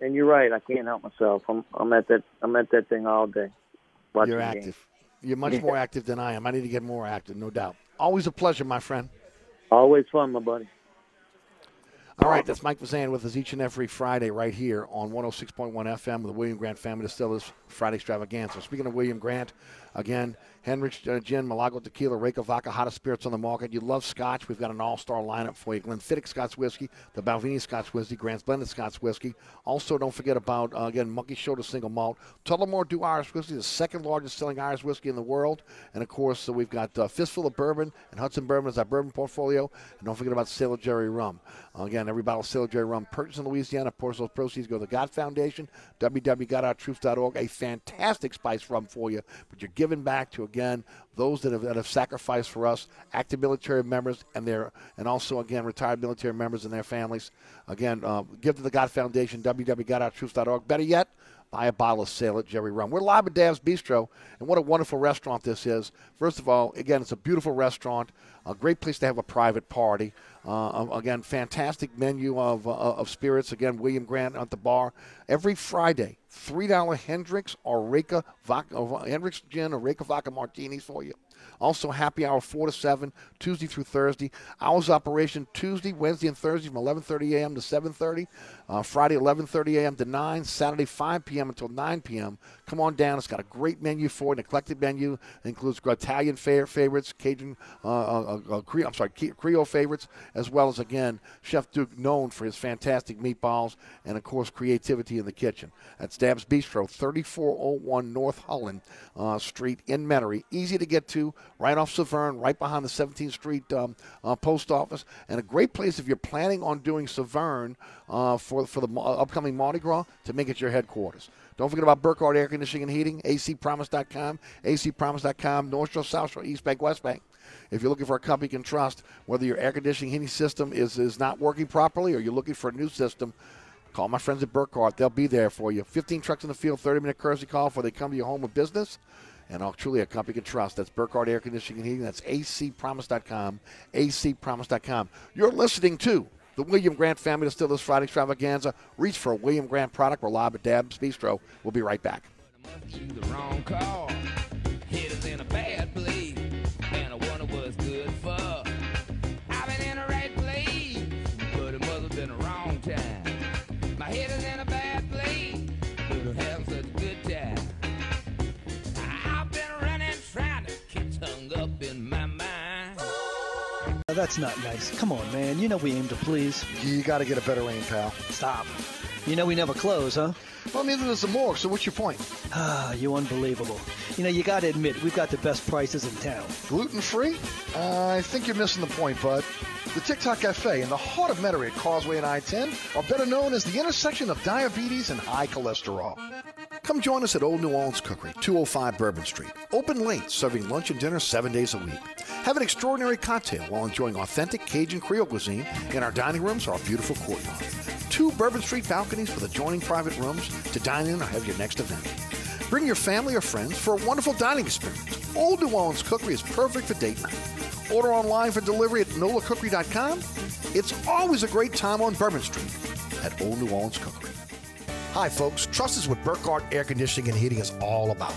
[0.00, 1.42] And you're right, I can't help myself.
[1.48, 3.50] I'm I'm at that I'm at that thing all day.
[4.14, 4.86] You're active.
[5.22, 6.46] You're much more active than I am.
[6.46, 7.76] I need to get more active, no doubt.
[7.98, 9.08] Always a pleasure, my friend.
[9.70, 10.68] Always fun, my buddy.
[12.22, 15.74] All right, that's Mike Fazan with us each and every Friday right here on 106.1
[15.74, 18.62] FM with the William Grant Family Distillers Friday Extravaganza.
[18.62, 19.52] Speaking of William Grant,
[19.96, 23.72] again, Hendrick's uh, Gin, Milagro Tequila, Reyka Vodka, hottest spirits on the market.
[23.72, 25.80] You love Scotch, we've got an all-star lineup for you.
[25.80, 29.34] Glenfiddich Scotch Whiskey, the Balvenie Scotch Whiskey, Grant's Blended Scotch Whiskey.
[29.64, 32.18] Also, don't forget about, uh, again, Monkey Shoulder Single Malt.
[32.44, 35.62] Tullamore Dew Irish Whiskey, the second largest selling Irish whiskey in the world.
[35.94, 38.84] And, of course, so we've got uh, Fistful of Bourbon and Hudson Bourbon is our
[38.84, 39.70] bourbon portfolio.
[39.98, 41.38] And don't forget about Sailor Jerry Rum.
[41.78, 44.76] Uh, again, every bottle of Sailor Jerry Rum purchased in Louisiana, of those proceeds go
[44.76, 45.68] to the God Foundation,
[46.00, 47.36] www.godourtruth.org.
[47.36, 50.84] A fantastic spice rum for you, but you're giving back to, again,
[51.16, 55.40] those that have, that have sacrificed for us, active military members and their, and also
[55.40, 57.30] again retired military members and their families.
[57.68, 60.68] Again, uh, give to the God Foundation, www.godourtruth.org.
[60.68, 61.08] Better yet,
[61.56, 62.90] buy a bottle of Sailor Jerry Rum.
[62.90, 65.90] We're live at Dab's Bistro, and what a wonderful restaurant this is.
[66.18, 68.12] First of all, again, it's a beautiful restaurant,
[68.44, 70.12] a great place to have a private party.
[70.46, 73.52] Uh, again, fantastic menu of, uh, of spirits.
[73.52, 74.92] Again, William Grant at the bar
[75.30, 76.18] every Friday.
[76.28, 81.14] Three dollar Hendrick's or Reyka vodka, or Hendrick's gin or Reyka vodka martinis for you.
[81.60, 84.30] Also, happy hour 4 to 7, Tuesday through Thursday.
[84.60, 87.54] Hours operation Tuesday, Wednesday, and Thursday from 11.30 a.m.
[87.54, 88.26] to 7.30.
[88.68, 89.94] Uh, Friday, 11.30 a.m.
[89.96, 90.44] to 9.
[90.44, 91.48] Saturday, 5 p.m.
[91.48, 92.38] until 9 p.m.
[92.66, 93.16] Come on down.
[93.16, 95.18] It's got a great menu for an eclectic menu.
[95.44, 100.50] It includes Italian fa- favorites, Cajun, uh, uh, uh, Creole, I'm sorry, Creole favorites, as
[100.50, 105.26] well as, again, Chef Duke known for his fantastic meatballs and, of course, creativity in
[105.26, 105.70] the kitchen.
[106.00, 108.80] At Stabs Bistro, 3401 North Holland
[109.16, 110.42] uh, Street in Metairie.
[110.50, 113.94] Easy to get to, right off Severn, right behind the 17th Street um,
[114.24, 117.76] uh, post office, and a great place if you're planning on doing Severn
[118.08, 121.30] uh, for, for the upcoming Mardi Gras to make it your headquarters.
[121.56, 126.64] Don't forget about Burkhardt Air Conditioning and Heating, acpromise.com, acpromise.com, North Shore, South Shore, East
[126.64, 127.22] Bank, West Bank.
[127.70, 130.72] If you're looking for a company you can trust, whether your air conditioning heating system
[130.72, 133.32] is, is not working properly or you're looking for a new system,
[133.92, 134.96] call my friends at Burkhardt.
[134.96, 135.84] They'll be there for you.
[135.84, 138.44] 15 trucks in the field, 30 minute courtesy call before they come to your home
[138.44, 138.98] of business.
[139.48, 140.76] And all truly a company you can trust.
[140.76, 142.04] That's Burkhardt Air Conditioning and Heating.
[142.04, 143.60] That's acpromise.com,
[143.94, 145.08] acpromise.com.
[145.34, 146.26] You're listening to
[146.56, 148.74] the William Grant Family Distillers Friday Extravaganza.
[148.98, 150.22] Reach for a William Grant product.
[150.22, 151.38] We're live at Dab's Bistro.
[151.62, 152.24] We'll be right back.
[174.14, 174.96] That's not nice.
[175.00, 175.58] Come on, man.
[175.58, 176.64] You know we aim to please.
[176.84, 178.12] You got to get a better aim, pal.
[178.30, 178.64] Stop.
[179.26, 180.32] You know we never close, huh?
[180.72, 182.20] Well, neither does the morgue, so what's your point?
[182.54, 183.80] Ah, you unbelievable.
[184.16, 186.46] You know, you got to admit, we've got the best prices in town.
[186.68, 187.36] Gluten free?
[187.74, 189.44] Uh, I think you're missing the point, bud.
[189.94, 193.26] The TikTok Cafe in the heart of Metairie at Causeway and I 10 are better
[193.26, 196.16] known as the intersection of diabetes and high cholesterol.
[196.84, 199.50] Come join us at Old New Orleans Cookery, 205 Bourbon Street.
[199.72, 201.98] Open late, serving lunch and dinner seven days a week.
[202.46, 206.74] Have an extraordinary cocktail while enjoying authentic Cajun Creole cuisine in our dining rooms or
[206.74, 207.58] our beautiful courtyard.
[208.08, 211.80] Two Bourbon Street balconies with adjoining private rooms to dine in or have your next
[211.80, 212.70] event.
[212.70, 215.34] Bring your family or friends for a wonderful dining experience.
[215.34, 217.34] Old New Orleans Cookery is perfect for date night.
[217.92, 220.20] Order online for delivery at nolacookery.com.
[220.72, 224.30] It's always a great time on Bourbon Street at Old New Orleans Cookery.
[225.14, 225.66] Hi, folks.
[225.66, 228.36] Trust is what Burkhardt Air Conditioning and Heating is all about.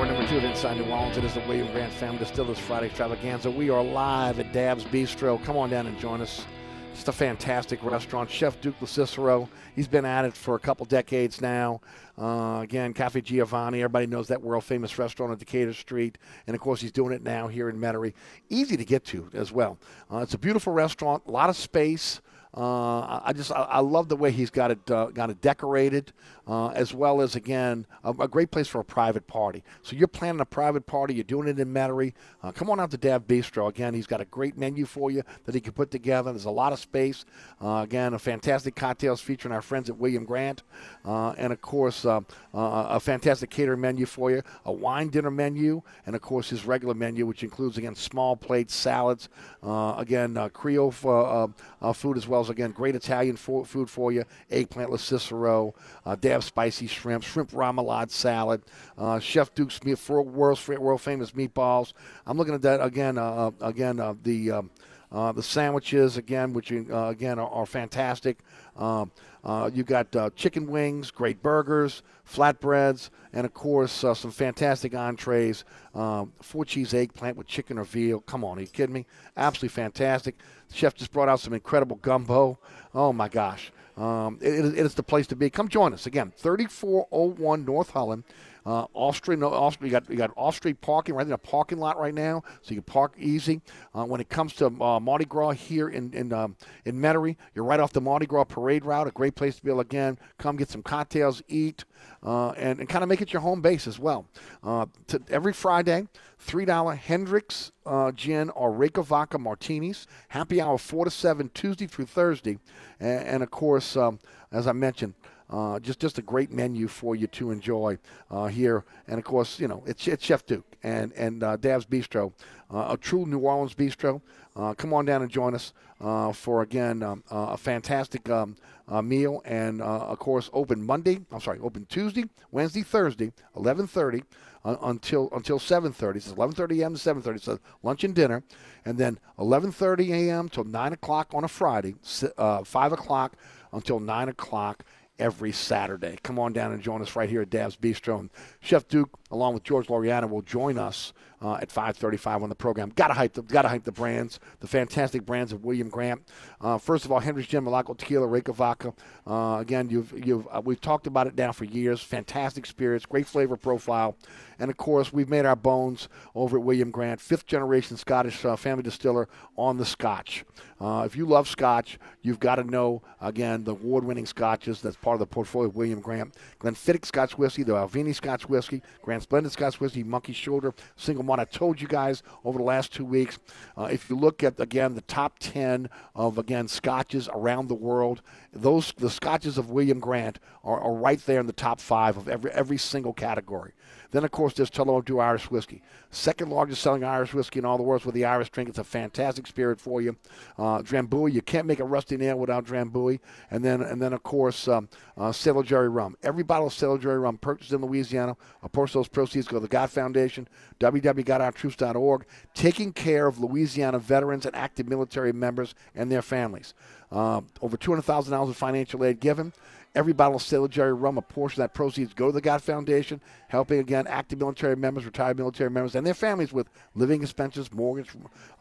[0.00, 1.18] Hour number two of Inside New Orleans.
[1.18, 3.50] It is the William Grant Family Distillers Friday Extravaganza.
[3.50, 5.44] We are live at Dab's Bistro.
[5.44, 6.46] Come on down and join us.
[6.94, 8.30] It's a fantastic restaurant.
[8.30, 9.46] Chef Duke LoCicero,
[9.76, 11.82] he's been at it for a couple decades now.
[12.16, 16.16] Uh, again, Cafe Giovanni, everybody knows that world famous restaurant on Decatur Street.
[16.46, 18.14] And of course, he's doing it now here in Metairie.
[18.48, 19.76] Easy to get to as well.
[20.10, 22.22] Uh, it's a beautiful restaurant, a lot of space.
[22.52, 26.12] Uh, I just I, I love the way he's got it uh, got it decorated,
[26.48, 29.62] uh, as well as again a, a great place for a private party.
[29.82, 32.12] So you're planning a private party, you're doing it in Metairie.
[32.42, 33.68] Uh, come on out to Dab Bistro.
[33.68, 36.32] Again, he's got a great menu for you that he can put together.
[36.32, 37.24] There's a lot of space.
[37.62, 40.64] Uh, again, a fantastic cocktails featuring our friends at William Grant,
[41.04, 46.16] uh, and of course a fantastic catering menu for you, a wine dinner menu, and
[46.16, 49.28] of course his regular menu, which includes again small plates, salads,
[49.62, 55.74] again Creole f- food as well again great Italian fo- food for you, eggplant Cicero,
[56.06, 58.62] uh, spicy shrimp, shrimp remoulade salad,
[58.96, 61.92] uh, Chef Duke's meat for world's world famous meatballs.
[62.26, 63.18] I'm looking at that again.
[63.18, 64.70] Uh, uh, again, uh, the um,
[65.12, 68.38] uh, the sandwiches again, which again are, are fantastic.
[68.76, 69.10] Um,
[69.44, 74.94] uh, you got uh, chicken wings, great burgers, flatbreads, and of course uh, some fantastic
[74.94, 75.64] entrees.
[75.94, 78.20] Um, four cheese eggplant with chicken or veal.
[78.20, 79.06] Come on, are you kidding me?
[79.36, 80.36] Absolutely fantastic.
[80.68, 82.58] The chef just brought out some incredible gumbo.
[82.94, 83.72] Oh my gosh.
[83.96, 85.50] Um, it, it is the place to be.
[85.50, 88.24] Come join us again, 3401 North Holland.
[88.66, 89.78] Uh, off street, no, off.
[89.80, 92.70] You got you got off street parking right in a parking lot right now, so
[92.74, 93.60] you can park easy.
[93.94, 97.64] Uh, when it comes to uh, Mardi Gras here in in um, in Metairie, you're
[97.64, 99.06] right off the Mardi Gras parade route.
[99.06, 101.84] A great place to be able again come get some cocktails, eat,
[102.22, 104.26] uh, and and kind of make it your home base as well.
[104.62, 106.06] Uh, to, every Friday,
[106.38, 110.06] three dollar Hendrick's uh, gin or Reyka vodka martinis.
[110.28, 112.58] Happy hour four to seven Tuesday through Thursday,
[112.98, 114.18] and, and of course, um,
[114.52, 115.14] as I mentioned.
[115.50, 117.98] Uh, just just a great menu for you to enjoy
[118.30, 121.86] uh, here, and of course, you know it's, it's Chef Duke and and uh, Dab's
[121.86, 122.32] Bistro,
[122.70, 124.20] uh, a true New Orleans bistro.
[124.54, 128.56] Uh, come on down and join us uh, for again um, a fantastic um,
[129.02, 131.20] meal, and of course open Monday.
[131.32, 134.22] I'm sorry, open Tuesday, Wednesday, Thursday, 11:30
[134.64, 136.16] uh, until until 7:30.
[136.16, 136.94] It's 11:30 a.m.
[136.94, 137.40] to 7:30.
[137.40, 138.42] So lunch and dinner,
[138.84, 140.48] and then 11:30 a.m.
[140.48, 141.96] till 9 o'clock on a Friday,
[142.36, 143.36] uh, 5 o'clock
[143.72, 144.84] until 9 o'clock
[145.20, 146.18] every Saturday.
[146.22, 148.18] Come on down and join us right here at Dab's Bistro.
[148.18, 151.12] And Chef Duke, along with George Loriana, will join us
[151.42, 152.90] uh, at 5:35 on the program.
[152.94, 156.22] Got to hype the got to hype the brands, the fantastic brands of William Grant.
[156.60, 158.92] Uh, first of all, Hendrick's Gin, Milagro Tequila, Reyka Vodka.
[159.26, 162.02] Uh, again, you've you've uh, we've talked about it now for years.
[162.02, 164.16] Fantastic spirits, great flavor profile,
[164.58, 168.56] and of course we've made our bones over at William Grant, fifth generation Scottish uh,
[168.56, 170.44] family distiller on the Scotch.
[170.80, 174.80] Uh, if you love Scotch, you've got to know again the award-winning Scotches.
[174.80, 176.34] That's part of the portfolio of William Grant.
[176.58, 181.40] Glenfiddich Scotch whiskey, the Balvenie Scotch whiskey, Grand Splendid Scotch whiskey, Monkey Shoulder, single malt.
[181.40, 183.38] I told you guys over the last two weeks.
[183.76, 188.22] Uh, if you look at again the top ten of again Scotches around the world,
[188.52, 192.28] those the Scotches of William Grant are, are right there in the top five of
[192.28, 193.72] every every single category.
[194.10, 195.82] Then, of course, there's Tullamore Dew Irish Whiskey.
[196.10, 198.68] Second largest selling Irish whiskey in all the world with the Irish drink.
[198.68, 200.16] It's a fantastic spirit for you.
[200.58, 203.20] Uh, Drambuie, you can't make a rusty nail without Drambuie.
[203.50, 206.16] And then, and then of course, um, uh, Sailor Jerry rum.
[206.22, 209.68] Every bottle of Sailor Jerry rum purchased in Louisiana, of those proceeds go to the
[209.68, 210.48] GOT Foundation,
[210.80, 216.74] www.gotourtroops.org, taking care of Louisiana veterans and active military members and their families.
[217.12, 219.52] Uh, over $200,000 of financial aid given.
[219.92, 222.62] Every bottle of Sailor Jerry rum, a portion of that proceeds go to the GOT
[222.62, 227.72] Foundation, helping again active military members, retired military members, and their families with living expenses,
[227.72, 228.10] mortgage,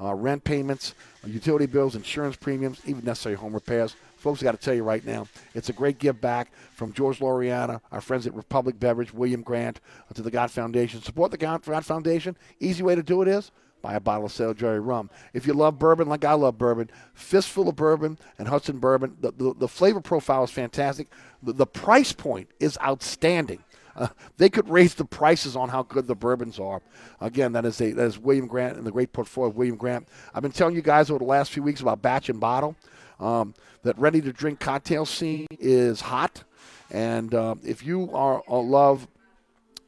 [0.01, 3.95] uh, rent payments, utility bills, insurance premiums, even necessary home repairs.
[4.17, 7.19] Folks, I got to tell you right now, it's a great give back from George
[7.19, 11.01] Loriana, our friends at Republic Beverage, William Grant, uh, to the GOT Foundation.
[11.01, 12.35] Support the GOT GOT Foundation.
[12.59, 13.51] Easy way to do it is
[13.81, 15.09] buy a bottle of Sailor Jerry rum.
[15.33, 19.31] If you love bourbon like I love bourbon, fistful of bourbon and Hudson bourbon, the,
[19.31, 21.07] the, the flavor profile is fantastic.
[21.41, 23.63] The, the price point is outstanding.
[23.95, 24.07] Uh,
[24.37, 26.81] they could raise the prices on how good the bourbons are.
[27.19, 30.07] Again, that is a that is William Grant and the great portfolio of William Grant.
[30.33, 32.75] I've been telling you guys over the last few weeks about batch and bottle.
[33.19, 33.53] Um,
[33.83, 36.43] that ready to drink cocktail scene is hot,
[36.89, 39.07] and uh, if you are uh, love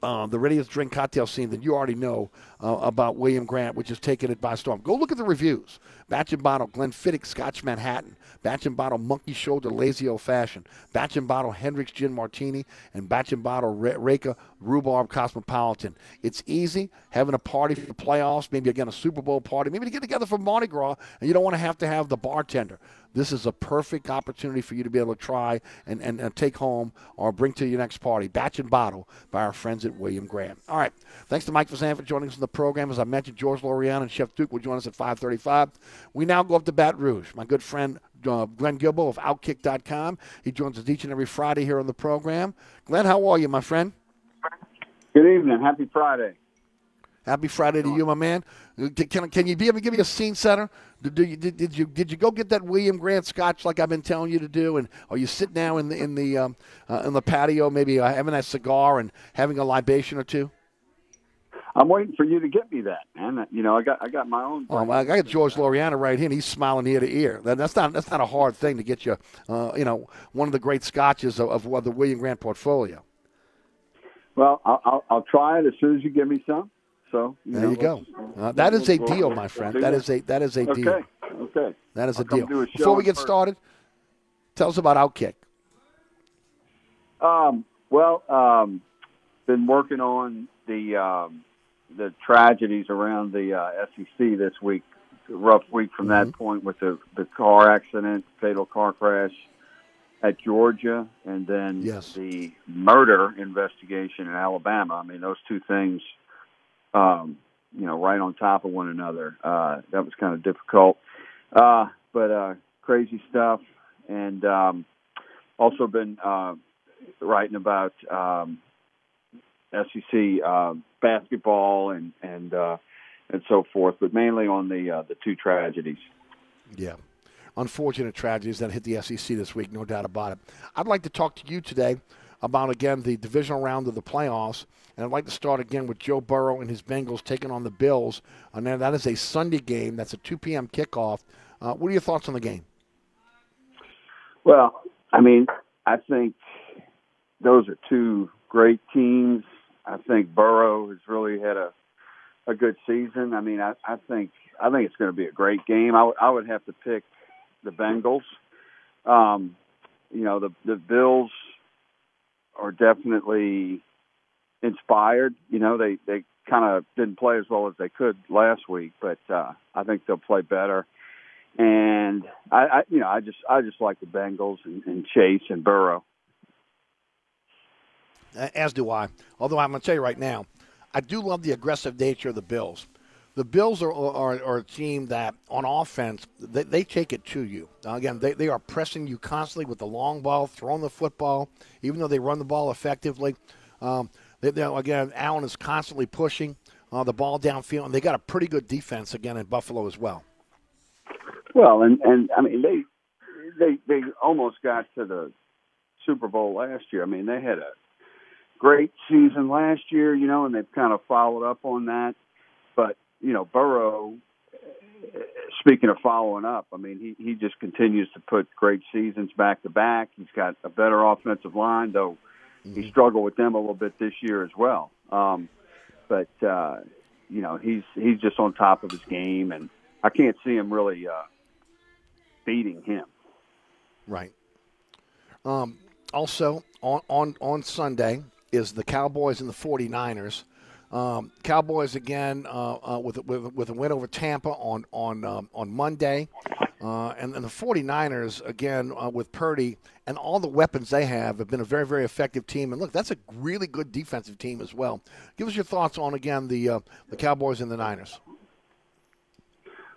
[0.04, 2.32] uh, the ready to drink cocktail scene, then you already know
[2.64, 4.82] uh, about William Grant, which has taken it by storm.
[4.82, 5.80] Go look at the reviews.
[6.10, 11.17] Batch and Bottle Glenfiddich Scotch Manhattan, Batch and Bottle Monkey Shoulder Lazy Old Fashioned, Batch
[11.17, 15.95] and Bottle Hendrick's Gin Martini, and Batch and Bottle Re- Reyka Rhubarb Cosmopolitan.
[16.23, 19.85] It's easy having a party for the playoffs, maybe again a Super Bowl party, maybe
[19.85, 22.17] to get together for Mardi Gras, and you don't want to have to have the
[22.17, 22.79] bartender.
[23.13, 26.33] This is a perfect opportunity for you to be able to try and, and, and
[26.35, 28.27] take home or bring to your next party.
[28.29, 30.57] Batch and Bottle by our friends at William Graham.
[30.69, 30.93] All right.
[31.27, 32.89] Thanks to Mike Fazan for joining us on the program.
[32.89, 35.71] As I mentioned, George Loriano and Chef Duke will join us at 535.
[36.13, 37.33] We now go up to Baton Rouge.
[37.35, 40.17] My good friend uh, Glenn Guilbeau of Outkick.com.
[40.43, 42.53] He joins us each and every Friday here on the program.
[42.86, 43.93] Glenn, how are you, my friend?
[45.13, 45.61] Good evening.
[45.61, 46.36] Happy Friday.
[47.24, 48.43] Happy Friday to you, my man.
[48.82, 50.69] Uh, Can, can you be able to give me a scene setter?
[51.03, 53.80] Did, did, you, did, did you did you go get that William Grant Scotch like
[53.80, 54.78] I've been telling you to do?
[54.78, 56.55] And are you sitting now in the in the um,
[56.89, 60.49] uh, in the patio, maybe uh, having that cigar and having a libation or two?
[61.76, 63.45] I'm waiting for you to get me that, man.
[63.51, 64.67] You know, I got I got my own.
[64.69, 67.39] Oh, I got George Loriano right here, and he's smiling ear to ear.
[67.43, 69.17] That, that's not that's not a hard thing to get you.
[69.47, 73.03] Uh, you know, one of the great scotches of, of the William Grant portfolio.
[74.36, 76.72] Well, I'll, I'll, I'll try it as soon as you give me some.
[77.11, 78.05] So you There know, you go.
[78.38, 79.82] Uh, that is a deal, my friend.
[79.82, 80.82] That is a that is a okay.
[80.82, 81.01] deal.
[81.41, 81.76] Okay.
[81.93, 82.45] That is a deal.
[82.45, 83.28] a Before we get person.
[83.28, 83.57] started,
[84.55, 85.34] tell us about Outkick.
[87.19, 88.82] Um, well, um,
[89.45, 91.43] been working on the um,
[91.97, 94.83] the tragedies around the uh, SEC this week.
[95.29, 99.31] Rough week from that point with the the car accident, fatal car crash
[100.23, 102.13] at Georgia, and then Yes.
[102.13, 104.95] the murder investigation in Alabama.
[104.95, 106.01] I mean, those two things,
[106.93, 107.37] um,
[107.71, 109.37] you know, right on top of one another.
[109.43, 110.97] Uh, that was kind of difficult,
[111.53, 113.61] uh, but uh, crazy stuff.
[114.09, 114.85] And um,
[115.57, 116.55] also been uh,
[117.21, 118.59] writing about um,
[119.72, 122.78] SEC uh, basketball and and uh,
[123.30, 125.97] and so forth, but mainly on the uh, the two tragedies.
[126.76, 126.95] Yeah.
[127.57, 130.39] Unfortunate tragedies that hit the SEC this week, no doubt about it.
[130.76, 131.97] I'd like to talk to you today
[132.41, 134.65] about, again, the divisional round of the playoffs.
[134.95, 137.72] And I'd like to start again with Joe Burrow and his Bengals taking on the
[137.72, 138.22] Bills.
[138.53, 139.95] And then that is a Sunday game.
[139.95, 140.67] That's a 2 p.m.
[140.67, 141.19] kickoff.
[141.61, 142.65] Uh, what are your thoughts on the game?
[144.43, 144.82] Well,
[145.13, 145.47] I mean,
[145.86, 146.36] I think
[147.41, 149.43] those are two great teams.
[149.86, 151.71] I think Burrow has really had a
[152.47, 153.34] a good season.
[153.34, 155.95] I mean, I, I think I think it's going to be a great game.
[155.95, 157.03] I would- I would have to pick
[157.63, 158.23] the Bengals.
[159.05, 159.55] Um,
[160.11, 161.32] you know, the the Bills
[162.55, 163.82] are definitely
[164.61, 165.34] inspired.
[165.49, 168.93] You know, they they kind of didn't play as well as they could last week,
[169.01, 170.86] but uh, I think they'll play better.
[171.57, 175.43] And I, I, you know, I just I just like the Bengals and, and Chase
[175.49, 176.03] and Burrow.
[178.36, 179.07] A- As do I.
[179.39, 180.45] Although I'm going to tell you right now,
[180.93, 182.88] I do love the aggressive nature of the Bills.
[183.36, 187.41] The Bills are, are, are a team that, on offense, they, they take it to
[187.41, 187.69] you.
[187.86, 191.49] Now, again, they, they are pressing you constantly with the long ball, throwing the football,
[191.82, 193.36] even though they run the ball effectively.
[193.82, 194.09] Um,
[194.41, 196.57] they, they, again, Allen is constantly pushing
[196.91, 199.97] uh, the ball downfield, and they got a pretty good defense, again, in Buffalo as
[199.97, 200.23] well.
[201.53, 202.84] Well, and and I mean they
[203.59, 205.32] they they almost got to the
[206.05, 207.03] Super Bowl last year.
[207.03, 207.71] I mean they had a
[208.62, 212.14] great season last year, you know, and they've kind of followed up on that.
[212.76, 214.16] But you know, Burrow.
[215.59, 219.62] Speaking of following up, I mean he he just continues to put great seasons back
[219.64, 220.09] to back.
[220.16, 222.18] He's got a better offensive line, though
[222.64, 224.91] he struggled with them a little bit this year as well.
[225.12, 225.49] Um,
[226.07, 226.78] but uh,
[227.30, 229.70] you know he's he's just on top of his game, and
[230.03, 231.24] I can't see him really uh,
[232.45, 233.05] beating him.
[234.07, 234.32] Right.
[235.43, 235.78] Um,
[236.14, 238.22] also, on, on, on Sunday
[238.52, 240.43] is the Cowboys and the 49ers.
[240.91, 245.49] Um, Cowboys again uh, uh, with, with with a win over Tampa on on um,
[245.54, 246.28] on Monday,
[246.82, 251.39] uh, and then the 49ers again uh, with Purdy and all the weapons they have
[251.39, 252.74] have been a very very effective team.
[252.74, 255.02] And look, that's a really good defensive team as well.
[255.38, 256.80] Give us your thoughts on again the uh,
[257.10, 258.20] the Cowboys and the Niners.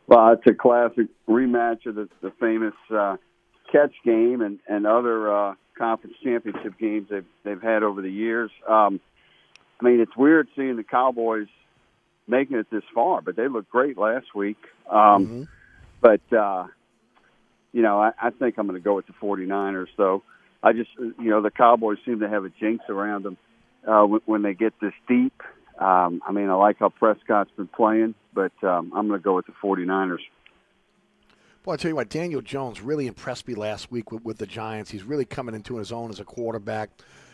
[0.06, 3.16] Well, it's a classic rematch of the, the famous uh,
[3.72, 8.50] catch game and and other conference championship games they've they've had over the years.
[8.68, 9.00] Um,
[9.80, 11.48] I mean, it's weird seeing the Cowboys
[12.26, 14.58] making it this far, but they looked great last week.
[14.90, 15.48] Um,
[16.00, 16.66] But uh,
[17.72, 19.88] you know, I, I think I'm going to go with the 49ers.
[19.96, 20.22] Though
[20.62, 23.36] I just you know the Cowboys seem to have a jinx around them
[23.86, 25.42] uh, when, when they get this deep.
[25.78, 29.34] Um, I mean, I like how Prescott's been playing, but um, I'm going to go
[29.34, 30.18] with the 49ers.
[31.64, 34.44] Boy, I tell you what, Daniel Jones really impressed me last week with, with the
[34.44, 34.90] Giants.
[34.90, 36.90] He's really coming into his own as a quarterback.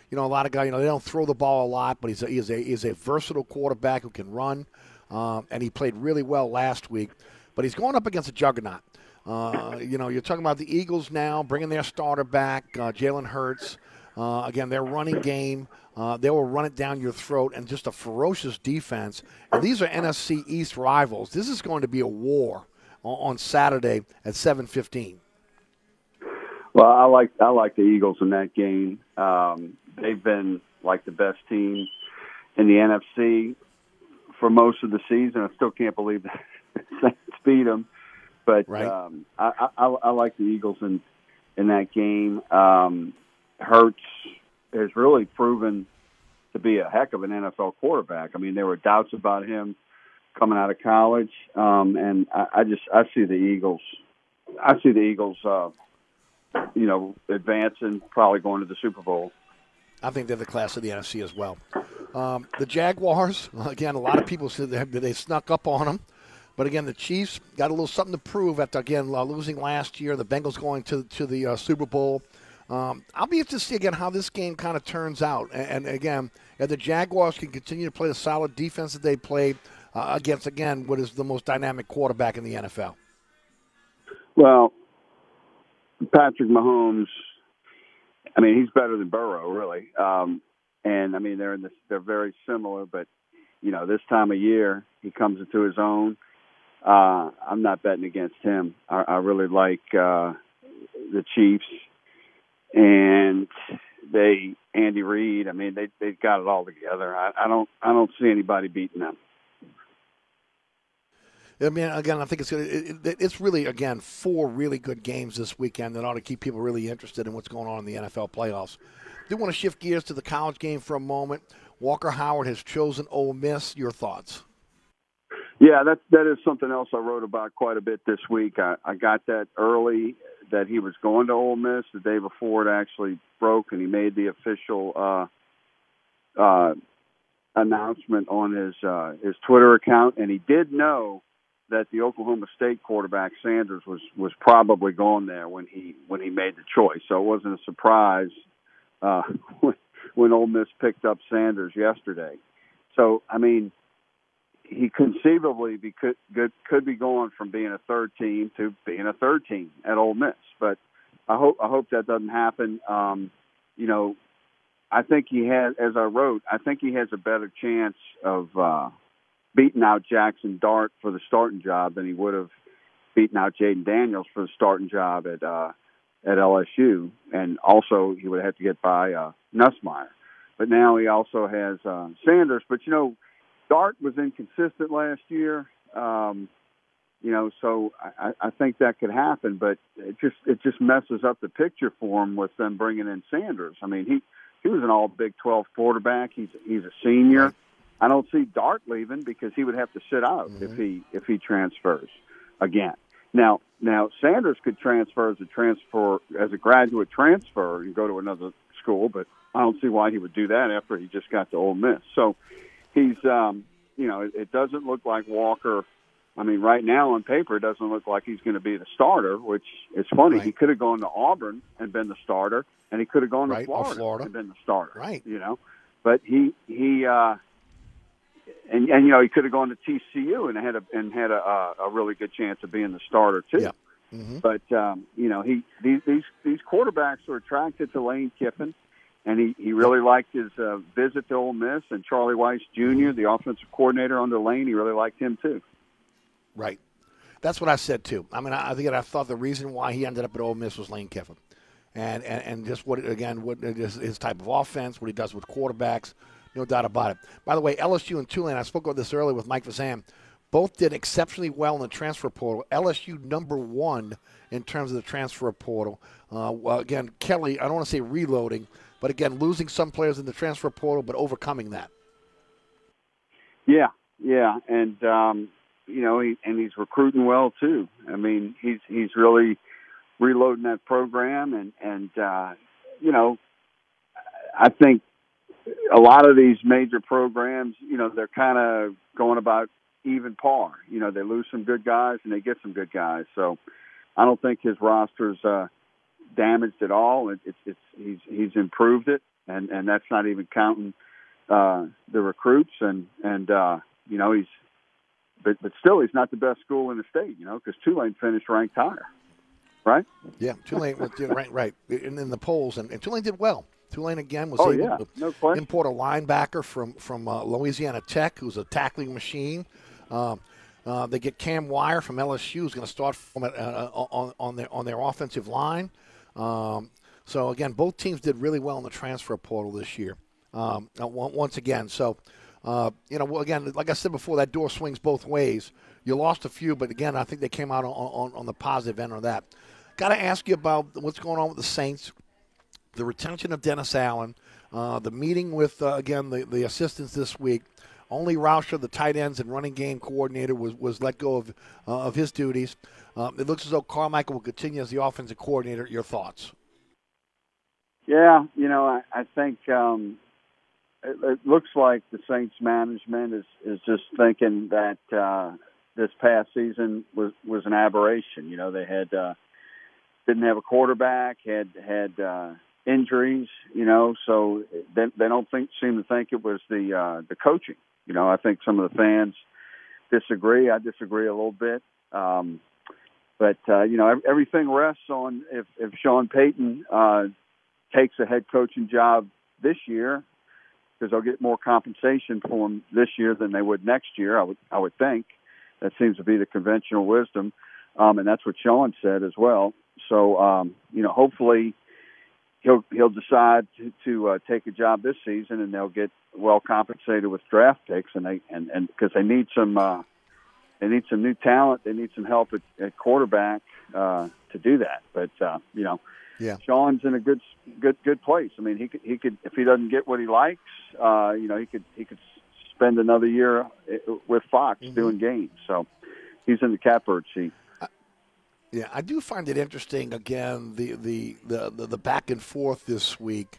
[0.09, 2.01] You know, a lot of guys, you know, they don't throw the ball a lot,
[2.01, 4.66] but he's a, he's a, he's a versatile quarterback who can run,
[5.11, 7.11] um, and he played really well last week.
[7.57, 8.82] but he's going up against a juggernaut.
[9.27, 13.27] Uh, you know, you're talking about the Eagles now bringing their starter back, uh, Jalen
[13.27, 13.78] Hurts.
[14.16, 15.66] Uh, again, their running game,
[15.97, 19.24] uh, they will run it down your throat, and just a ferocious defense.
[19.52, 21.31] And these are NFC East rivals.
[21.31, 22.66] This is going to be a war
[23.03, 25.17] on, on Saturday at 7:15.
[26.73, 29.01] Well, I like I like the Eagles in that game.
[29.17, 31.89] Um, they've been like the best team
[32.57, 33.57] in the NFC
[34.39, 35.43] for most of the season.
[35.43, 36.41] I still can't believe that
[37.03, 37.87] Saints beat them,
[38.47, 38.87] but Right.
[38.87, 41.01] um, I, I, I like the Eagles in
[41.57, 42.41] in that game.
[42.51, 43.15] Um,
[43.59, 43.99] Hurts
[44.73, 45.87] has really proven
[46.53, 48.31] to be a heck of an NFL quarterback.
[48.35, 49.77] I mean, there were doubts about him
[50.39, 53.81] coming out of college, um, and I, I just I see the Eagles.
[54.62, 55.36] I see the Eagles.
[55.44, 55.70] Uh,
[56.74, 59.32] you know, advancing, probably going to the Super Bowl.
[60.02, 61.59] I think they're the class of the NFC as well.
[62.15, 66.01] Um, the Jaguars, again, a lot of people said they, they snuck up on them.
[66.57, 70.01] But again, the Chiefs got a little something to prove after, again, uh, losing last
[70.01, 70.16] year.
[70.16, 72.23] The Bengals going to, to the uh, Super Bowl.
[72.69, 75.51] Um, I'll be interested to see, again, how this game kind of turns out.
[75.52, 79.16] And, and again, if the Jaguars can continue to play the solid defense that they
[79.16, 79.57] played
[79.95, 82.95] uh, against, again, what is the most dynamic quarterback in the NFL.
[84.37, 84.73] Well,
[86.15, 87.07] Patrick Mahomes.
[88.37, 89.89] I mean, he's better than Burrow, really.
[89.99, 90.41] Um,
[90.85, 93.07] and I mean, they're in this, they're very similar, but
[93.61, 96.17] you know, this time of year he comes into his own.
[96.85, 98.75] Uh, I'm not betting against him.
[98.89, 100.33] I, I really like uh,
[101.12, 101.65] the Chiefs,
[102.73, 103.49] and
[104.11, 105.49] they Andy Reid.
[105.49, 107.15] I mean, they they've got it all together.
[107.15, 109.19] I, I don't I don't see anybody beating them.
[111.61, 115.37] I mean, again, I think it's it, it, it's really again four really good games
[115.37, 117.95] this weekend that ought to keep people really interested in what's going on in the
[117.95, 118.78] NFL playoffs.
[119.28, 121.43] Do want to shift gears to the college game for a moment.
[121.78, 123.77] Walker Howard has chosen Ole Miss.
[123.77, 124.43] Your thoughts?
[125.59, 128.59] Yeah, that that is something else I wrote about quite a bit this week.
[128.59, 130.16] I, I got that early
[130.51, 133.87] that he was going to Ole Miss the day before it actually broke, and he
[133.87, 136.74] made the official uh, uh,
[137.55, 141.23] announcement on his uh, his Twitter account, and he did know
[141.71, 146.31] that the Oklahoma State quarterback Sanders was was probably going there when he when he
[146.31, 147.01] made the choice.
[147.09, 148.31] So it wasn't a surprise
[149.03, 149.23] uh,
[149.61, 149.75] when,
[150.15, 152.37] when Ole Miss picked up Sanders yesterday.
[152.97, 153.73] So I mean,
[154.65, 159.07] he conceivably be, could, could could be going from being a third team to being
[159.07, 160.35] a third team at Ole Miss.
[160.59, 160.79] But
[161.29, 162.81] I hope I hope that doesn't happen.
[162.89, 163.31] Um,
[163.77, 164.17] you know,
[164.91, 168.49] I think he has, as I wrote, I think he has a better chance of
[168.57, 168.91] uh,
[169.55, 172.51] beating out Jackson Dart for the starting job than he would have
[173.15, 175.73] beaten out Jayden Daniels for the starting job at uh,
[176.25, 180.09] at LSU, and also he would have to get by uh, Nussmeier.
[180.59, 182.63] But now he also has uh, Sanders.
[182.69, 183.17] But you know,
[183.69, 185.67] Dart was inconsistent last year.
[185.95, 186.49] Um,
[187.23, 191.25] you know, so I, I think that could happen, but it just it just messes
[191.25, 193.77] up the picture for him with them bringing in Sanders.
[193.83, 194.23] I mean, he
[194.63, 196.31] he was an All Big Twelve quarterback.
[196.35, 197.55] He's he's a senior.
[198.01, 201.25] I don't see Dart leaving because he would have to sit out if he if
[201.27, 202.09] he transfers
[202.61, 202.95] again.
[203.33, 208.19] Now now Sanders could transfer as a transfer as a graduate transfer and go to
[208.19, 208.53] another
[208.83, 211.57] school, but I don't see why he would do that after he just got to
[211.57, 212.01] Ole Miss.
[212.15, 212.37] So
[212.95, 213.65] he's um
[213.97, 215.85] you know it, it doesn't look like Walker.
[216.37, 218.87] I mean, right now on paper, it doesn't look like he's going to be the
[218.95, 219.65] starter, which
[219.95, 220.39] is funny.
[220.39, 223.49] He could have gone to Auburn and been the starter, and he could have gone
[223.49, 224.25] to Right, or Florida, Florida.
[224.25, 224.93] and been the starter.
[224.99, 225.23] Right.
[225.27, 225.59] You know,
[226.03, 227.35] but he he uh,
[228.71, 231.31] and and you know he could have gone to TCU and had a and had
[231.31, 233.63] a a really good chance of being the starter too.
[233.63, 233.71] Yeah.
[234.13, 234.39] Mm-hmm.
[234.39, 238.75] But um, you know he these these these quarterbacks are attracted to Lane Kiffin,
[239.25, 243.13] and he he really liked his uh, visit to Ole Miss and Charlie Weis Jr.,
[243.13, 244.67] the offensive coordinator under Lane.
[244.67, 245.63] He really liked him too.
[246.57, 246.81] Right.
[247.41, 248.27] That's what I said too.
[248.33, 250.55] I mean, I I think I thought the reason why he ended up at Ole
[250.55, 251.37] Miss was Lane Kiffin,
[251.95, 255.35] and and, and just what again what his, his type of offense, what he does
[255.35, 256.15] with quarterbacks,
[256.55, 257.17] no doubt about it.
[257.45, 258.57] By the way, LSU and Tulane.
[258.57, 260.03] I spoke about this earlier with Mike Fazan.
[260.51, 262.65] Both did exceptionally well in the transfer portal.
[262.73, 264.17] LSU number one
[264.51, 266.01] in terms of the transfer portal.
[266.33, 267.59] Uh, again, Kelly.
[267.61, 268.67] I don't want to say reloading,
[269.01, 271.91] but again, losing some players in the transfer portal, but overcoming that.
[273.67, 275.49] Yeah, yeah, and um,
[275.87, 277.89] you know, he, and he's recruiting well too.
[278.09, 279.57] I mean, he's he's really
[280.19, 282.55] reloading that program, and and uh,
[283.01, 283.39] you know,
[284.59, 285.03] I think
[285.93, 289.69] a lot of these major programs, you know, they're kind of going about
[290.05, 290.73] even par.
[290.89, 293.25] You know, they lose some good guys and they get some good guys.
[293.35, 293.59] So
[294.17, 295.69] I don't think his roster's uh,
[296.37, 297.31] damaged at all.
[297.31, 300.95] It, it's it's he's he's improved it, and and that's not even counting
[301.49, 303.79] uh, the recruits and and uh,
[304.09, 304.47] you know he's
[305.43, 307.37] but but still, he's not the best school in the state.
[307.39, 309.07] You know, because Tulane finished ranked higher,
[309.85, 310.05] right?
[310.39, 313.65] Yeah, Tulane was right, right, in, in the polls, and, and Tulane did well.
[313.91, 318.01] Tulane again was Oh, able yeah, to no import a linebacker from from uh, Louisiana
[318.07, 319.67] Tech, who's a tackling machine.
[320.11, 320.41] Um,
[320.87, 324.33] uh, they get Cam Wire from LSU, who's going to start from it, uh, on
[324.39, 325.91] on their on their offensive line.
[326.37, 326.91] Um,
[327.25, 330.17] so again, both teams did really well in the transfer portal this year.
[330.53, 332.17] Um, uh, once again, so
[332.65, 335.73] uh, you know, again, like I said before, that door swings both ways.
[336.05, 338.55] You lost a few, but again, I think they came out on, on, on the
[338.55, 339.45] positive end of that.
[339.97, 342.11] Got to ask you about what's going on with the Saints
[342.95, 344.35] the retention of Dennis Allen,
[344.73, 347.62] uh, the meeting with uh, again the, the assistants this week.
[348.11, 351.55] Only Roushar, the tight ends and running game coordinator, was, was let go of
[351.87, 352.77] uh, of his duties.
[353.17, 355.87] Um, it looks as though Carmichael will continue as the offensive coordinator.
[355.89, 356.53] Your thoughts?
[358.07, 360.19] Yeah, you know, I, I think um,
[361.05, 365.53] it, it looks like the Saints management is is just thinking that uh,
[365.95, 368.49] this past season was was an aberration.
[368.49, 369.35] You know, they had uh,
[370.27, 372.55] didn't have a quarterback, had had uh,
[372.86, 373.48] injuries.
[373.74, 377.36] You know, so they, they don't think seem to think it was the uh, the
[377.36, 377.77] coaching.
[378.07, 379.35] You know, I think some of the fans
[380.11, 380.70] disagree.
[380.70, 381.82] I disagree a little bit.
[382.12, 382.61] Um,
[383.39, 387.24] but uh, you know, everything rests on if if Sean Payton uh,
[387.94, 389.28] takes a head coaching job
[389.62, 390.23] this year
[390.98, 394.39] because they'll get more compensation for him this year than they would next year.
[394.39, 395.27] I would I would think
[395.81, 397.52] that seems to be the conventional wisdom,
[397.97, 399.73] um, and that's what Sean said as well.
[400.11, 401.74] So um, you know, hopefully
[402.61, 406.61] he'll he'll decide to, to uh, take a job this season, and they'll get well
[406.61, 409.77] compensated with draft picks, and they and and because they need some.
[409.78, 410.03] Uh,
[410.81, 411.82] they need some new talent.
[411.85, 413.61] They need some help at, at quarterback
[413.95, 415.03] uh, to do that.
[415.12, 416.01] But uh, you know,
[416.41, 416.57] Yeah.
[416.65, 417.41] Sean's in a good,
[417.78, 418.51] good, good place.
[418.59, 420.62] I mean, he could, he could, if he doesn't get what he likes,
[420.99, 422.19] uh, you know, he could, he could
[422.74, 425.51] spend another year uh, with Fox doing games.
[425.66, 425.87] So
[426.47, 427.53] he's in the catbird seat.
[428.73, 430.13] Yeah, I do find it interesting.
[430.13, 433.59] Again, the the the, the, the back and forth this week.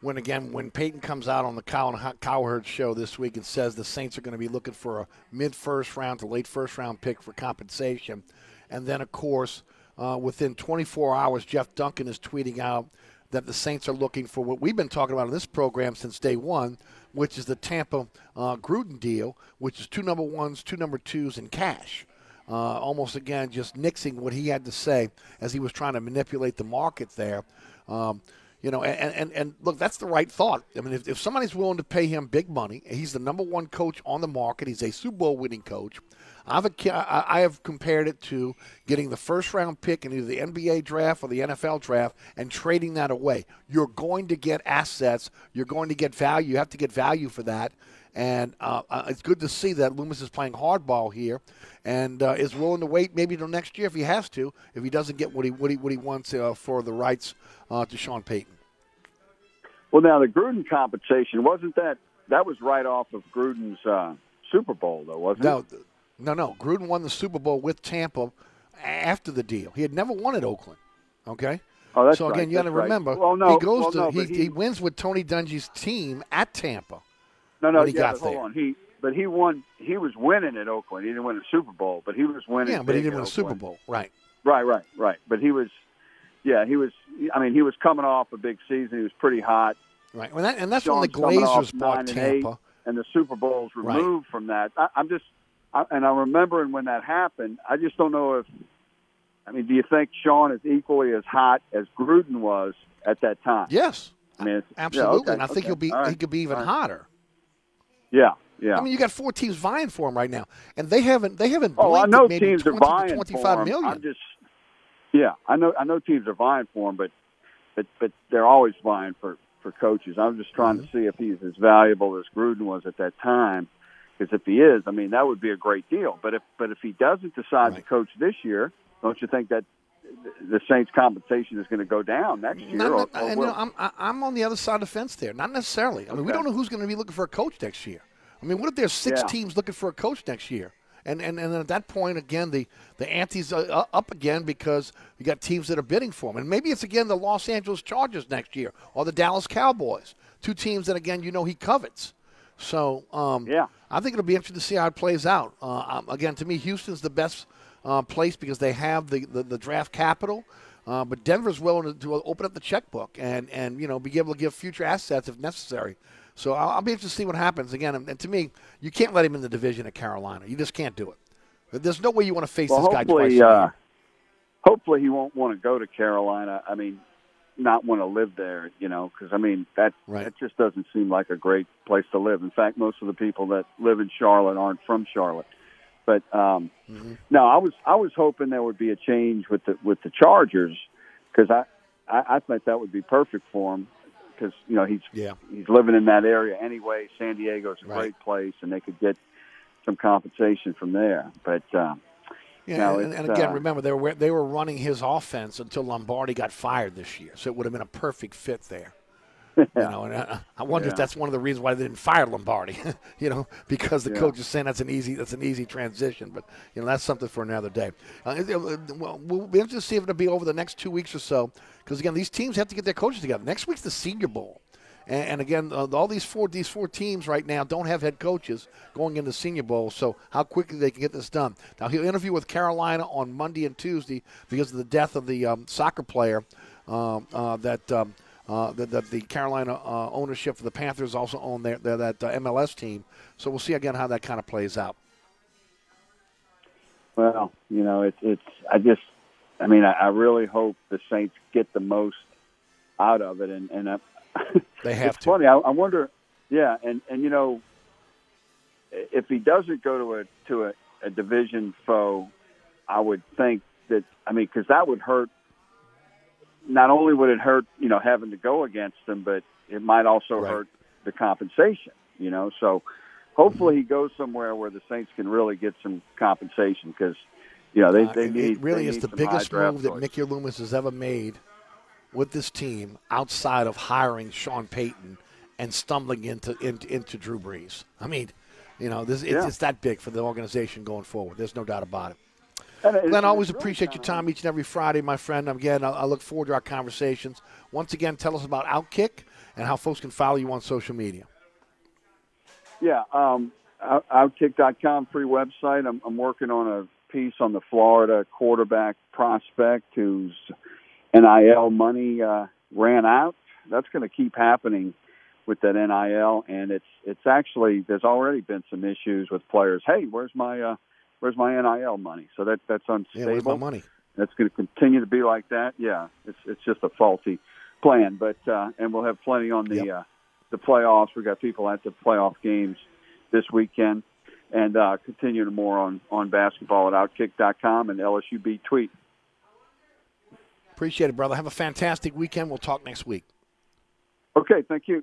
[0.00, 3.74] When again, when Payton comes out on the Cow Cowherd show this week and says
[3.74, 6.78] the Saints are going to be looking for a mid first round to late first
[6.78, 8.22] round pick for compensation,
[8.70, 9.62] and then of course
[9.98, 12.88] uh, within 24 hours, Jeff Duncan is tweeting out
[13.30, 16.18] that the Saints are looking for what we've been talking about in this program since
[16.18, 16.78] day one,
[17.12, 18.06] which is the Tampa
[18.36, 22.06] uh, Gruden deal, which is two number ones, two number twos, and cash.
[22.48, 25.08] Uh, almost again, just nixing what he had to say
[25.40, 27.42] as he was trying to manipulate the market there.
[27.88, 28.20] Um,
[28.62, 30.64] you know, and, and, and look, that's the right thought.
[30.76, 33.66] I mean, if, if somebody's willing to pay him big money, he's the number one
[33.66, 34.66] coach on the market.
[34.66, 35.98] He's a Super Bowl winning coach.
[36.48, 38.54] I've I have compared it to
[38.86, 42.50] getting the first round pick in either the NBA draft or the NFL draft and
[42.50, 43.46] trading that away.
[43.68, 45.30] You're going to get assets.
[45.52, 46.50] You're going to get value.
[46.50, 47.72] You have to get value for that.
[48.16, 51.42] And uh, uh, it's good to see that Loomis is playing hardball here,
[51.84, 54.82] and uh, is willing to wait maybe till next year if he has to, if
[54.82, 57.34] he doesn't get what he what he, what he wants uh, for the rights
[57.70, 58.54] uh, to Sean Payton.
[59.92, 61.98] Well, now the Gruden compensation wasn't that
[62.28, 64.14] that was right off of Gruden's uh,
[64.50, 65.66] Super Bowl, though, wasn't No, it?
[66.18, 66.56] no, no.
[66.58, 68.32] Gruden won the Super Bowl with Tampa
[68.82, 69.72] after the deal.
[69.76, 70.78] He had never won at Oakland.
[71.28, 71.60] Okay.
[71.94, 72.82] Oh, that's so again, right, you got to that's right.
[72.84, 75.68] remember, Well, no, he goes well, to no, he, he, he- wins with Tony Dungy's
[75.74, 77.00] team at Tampa.
[77.62, 78.38] No, no, when he yeah, got there.
[78.38, 78.52] on.
[78.52, 79.64] He, but he won.
[79.78, 81.04] He was winning at Oakland.
[81.04, 82.74] He didn't win a Super Bowl, but he was winning.
[82.74, 84.10] Yeah, but he didn't win a Super Bowl, right?
[84.44, 85.18] Right, right, right.
[85.28, 85.68] But he was,
[86.44, 86.90] yeah, he was.
[87.34, 88.98] I mean, he was coming off a big season.
[88.98, 89.76] He was pretty hot.
[90.14, 90.32] Right.
[90.32, 92.58] Well, that, and that's Sean's when the Glazers bought nine and Tampa.
[92.86, 93.96] and the Super Bowl's Right.
[93.96, 94.72] removed from that.
[94.76, 95.24] I, I'm just,
[95.74, 97.58] I, and I'm remembering when that happened.
[97.68, 98.46] I just don't know if.
[99.46, 102.74] I mean, do you think Sean is equally as hot as Gruden was
[103.06, 103.66] at that time?
[103.70, 104.10] Yes,
[104.40, 105.14] I mean, absolutely.
[105.14, 106.66] Yeah, okay, and I think he'll be right, he could be even right.
[106.66, 107.06] hotter.
[108.10, 108.30] Yeah,
[108.60, 108.76] yeah.
[108.78, 110.44] I mean, you got four teams vying for him right now,
[110.76, 113.64] and they haven't they haven't Oh, I know maybe teams 20 are vying for him.
[113.64, 113.84] million.
[113.84, 114.20] I'm just,
[115.12, 117.10] yeah, I know, I know teams are vying for him, but,
[117.74, 120.16] but, but they're always vying for for coaches.
[120.18, 120.86] I'm just trying Mm-hmm.
[120.86, 123.68] to see if he's as valuable as Gruden was at that time.
[124.18, 126.18] Because if he is, I mean, that would be a great deal.
[126.22, 128.72] But if, but if he doesn't decide to coach this year,
[129.02, 129.64] don't you think that
[130.50, 132.76] the Saints' compensation is going to go down next year?
[132.76, 134.86] Not, or, or and, will you know, I'm I'm on the other side of the
[134.86, 135.32] fence there.
[135.32, 136.08] Not necessarily.
[136.08, 138.02] I mean, we don't know who's going to be looking for a coach next year.
[138.42, 139.26] I mean, what if there's six Yeah.
[139.26, 140.72] teams looking for a coach next year?
[141.04, 142.66] And, and and at that point, again, the
[142.96, 146.50] the ante's uh, up again because you got teams that are bidding for him, and
[146.50, 150.86] maybe it's again the Los Angeles Chargers next year or the Dallas Cowboys, two teams
[150.86, 152.12] that again you know he covets.
[152.58, 155.54] So um, yeah, I think it'll be interesting to see how it plays out.
[155.62, 157.46] Uh, um, again, to me, Houston's the best
[157.86, 160.44] uh, place because they have the, the, the draft capital.
[160.86, 164.18] Uh, but Denver's willing to, to open up the checkbook and, and you know be
[164.18, 165.96] able to give future assets if necessary.
[166.34, 167.94] So I'll, I'll be interested to see what happens again.
[167.94, 168.50] And, and to me,
[168.80, 170.44] you can't let him in the division at Carolina.
[170.46, 171.82] You just can't do it.
[171.82, 173.40] There's no way you want to face well, this guy twice.
[173.40, 173.70] uh,
[174.64, 176.62] hopefully he won't want to go to Carolina.
[176.68, 177.00] I mean,
[177.56, 181.08] not want to live there, you know, because I mean that that just doesn't seem
[181.08, 182.42] like a great place to live.
[182.42, 185.46] In fact, most of the people that live in Charlotte aren't from Charlotte.
[186.06, 187.14] But um, Mm-hmm.
[187.30, 190.10] no, I was I was hoping there would be a change with the with the
[190.10, 190.76] Chargers
[191.34, 191.64] because I,
[192.08, 193.88] I I think that would be perfect for him
[194.34, 195.32] because you know he's yeah.
[195.52, 197.08] he's living in that area anyway.
[197.18, 197.96] San Diego's a Right.
[197.96, 199.16] great place, and they could get
[199.84, 201.30] some compensation from there.
[201.44, 202.00] But um,
[202.66, 205.82] Yeah, no, and, and again, uh, remember they were they were running his offense until
[205.82, 208.94] Lombardi got fired this year, so it would have been a perfect fit there.
[209.76, 211.98] You know, and I, I wonder if that's one of the reasons why they didn't
[211.98, 212.78] fire Lombardi.
[213.18, 214.20] you know, because the Yeah.
[214.20, 216.30] coach is saying that's an easy that's an easy transition.
[216.34, 217.92] But you know, that's something for another day.
[218.26, 221.14] Uh, it- well, we'll interested to see if it'll be over the next two weeks
[221.14, 221.50] or so,
[221.84, 223.44] because again, these teams have to get their coaches together.
[223.44, 224.60] Next week's the Senior Bowl.
[225.08, 228.18] And, and again, uh, all these four these four teams right now don't have head
[228.18, 229.90] coaches going into Senior Bowl.
[229.90, 231.54] So how quickly they can get this done?
[231.80, 235.46] Now he'll interview with Carolina on Monday and Tuesday because of the death of the
[235.46, 236.44] um, soccer player
[236.88, 237.90] um, uh, that.
[237.90, 238.14] Um,
[238.48, 242.22] uh, that, that the Carolina uh, ownership for the Panthers also own their, their that
[242.22, 243.04] uh, MLS team.
[243.36, 244.96] So we'll see again how that kind of plays out.
[247.16, 248.42] Well, you know, it's it's.
[248.70, 249.00] I just,
[249.60, 252.16] I mean, I, I really hope the Saints get the most
[253.00, 253.96] out of it, and and I,
[254.82, 255.24] They have it's to.
[255.24, 255.46] funny.
[255.46, 256.10] I, I wonder,
[256.50, 257.62] yeah, and and you know,
[258.92, 260.72] if he doesn't go to a to a,
[261.06, 262.28] a division foe,
[262.88, 265.30] I would think that I mean, because that would hurt.
[266.68, 270.06] Not only would it hurt, you know, having to go against them, but it might
[270.06, 270.68] also hurt
[271.04, 271.92] the compensation.
[272.18, 272.82] You know, so
[273.34, 277.16] hopefully he goes somewhere where the Saints can really get some compensation because,
[277.74, 279.96] you know, they Uh, they need it really they is need the biggest move that.
[279.98, 281.38] Mickey Loomis has ever made
[282.12, 285.18] with this team outside of hiring Sean Payton
[285.58, 287.84] and stumbling into into, into Drew Brees.
[288.00, 288.30] I mean,
[288.78, 289.46] you know, this it's, Yeah.
[289.46, 291.36] it's that big for the organization going forward.
[291.36, 292.16] There's no doubt about it.
[292.82, 295.48] Glenn, always appreciate your time each and every Friday, my friend.
[295.48, 297.42] Again, I, I look forward to our conversations.
[297.72, 299.24] Once again, tell us about Outkick
[299.56, 301.24] and how folks can follow you on social media.
[302.80, 305.86] Yeah, um, Outkick.com, free website.
[305.86, 310.34] I'm, I'm working on a piece on the Florida quarterback prospect whose
[311.14, 313.34] NIL money uh, ran out.
[313.70, 314.94] That's going to keep happening
[315.46, 319.82] with that NIL, and it's it's actually there's already been some issues with players.
[319.86, 320.76] Hey, where's my uh,
[321.20, 322.28] where's my NIL money?
[322.36, 323.26] So that that's unstable.
[323.26, 323.82] Yeah, where's my money?
[324.16, 325.74] That's going to continue to be like that.
[325.78, 327.38] Yeah, it's it's just a faulty
[327.82, 328.16] plan.
[328.18, 330.02] But uh, and we'll have plenty on the uh,
[330.50, 331.08] the playoffs.
[331.14, 332.76] We've got people at the playoff games
[333.32, 334.02] this weekend,
[334.52, 338.90] and uh, continue to more on on basketball at Outkick.com and LSU beat tweet.
[340.72, 341.34] Appreciate it, brother.
[341.34, 342.50] Have a fantastic weekend.
[342.50, 343.24] We'll talk next week.
[344.36, 345.02] Okay, thank you.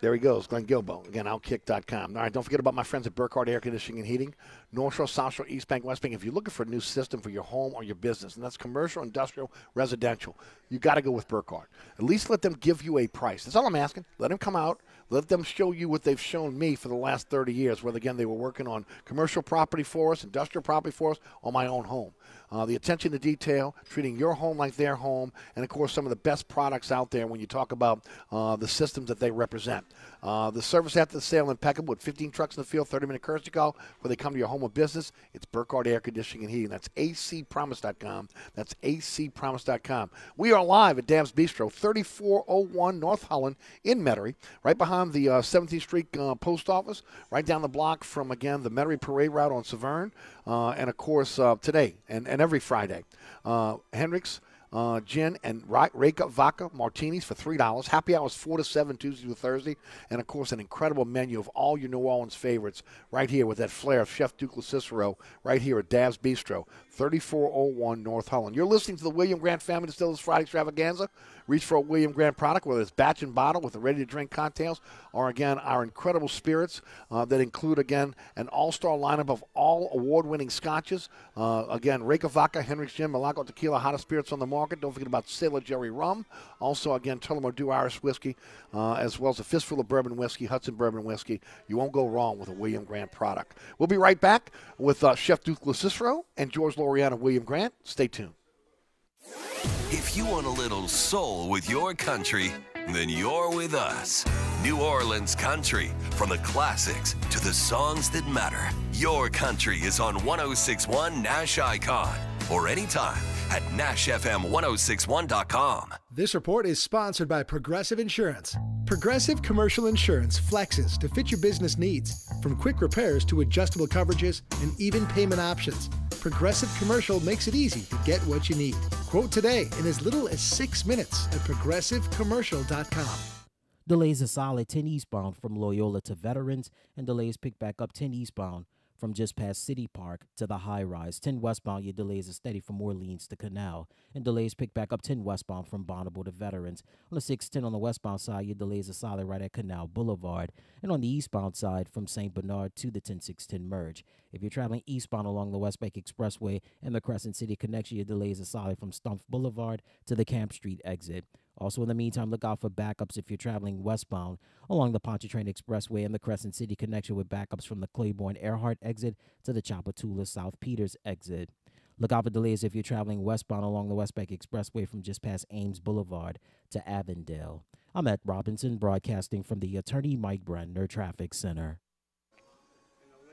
[0.00, 1.06] There he goes, Glenn Guilbeau.
[1.08, 2.16] Again, outkick.com.
[2.16, 4.32] All right, don't forget about my friends at Burkhardt Air Conditioning and Heating,
[4.72, 6.14] North Shore, South Shore, East Bank, West Bank.
[6.14, 8.56] If you're looking for a new system for your home or your business, and that's
[8.56, 10.38] commercial, industrial, residential,
[10.68, 11.68] you got to go with Burkhardt.
[11.98, 13.44] At least let them give you a price.
[13.44, 14.04] That's all I'm asking.
[14.18, 14.80] Let them come out.
[15.10, 18.16] Let them show you what they've shown me for the last 30 years, where, again,
[18.16, 21.84] they were working on commercial property for us, industrial property for us, or my own
[21.84, 22.12] home.
[22.50, 26.06] Uh, the attention to detail, treating your home like their home, and of course, some
[26.06, 29.30] of the best products out there when you talk about uh, the systems that they
[29.30, 29.84] represent.
[30.22, 33.22] Uh, the service after the sale impeccable with 15 trucks in the field, 30 minute
[33.22, 35.12] courtesy call where they come to your home or business.
[35.32, 36.70] It's Burkhardt Air Conditioning and Heating.
[36.70, 38.28] That's acpromise.com.
[38.54, 40.10] That's acpromise.com.
[40.36, 44.34] We are live at Dab's Bistro, 3401 North Holland in Metairie,
[44.64, 48.62] right behind the uh, 17th Street uh, Post Office, right down the block from, again,
[48.62, 52.60] the Metairie Parade Route on Severn, uh, and of course, uh, today and, and every
[52.60, 53.04] Friday.
[53.44, 54.40] Uh, Hendrick's
[54.72, 57.88] uh, gin and Reyka vodka martinis for three dollars.
[57.88, 59.76] Happy hours four to seven Tuesday to Thursday,
[60.10, 63.58] and of course an incredible menu of all your New Orleans favorites right here with
[63.58, 68.56] that flair of Chef Duke Cicero right here at Dab's Bistro, 3401 North Holland.
[68.56, 71.08] You're listening to the William Grant Family Distillers Friday Extravaganza.
[71.48, 74.80] Reach for a William Grant product, whether it's batch and bottle with the ready-to-drink cocktails,
[75.12, 80.50] or again our incredible spirits uh, that include again an all-star lineup of all award-winning
[80.50, 81.08] scotches.
[81.36, 84.80] Uh, again, Reyka vodka, Hendrick's Gin, Milagro tequila, hottest spirits on the market.
[84.80, 86.26] Don't forget about Sailor Jerry rum.
[86.60, 88.36] Also, again, Tullamore Dew Irish whiskey,
[88.74, 91.40] uh, as well as a fistful of bourbon whiskey, Hudson bourbon whiskey.
[91.66, 93.56] You won't go wrong with a William Grant product.
[93.78, 95.60] We'll be right back with uh, Chef Duke
[96.36, 97.72] and George Loriano William Grant.
[97.84, 98.34] Stay tuned.
[99.90, 102.52] If you want a little soul with your country,
[102.88, 104.22] then you're with us.
[104.62, 105.92] New Orleans Country.
[106.10, 108.68] From the classics to the songs that matter.
[108.92, 112.14] Your country is on 1061 Nash Icon.
[112.50, 113.16] Or anytime,
[113.48, 115.94] at NashFM1061.com.
[116.10, 118.58] This report is sponsored by Progressive Insurance.
[118.84, 124.42] Progressive Commercial Insurance flexes to fit your business needs, from quick repairs to adjustable coverages
[124.60, 125.88] and even payment options.
[126.20, 128.74] Progressive Commercial makes it easy to get what you need.
[129.06, 133.18] Quote today in as little as six minutes at progressivecommercial.com.
[133.86, 138.12] Delays are solid 10 eastbound from Loyola to Veterans, and delays pick back up 10
[138.12, 138.66] eastbound
[138.98, 141.20] from just past City Park to the high rise.
[141.20, 143.88] 10 westbound, your delays are steady from Orleans to Canal.
[144.14, 146.82] And delays pick back up 10 westbound from Bonnabel to Veterans.
[147.10, 150.52] On the 610 on the westbound side, your delays are solid right at Canal Boulevard.
[150.82, 152.34] And on the eastbound side, from St.
[152.34, 154.04] Bernard to the 10610 merge.
[154.32, 158.04] If you're traveling eastbound along the West Bank Expressway and the Crescent City connection, your
[158.04, 161.24] delays are solid from Stumpf Boulevard to the Camp Street exit.
[161.58, 164.38] Also, in the meantime, look out for backups if you're traveling westbound
[164.70, 168.78] along the Pontchartrain Expressway and the Crescent City connection with backups from the Claiborne Earhart
[168.80, 171.50] exit to the Tchoupitoulas South Peters exit.
[171.98, 175.20] Look out for delays if you're traveling westbound along the West Bank Expressway from just
[175.20, 176.38] past Ames Boulevard
[176.70, 177.64] to Avondale.
[177.92, 181.80] I'm at Robinson, broadcasting from the Attorney Mike Brandner Traffic Center.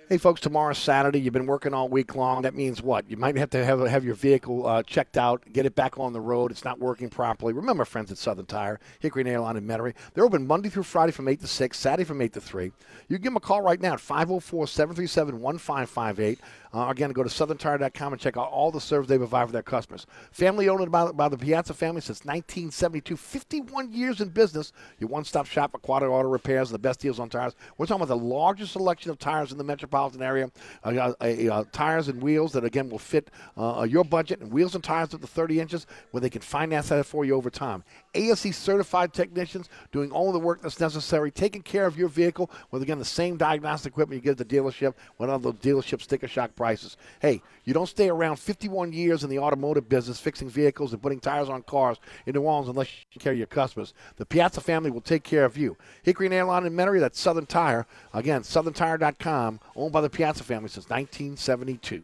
[0.07, 1.19] Hey, folks, tomorrow's Saturday.
[1.19, 2.44] You've been working all week long.
[2.44, 3.10] That means what?
[3.10, 6.14] You might have to have, have your vehicle uh, checked out, get it back on
[6.14, 6.52] the road.
[6.52, 7.53] It's not working properly.
[7.53, 9.95] Remember, friends at Southern Tire, Hickory Nail Line in Metairie.
[10.14, 12.65] They're open Monday through Friday from 8 to 6, Saturday from 8 to 3.
[12.65, 12.72] You
[13.07, 16.40] can give them a call right now at 504 737 1558.
[16.76, 19.64] Uh, again, go to southerntire.com and check out all the service they provide for their
[19.64, 20.06] customers.
[20.31, 24.73] Family owned by, by the Piazza family since 1972, 51 years in business.
[24.99, 27.56] Your one stop shop for quality auto repairs and the best deals on tires.
[27.77, 30.52] We're talking about the largest selection of tires in the metropolitan area.
[30.84, 34.76] Uh, uh, uh, tires and wheels that, again, will fit uh, your budget, and wheels
[34.76, 37.85] and tires up to 30 inches where they can finance that for you over time.
[38.17, 42.81] ASE certified technicians doing all the work that's necessary, taking care of your vehicle with,
[42.81, 46.27] again, the same diagnostic equipment you get at the dealership with all those dealership sticker
[46.27, 46.97] shock prices.
[47.19, 51.19] Hey, you don't stay around 51 years in the automotive business fixing vehicles and putting
[51.19, 53.93] tires on cars in New Orleans unless you care your customers.
[54.17, 55.77] The Piazza family will take care of you.
[56.03, 57.85] Hickory and Airline in Metairie, that's Southern Tire.
[58.13, 62.03] Again, southerntire.com, owned by the Piazza family since 1972.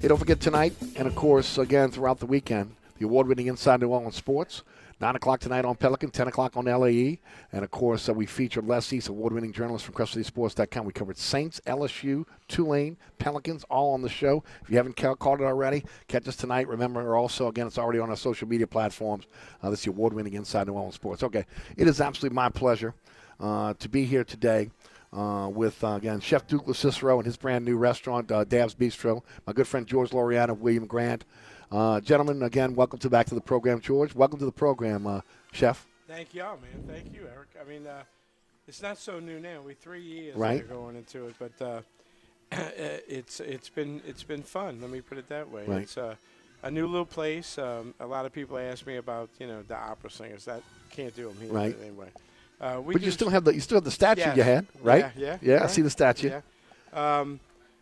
[0.00, 3.88] Hey, don't forget tonight, and of course, again throughout the weekend, the award-winning Inside New
[3.88, 4.62] Orleans Sports.
[4.98, 7.18] 9 o'clock tonight on Pelican, 10 o'clock on LAE.
[7.52, 10.86] And of course, uh, we featured Les East, award winning journalist from CrescentCitySports.com.
[10.86, 14.42] We covered Saints, LSU, Tulane, Pelicans, all on the show.
[14.62, 16.66] If you haven't ca- caught it already, catch us tonight.
[16.66, 19.26] Remember, also, again, it's already on our social media platforms.
[19.62, 21.22] Uh, this is the award winning Inside New Orleans Sports.
[21.22, 21.44] Okay,
[21.76, 22.94] it is absolutely my pleasure
[23.38, 24.70] uh, to be here today.
[25.12, 29.22] Uh, with uh, again Chef Duke Cicero and his brand new restaurant, uh, Dab's Bistro.
[29.44, 31.24] My good friend George Loriano, William Grant,
[31.72, 32.44] uh, gentlemen.
[32.44, 34.14] Again, welcome to back to the program, George.
[34.14, 35.84] Welcome to the program, uh, Chef.
[36.06, 36.84] Thank y'all, man.
[36.86, 37.48] Thank you, Eric.
[37.60, 38.04] I mean, uh,
[38.68, 39.62] it's not so new now.
[39.66, 40.68] We three years Right.
[40.68, 41.80] going into it, but uh,
[43.08, 44.80] it's it's been it's been fun.
[44.80, 45.64] Let me put it that way.
[45.66, 45.82] Right.
[45.82, 46.14] It's uh,
[46.62, 47.58] a new little place.
[47.58, 50.44] Um, a lot of people ask me about you know the opera singers.
[50.44, 50.62] That
[50.92, 51.76] can't do them here Right.
[51.82, 52.10] anyway.
[52.60, 55.06] Uh, we but you still have the you still have the statue you had, right?
[55.16, 55.54] Yeah, yeah.
[55.54, 55.64] yeah.
[55.64, 56.30] I see the statue.
[56.30, 57.20] Yeah.
[57.20, 57.40] Um,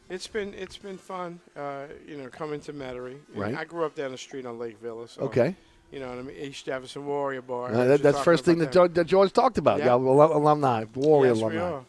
[0.09, 3.19] it's been it's been fun, uh, you know, coming to Metairie.
[3.35, 3.55] Right.
[3.57, 5.09] I grew up down the street on Lake Villa.
[5.09, 5.55] So, Okay.
[5.91, 7.73] You know, what I mean, East Jefferson Warrior Bar.
[7.73, 9.79] Uh, that, that's first thing that George, that George talked about.
[9.79, 9.87] Yeah.
[9.87, 11.81] Yeah, alum- alumni, Warrior yes, alumni.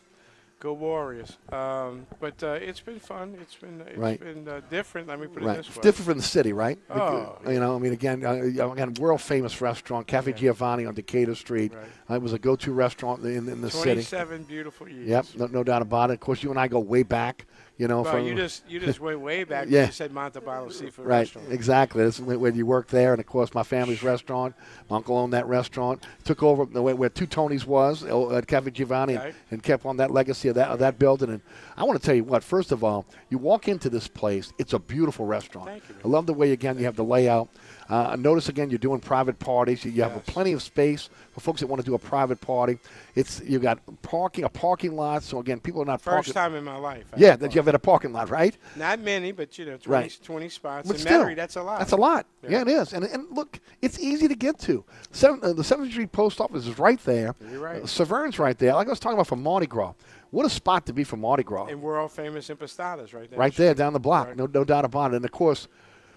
[0.60, 1.38] Go Warriors.
[1.54, 3.38] Um, but uh, it's been fun.
[3.42, 4.20] It's been it's Right.
[4.20, 5.08] been uh, different.
[5.08, 5.84] Let me put it Right, this it's way.
[5.84, 6.78] different from the city, right?
[6.90, 11.36] Oh, you know, I mean, again, uh, again, world famous restaurant, Cafe Giovanni on Decatur
[11.36, 11.72] Street.
[12.10, 13.84] Uh, it was a go-to restaurant in, in the city.
[13.86, 15.08] Twenty-seven beautiful years.
[15.08, 16.16] Yep, no, no doubt about it.
[16.16, 17.46] Of course, you and I go way back.
[17.80, 19.68] You know, Well, from you just you just went way back.
[19.70, 19.86] yeah.
[19.86, 21.48] You said Montebello Seafood Right, Restaurant.
[21.50, 22.04] exactly.
[22.04, 24.54] That's when, when you worked there, and of course, my family's restaurant.
[24.90, 26.06] My uncle owned that restaurant.
[26.26, 29.36] Took over the way where Two Tonys was uh, at Cafe Giovanni, and, Right.
[29.52, 31.30] and kept on that legacy of that of that building.
[31.30, 31.42] And
[31.78, 32.44] I want to tell you what.
[32.44, 35.70] First of all, you walk into this place; it's a beautiful restaurant.
[35.70, 37.48] Thank you, I love the way again you have the layout.
[37.90, 39.84] Uh, notice again you're doing private parties.
[39.84, 42.78] You, you have plenty of space for folks that want to do a private party.
[43.16, 45.24] It's you got parking a parking lot.
[45.24, 46.34] So again, people are not First parking.
[46.34, 47.06] time in my life.
[47.14, 48.56] I Yeah, that you have at a parking lot, right?
[48.76, 50.20] Not many, but you know, 20, Right.
[50.24, 50.88] 20 spots.
[50.88, 51.80] But in still, Metairie, that's a lot.
[51.80, 52.28] That's a lot.
[52.48, 52.94] Yeah, it is.
[52.94, 54.84] And and look, it's easy to get to.
[55.12, 57.34] Seven, uh, the Seventh Street Post Office is right there.
[57.52, 57.82] You're right.
[57.82, 58.74] Uh, Severn's right there.
[58.74, 59.94] Like I was talking about for Mardi Gras.
[60.32, 61.66] What a spot to be for Mardi Gras.
[61.66, 63.40] And world famous Impastato's right there.
[63.40, 64.36] right there down the block.
[64.36, 65.16] No, no doubt about it.
[65.16, 65.68] And of course,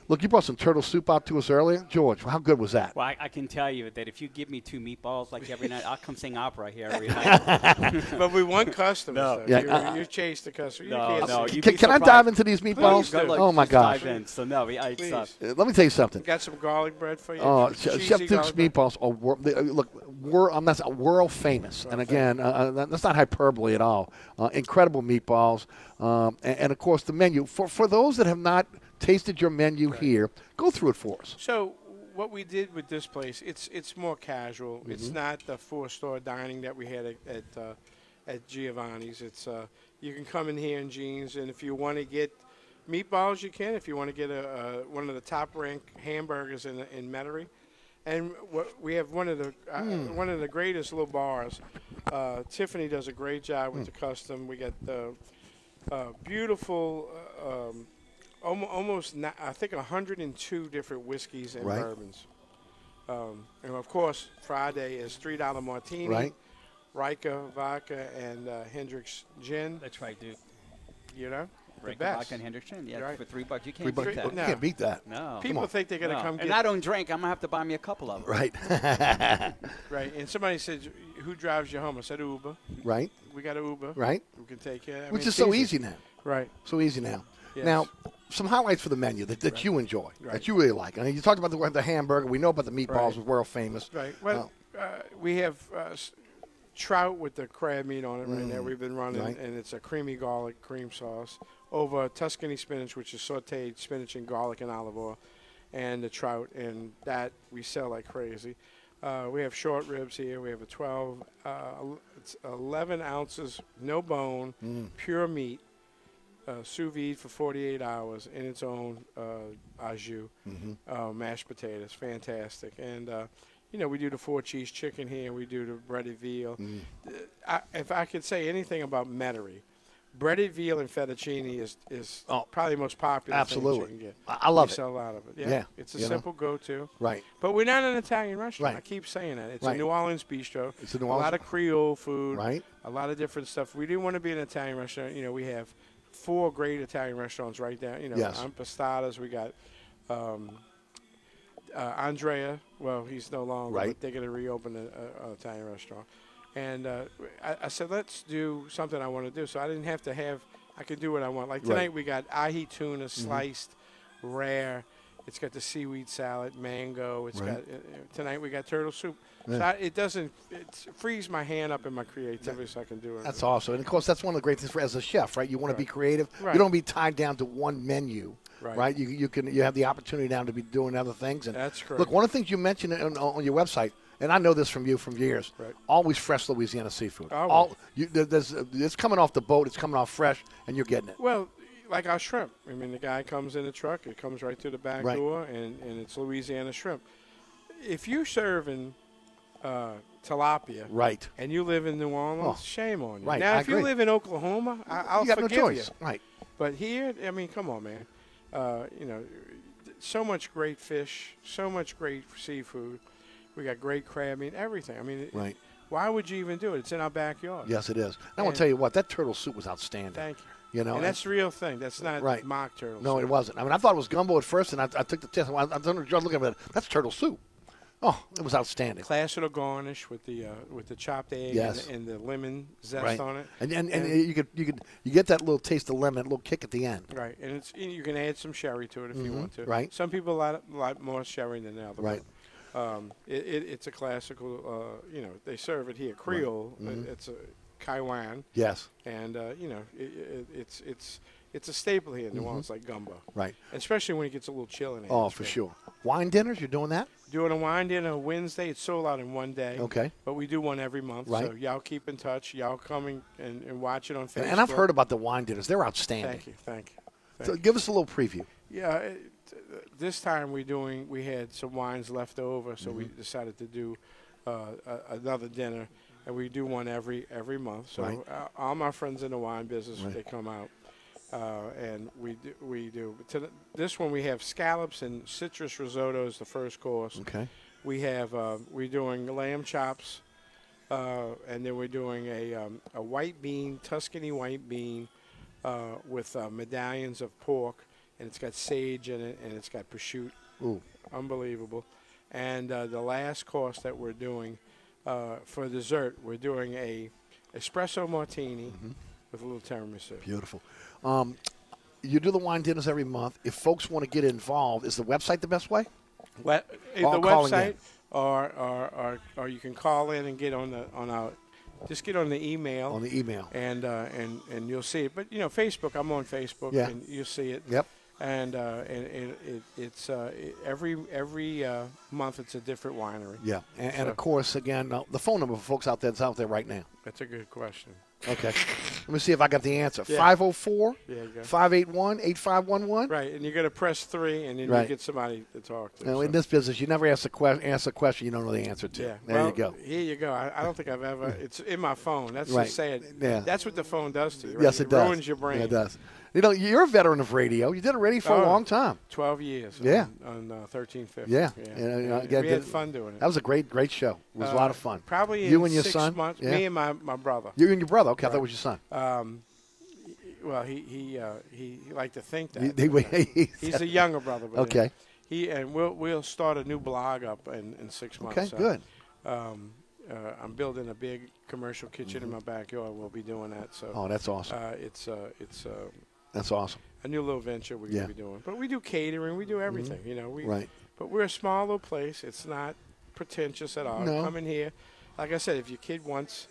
[0.08, 2.22] look, you brought some turtle soup out to us earlier, George.
[2.22, 2.94] How good was that?
[2.96, 5.68] Well, I, I can tell you that if you give me two meatballs like every
[5.68, 8.04] night, I'll come sing opera here every night.
[8.18, 9.16] but we want customers.
[9.16, 9.44] No.
[9.46, 10.88] Yeah, you, uh, you chase the customer.
[10.88, 12.04] You No, can't no, Can, can I surprised.
[12.04, 13.10] dive into these meatballs?
[13.10, 14.00] Please, look, oh my just gosh!
[14.02, 14.26] dive in.
[14.26, 15.26] So no, I, uh, Uh,
[15.56, 16.22] Let me tell you something.
[16.22, 17.40] Got some garlic bread for you.
[17.42, 18.72] Oh, Che- Chef cheesy Chef Duke's garlic bread.
[18.74, 19.88] meatballs are wor- they, uh, look,
[20.22, 21.86] wor- um, that's world famous.
[21.90, 22.44] And again, uh,
[22.76, 24.12] uh, that's not hyperbole at all.
[24.38, 25.66] Uh, incredible meatballs,
[26.00, 27.46] um, and, and of course the menu.
[27.46, 28.66] For for those that have not
[29.02, 31.34] tasted your menu here, go through it for us.
[31.38, 31.74] So
[32.14, 34.82] what we did with this place, it's it's more casual.
[34.88, 35.14] It's Mhm.
[35.14, 37.74] not the four star dining that we had at at, uh,
[38.26, 39.20] at Giovanni's.
[39.20, 39.66] It's uh,
[40.00, 42.30] you can come in here in jeans, and if you want to get
[42.88, 43.74] meatballs, you can.
[43.74, 47.10] If you want to get a, uh one of the top ranked hamburgers in in
[47.10, 47.46] Metairie.
[48.04, 48.32] And
[48.80, 50.14] we have one of the uh, Mm.
[50.16, 51.60] one of the greatest little bars.
[52.12, 54.48] Uh, Tiffany does a great job with the custom.
[54.48, 55.14] We got the
[55.90, 57.08] uh, beautiful,
[57.40, 57.86] uh, um,
[58.44, 61.80] almost, almost na- I think 102 different whiskeys and Right.
[61.80, 62.26] bourbons.
[63.08, 66.34] Um, and of course, Friday is three dollar martini, Right.
[66.94, 69.78] Reyka vodka, and uh, Hendrick's gin.
[69.80, 70.36] That's right, dude.
[71.16, 71.48] You know,
[71.84, 72.18] the best.
[72.18, 73.18] vodka and Hendrick's gin, yeah, Right.
[73.18, 73.66] for three bucks.
[73.66, 74.06] You can't bucks.
[74.08, 74.24] beat that.
[74.24, 75.06] You can't beat that.
[75.06, 75.40] No.
[75.42, 76.20] People think they're gonna No.
[76.22, 77.10] come And get- I don't drink.
[77.10, 78.30] I'm gonna have to buy me a couple of them.
[78.30, 78.54] Right.
[79.90, 80.14] Right.
[80.14, 80.90] And somebody said,
[81.22, 83.10] "Who drives you home?" I said, "Uber." Right.
[83.34, 83.92] We got an Uber.
[83.92, 84.22] Right.
[84.38, 85.06] We can take care.
[85.06, 85.94] I Which mean, is so it's easy now.
[86.24, 86.50] Right.
[86.64, 87.24] So easy now.
[87.54, 87.64] Yes.
[87.66, 87.86] Now,
[88.32, 90.32] some highlights for the menu that, that you enjoy, Right.
[90.32, 90.98] that you really like.
[90.98, 92.26] I mean, you talked about the, the hamburger.
[92.26, 93.16] We know about the meatballs, Right.
[93.16, 93.90] was world famous.
[93.92, 94.14] Right.
[94.22, 94.86] Well, uh,
[95.20, 95.94] we have uh,
[96.74, 98.56] trout with the crab meat on it right now.
[98.56, 98.64] Mm.
[98.64, 99.38] We've been running, Right.
[99.38, 101.38] and it's a creamy garlic cream sauce
[101.70, 105.18] over Tuscany spinach, which is sautéed spinach and garlic and olive oil,
[105.72, 108.56] and the trout, and that we sell like crazy.
[109.02, 110.40] Uh, we have short ribs here.
[110.40, 111.50] We have a 12, uh,
[112.16, 114.88] it's 11 ounces, no bone, Mm.
[114.96, 115.60] pure meat,
[116.48, 119.20] uh, sous vide for 48 hours in its own uh,
[119.80, 120.76] au jus, Mhm.
[120.88, 122.72] uh, mashed potatoes, fantastic.
[122.78, 123.26] And uh,
[123.70, 125.32] you know, we do the four cheese chicken here.
[125.32, 126.56] We do the breaded veal.
[126.56, 126.80] Mm.
[127.06, 127.10] Uh,
[127.46, 129.60] I, if I could say anything about Metairie,
[130.18, 133.38] breaded veal and fettuccine is is probably the most popular.
[133.38, 133.80] Oh, Absolutely.
[133.86, 134.14] thing you can get.
[134.28, 134.76] I- love we it.
[134.76, 135.34] Sell a lot of it.
[135.38, 136.08] Yeah, Yeah, it's a you know.
[136.10, 136.88] simple go-to.
[137.00, 137.24] Right.
[137.40, 138.74] But we're not an Italian restaurant.
[138.74, 138.84] Right.
[138.84, 139.48] I keep saying that.
[139.50, 139.74] It's Right.
[139.76, 140.74] a New Orleans bistro.
[140.82, 141.22] It's a New Orleans.
[141.22, 142.36] A lot of Creole food.
[142.36, 142.62] Right.
[142.84, 143.74] A lot of different stuff.
[143.74, 145.14] We didn't want to be an Italian restaurant.
[145.14, 145.72] You know, we have
[146.12, 147.98] four great Italian restaurants right there.
[148.00, 148.42] You know, Yes.
[148.42, 149.18] Impastato's.
[149.18, 149.52] We got
[150.10, 150.50] um,
[151.74, 152.60] uh, Andrea.
[152.78, 153.76] Well, he's no longer.
[153.76, 154.00] Right.
[154.00, 156.06] They're going to reopen a, a, a Italian restaurant.
[156.54, 157.04] And uh,
[157.42, 159.46] I, I said, let's do something I want to do.
[159.46, 160.40] So I didn't have to have.
[160.76, 161.48] I could do what I want.
[161.48, 161.68] Like Right.
[161.68, 163.74] tonight, we got ahi tuna sliced,
[164.22, 164.84] rare.
[165.26, 167.26] It's got the seaweed salad, mango.
[167.26, 167.48] It's Right.
[167.66, 169.16] got uh, uh, tonight we got turtle soup.
[169.46, 172.98] So I, it doesn't it frees my hand up in my creativity, so I can
[172.98, 173.24] do it.
[173.24, 173.74] That's awesome.
[173.74, 175.48] And of course, that's one of the great things for as a chef, right?
[175.48, 176.28] You want to be creative.
[176.40, 176.54] Right.
[176.54, 178.96] You don't be tied down to one menu, Right.
[178.96, 181.46] You you can you have the opportunity now to be doing other things.
[181.46, 181.98] And That's correct.
[182.00, 184.68] Look, one of the things you mentioned on, on your website, and I know this
[184.68, 185.52] from you from years.
[185.58, 185.74] Right.
[185.88, 187.32] Always fresh Louisiana seafood.
[187.32, 187.50] Always.
[187.50, 189.66] All you, there's, it's coming off the boat.
[189.66, 191.16] It's coming off fresh, and you're getting it.
[191.18, 191.48] Well,
[191.90, 192.52] like our shrimp.
[192.70, 194.06] I mean, the guy comes in the truck.
[194.06, 195.16] It comes right through the back Right.
[195.16, 197.02] door, and, and it's Louisiana shrimp.
[197.84, 198.94] If you're serving
[199.62, 199.92] uh,
[200.24, 201.26] tilapia, Right.
[201.38, 203.26] and you live in New Orleans, Oh, shame on you.
[203.26, 205.88] right, Now, I if you live in Oklahoma, I, I'll You got no choice.
[205.88, 206.06] you.
[206.06, 206.20] Right.
[206.58, 208.06] But here, I mean, come on, man.
[208.52, 209.24] Uh, you know,
[209.98, 213.00] so much great fish, so much great seafood.
[213.56, 214.38] We got great crab.
[214.38, 214.98] I mean, everything.
[214.98, 215.56] I mean, it- Right.
[215.88, 216.78] Why would you even do it?
[216.78, 217.68] It's in our backyard.
[217.68, 218.16] Yes, it is.
[218.38, 220.14] I want to tell you what that turtle soup was outstanding.
[220.14, 220.78] Thank you.
[220.80, 221.78] You know, and that's the real thing.
[221.78, 222.42] That's not Right.
[222.44, 223.02] mock turtle.
[223.02, 223.24] No, soup.
[223.24, 223.58] it wasn't.
[223.58, 225.50] I mean, I thought it was gumbo at first, and I, I took the test.
[225.50, 226.56] I, I was looking at it.
[226.72, 227.38] That's turtle soup.
[228.04, 229.04] Oh, it was outstanding.
[229.04, 231.86] Class little garnish with the uh, with the chopped egg Yes.
[231.86, 233.20] and, the, and the lemon zest right.
[233.20, 233.46] on it.
[233.60, 236.24] And, and, and you could you could you get that little taste of lemon, a
[236.24, 237.04] little kick at the end.
[237.14, 239.54] right, and it's you, you can add some sherry to it if you Mhm, want
[239.56, 239.64] to.
[239.64, 239.92] right.
[239.94, 242.02] Some people like like more sherry than the other.
[242.02, 242.22] Right.
[242.74, 245.00] Um, it, it, it's a classical.
[245.04, 246.14] Uh, you know, they serve it here.
[246.14, 246.76] Creole.
[246.80, 247.08] uh, Mhm.
[247.08, 247.34] It's a
[247.78, 248.44] kaiwan.
[248.54, 248.88] Yes.
[249.04, 251.20] And uh, you know, it, it, it's it's
[251.52, 252.46] it's a staple here in New Mhm.
[252.46, 253.20] Orleans, like gumbo.
[253.34, 253.54] Right.
[253.74, 255.08] Especially when it gets a little chill in it.
[255.10, 255.74] Oh, for sure.
[256.02, 257.08] Wine dinners, you're doing that?
[257.32, 258.68] Doing a wine dinner Wednesday.
[258.68, 259.78] It's sold out in one day.
[259.80, 260.12] Okay.
[260.26, 261.28] But we do one every month.
[261.28, 261.46] Right.
[261.46, 262.52] So y'all keep in touch.
[262.52, 264.44] Y'all coming and, and watch it on Facebook.
[264.52, 265.66] And, I've heard about the wine dinners.
[265.66, 266.30] They're outstanding.
[266.32, 266.52] Thank you.
[266.66, 267.02] Thank you.
[267.38, 267.58] Thank So you.
[267.58, 268.44] give us a little preview.
[268.70, 268.98] Yeah.
[268.98, 269.32] It,
[269.98, 271.08] this time we're doing.
[271.08, 273.16] We had some wines left over, so we Mhm.
[273.16, 273.96] decided to do
[274.46, 275.88] uh, a, another dinner,
[276.26, 277.90] and we do one every every month.
[277.92, 278.18] So Right.
[278.28, 280.12] uh, all my friends in the wine business, Right.
[280.14, 280.68] they come out.
[281.32, 283.16] Uh, and we do, we do.
[283.28, 287.18] To the, this one, we have scallops and citrus risotto is the first course.
[287.20, 287.48] Okay.
[287.84, 290.20] We have uh, we're doing lamb chops,
[290.90, 295.08] uh, and then we're doing a um, a white bean Tuscany white bean
[295.64, 297.86] uh, with uh, medallions of pork,
[298.18, 300.30] and it's got sage in it, and it's got prosciutto.
[300.62, 300.82] Ooh.
[301.12, 301.84] Unbelievable.
[302.30, 304.58] And uh, the last course that we're doing
[305.06, 307.10] uh, for dessert, we're doing a
[307.54, 308.72] espresso martini
[309.30, 310.22] with a little tiramisu.
[310.22, 310.62] Beautiful.
[311.04, 311.36] Um,
[312.02, 313.38] you do the wine dinners every month.
[313.44, 315.86] If folks want to get involved, is the website the best way?
[316.44, 316.60] Uh,
[317.02, 317.74] Or the website,
[318.10, 321.30] or, or, or, or you can call in and get on the on our,
[321.88, 322.92] just get on the email.
[322.92, 323.48] On the email.
[323.52, 325.14] And uh, and and you'll see it.
[325.14, 325.94] But you know, Facebook.
[325.94, 326.88] I'm on Facebook, Yeah.
[326.88, 327.62] and you'll see it.
[327.68, 327.86] Yep.
[328.20, 332.96] And uh, and, and it, it's uh, it, every every uh, month it's a different
[332.96, 333.38] winery.
[333.42, 333.60] Yeah.
[333.78, 336.36] And, and of course, again, uh, the phone number for folks out there that's out
[336.36, 336.84] there right now.
[337.04, 337.94] that's a good question.
[338.28, 338.48] Okay.
[338.48, 340.04] Let me see if I got the answer.
[340.06, 340.18] Yeah.
[340.18, 341.42] 504 There you go.
[341.42, 343.08] 581 8511.
[343.10, 344.82] Right, and you're gonna press three, and then Right.
[344.82, 346.06] you get somebody to talk to.
[346.06, 346.20] Now, so.
[346.20, 348.60] in this business, you never ask a, que- ask a question you don't know the
[348.68, 349.02] answer to.
[349.02, 349.14] Yeah.
[349.26, 349.74] There well, you go.
[349.84, 350.32] Here you go.
[350.32, 351.30] I, I don't think I've ever.
[351.40, 352.32] It's in my phone.
[352.32, 352.64] That's Right.
[352.64, 353.02] just sad.
[353.20, 353.40] Yeah.
[353.40, 354.54] That's what the phone does to you.
[354.54, 354.62] Right?
[354.62, 355.08] Yes, it, does.
[355.08, 355.58] Ruins your brain.
[355.58, 355.98] Yeah, it does.
[356.34, 357.72] You know, you're a veteran of radio.
[357.72, 358.98] You did it radio for a Oh, long time.
[359.10, 359.78] Twelve years.
[359.82, 360.06] Yeah.
[360.24, 361.30] On, on uh, thirteen fifty.
[361.30, 361.50] Yeah.
[361.58, 361.64] Yeah.
[361.72, 363.20] And, uh, And again, we had fun doing it.
[363.20, 364.12] That was a great, great show.
[364.34, 365.02] It was a Uh, lot of fun.
[365.04, 366.16] Probably you in and your six son.
[366.16, 366.40] months.
[366.40, 366.52] Yeah.
[366.52, 367.50] Me and my, my brother.
[367.56, 368.10] You and your brother.
[368.12, 368.38] Okay, I thought Right.
[368.38, 368.80] it was your son.
[368.90, 369.42] Um,
[370.42, 372.62] well, he he uh, he, liked to think that.
[372.78, 374.46] He- he- he- He's a younger brother.
[374.46, 374.90] But Okay.
[375.28, 378.36] He and we'll we'll start a new blog up in, in six months.
[378.38, 378.80] Okay, so, good.
[379.24, 379.72] Um,
[380.10, 382.92] uh, I'm building a big commercial kitchen in my backyard.
[382.94, 383.74] We'll be doing that.
[383.74, 383.86] So.
[383.86, 383.98] Mm-hmm.
[383.98, 384.58] Oh, that's awesome.
[384.60, 385.70] Uh, it's uh, it's uh,
[386.32, 386.80] That's awesome.
[387.04, 388.02] a new little venture we're Yeah.
[388.02, 388.42] gonna be doing.
[388.44, 389.36] But we do catering.
[389.36, 390.00] We do everything.
[390.04, 390.30] You know.
[390.30, 390.68] We, Right.
[390.98, 392.22] But we're a small little place.
[392.22, 392.74] It's not
[393.14, 394.00] pretentious at all.
[394.00, 394.22] No.
[394.22, 394.72] Come in here.
[395.18, 396.46] Like I said, if your kid wants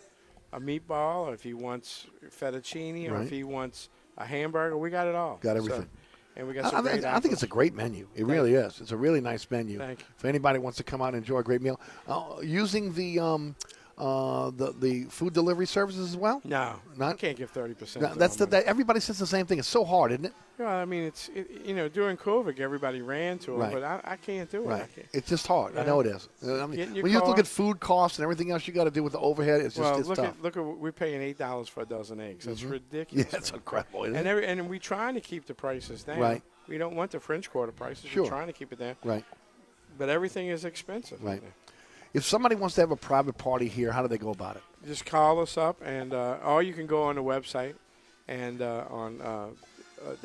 [0.53, 3.87] a meatball, or if he wants fettuccine, or if he wants
[4.17, 5.37] a hamburger, we got it all.
[5.41, 5.89] Got So- everything.
[6.35, 8.07] and we got I, some I think, great I think it's a great menu.
[8.13, 8.59] It Thank really you.
[8.59, 8.81] is.
[8.81, 9.77] It's a really nice menu.
[9.77, 10.05] Thank you.
[10.17, 13.55] If anybody wants to come out and enjoy a great meal, uh, using the um,
[13.97, 16.41] uh, the the food delivery services as well.
[16.43, 18.03] No, Not- can't give thirty percent.
[18.03, 18.63] No, that's the, that.
[18.65, 19.59] Everybody says the same thing.
[19.59, 20.33] It's so hard, isn't it?
[20.59, 23.73] Yeah, I mean, it's it, you know during COVID, everybody ran to it, Right.
[23.73, 24.67] but I, I can't do it.
[24.67, 24.95] Right.
[24.95, 25.07] can't.
[25.13, 25.77] It's just hard.
[25.77, 26.29] I know it is.
[26.43, 28.73] I mean, Get in your when you look at food costs and everything else you
[28.73, 30.27] got to do with the overhead, it's just well, it's look tough.
[30.27, 32.45] at look at we're paying eight dollars for a dozen eggs.
[32.45, 32.71] That's Mhm.
[32.71, 33.27] ridiculous.
[33.31, 33.59] Yeah, it's man.
[33.59, 36.19] incredible, isn't and every, and we're trying to keep the prices down.
[36.19, 36.43] Right.
[36.67, 38.05] We don't want the French Quarter prices.
[38.09, 38.23] Sure.
[38.23, 38.95] We're trying to keep it down.
[39.03, 39.25] Right.
[39.97, 41.23] But everything is expensive.
[41.23, 41.41] Right.
[42.13, 44.63] If somebody wants to have a private party here, how do they go about it?
[44.85, 47.75] Just call us up, and uh, or you can go on the website
[48.27, 49.47] and uh, on uh,
[50.05, 50.15] uh.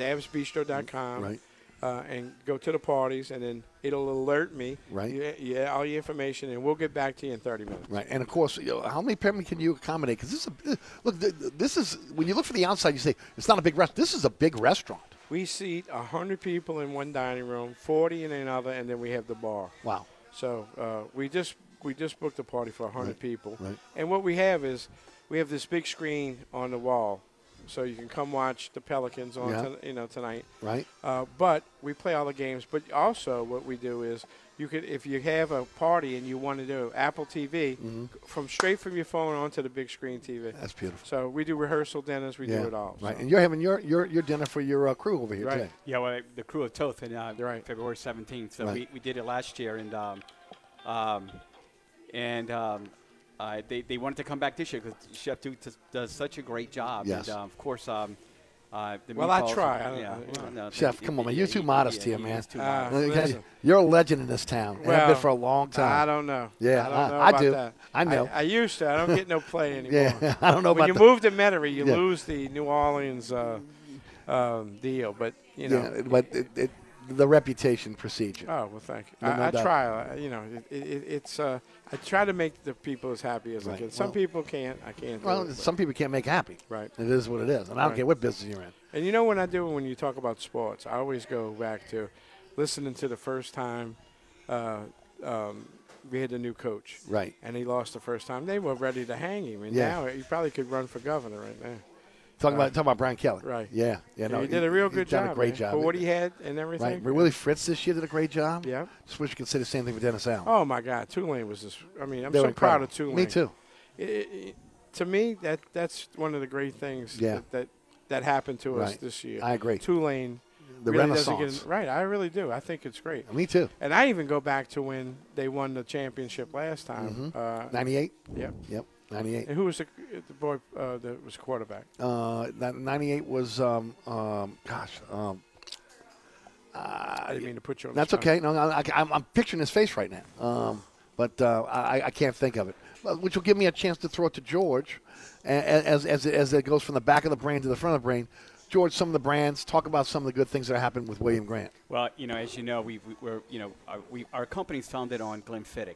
[1.23, 1.41] Right.
[1.83, 4.79] Uh, and go to the parties, and then it'll alert me.
[4.91, 5.13] Right.
[5.13, 7.91] Yeah, yeah, all your information, and we'll get back to you in 30 minutes.
[7.91, 10.17] Right, and of course, you know, how many people can you accommodate?
[10.17, 11.21] Because this is a, look.
[11.21, 13.63] th- th- This is when you look from the outside, you say it's not a
[13.63, 13.97] big restaurant.
[13.97, 15.03] This is a big restaurant.
[15.29, 19.27] We seat hundred people in one dining room, forty in another, and then we have
[19.27, 19.69] the bar.
[19.85, 20.07] Wow.
[20.33, 21.57] So uh, we just
[21.87, 23.79] we just booked a party for hundred Right, people, right.
[23.95, 24.89] and what we have is
[25.31, 27.21] we have this big screen on the wall,
[27.69, 29.63] so you can come watch the Pelicans on Yeah.
[29.63, 30.45] ton- you know tonight.
[30.61, 30.87] Right.
[31.03, 32.67] Uh, but we play all the games.
[32.71, 34.27] But also, what we do is
[34.59, 37.77] you could if you have a party and you want to do Apple TV
[38.27, 40.45] from straight from your phone onto the big screen TV.
[40.49, 40.61] Mm-hmm.
[40.61, 41.07] That's beautiful.
[41.07, 42.39] So we do rehearsal dinners.
[42.39, 42.63] We yeah.
[42.63, 42.97] do it all.
[43.01, 43.15] Right.
[43.17, 43.21] so.
[43.21, 45.59] And you're having your your, your dinner for your uh, crew over here Right.
[45.59, 45.71] today.
[45.85, 47.33] Yeah, well, the Krewe of Thoth, and uh,
[47.65, 48.53] February 17th.
[48.53, 48.75] So Right.
[48.75, 50.21] we, we did it last year, and um,
[50.87, 51.31] um,
[52.17, 52.85] and um,
[53.39, 56.39] uh, they they wanted to come back this year because Chef Duke does, does such
[56.39, 57.07] a great job.
[57.07, 57.29] Yes.
[57.29, 58.17] And uh, of course, um,
[58.73, 59.81] uh, the Well, I meatballs- try.
[59.85, 61.35] I don't- yeah, well, no, Chef, he- come on, man.
[61.35, 62.43] You're too modest here, man.
[62.43, 63.39] too Ah, modest.
[63.63, 64.77] You're a legend in this town.
[64.83, 65.93] and have been for a long time.
[66.03, 66.51] I don't know.
[66.59, 67.51] Yeah, I don't know I about do.
[67.53, 67.73] that.
[67.95, 68.31] I know.
[68.33, 68.89] I, used to.
[68.91, 69.93] I don't get no play anymore.
[70.21, 71.01] Yeah, I don't know when about you that.
[71.01, 71.97] move to Metairie, you Yeah.
[71.97, 73.59] lose the New Orleans uh,
[74.29, 75.15] um, deal.
[75.17, 75.93] But you know.
[75.97, 76.71] yeah, but it, it,
[77.09, 78.49] the reputation precedes you.
[78.49, 79.17] Oh well, thank you.
[79.23, 79.63] No, no I, I doubt.
[79.63, 79.87] try.
[79.87, 81.39] uh, You know, it, it, it's.
[81.93, 83.91] I try to make the people as happy as I can.
[83.93, 84.79] Some Well- people can't.
[84.85, 85.23] I can't.
[85.23, 86.59] Well, it, some people can't make happy.
[86.69, 86.91] Right.
[86.99, 87.97] It is what it is, and I don't Right.
[87.97, 88.73] care what business you're in.
[88.93, 90.87] And you know what I do when you talk about sports?
[90.87, 92.09] I always go back to
[92.57, 93.97] listening to the first time
[94.49, 94.81] uh,
[95.25, 95.69] um,
[96.11, 96.99] we had a new coach.
[97.09, 97.35] Right.
[97.43, 98.47] And he lost the first time.
[98.47, 99.63] They were ready to hang him.
[99.65, 99.89] And Yeah.
[99.89, 101.75] now he probably could run for governor right now.
[102.39, 103.41] Talking about talking about Brian Kelly.
[103.45, 103.69] Right.
[103.73, 103.99] Yeah.
[104.17, 104.29] Yeah.
[104.29, 105.33] No, he did a real good he's done job.
[105.33, 106.87] a great man, job For what he had and everything.
[106.87, 107.03] Right.
[107.05, 108.67] But Willie Fritz this year did a great job.
[108.67, 108.87] Yeah.
[109.07, 110.45] Just wish you could say the same thing for Dennis Allen.
[110.47, 111.79] Oh my God, Tulane was just.
[112.01, 112.91] I mean, I'm They so proud of.
[112.93, 113.17] Tulane.
[113.17, 113.51] Me too.
[113.97, 114.57] It- it-
[114.95, 117.35] to me, that that's one of the great things Yeah.
[117.35, 117.69] that, that
[118.09, 119.41] that happened to us this year.
[119.43, 119.79] I agree.
[119.79, 120.41] Tulane.
[120.85, 121.61] The really renaissance.
[121.61, 122.53] Get, right, I really do.
[122.53, 123.33] I think it's great.
[123.33, 123.69] Me too.
[123.81, 127.33] And I even go back to when they won the championship last time.
[127.35, 128.13] Uh, 98?
[128.37, 128.55] Yep.
[128.69, 128.85] Yep.
[129.11, 129.49] 98.
[129.49, 129.87] And who was the,
[130.29, 131.85] the boy uh, that was quarterback?
[131.99, 135.43] Uh, that 98 was, um, um, gosh, um,
[136.75, 137.95] I didn't mean to put you on.
[137.95, 138.21] the That's spot.
[138.21, 138.41] okay.
[138.41, 140.83] No, I, am I'm picturing his face right now, um,
[141.17, 142.77] but uh, I, I can't think of it.
[143.21, 145.01] Which will give me a chance to throw it to George,
[145.45, 147.69] a- a- as as it, as it goes from the back of the brain to
[147.69, 148.27] the front of the brain.
[148.69, 149.65] George, some of the brands.
[149.65, 151.71] Talk about some of the good things that happened with William Grant.
[151.89, 154.89] Well, you know, as you know, we, we we're you know our, we our company's
[154.89, 155.95] founded on Glenfiddich,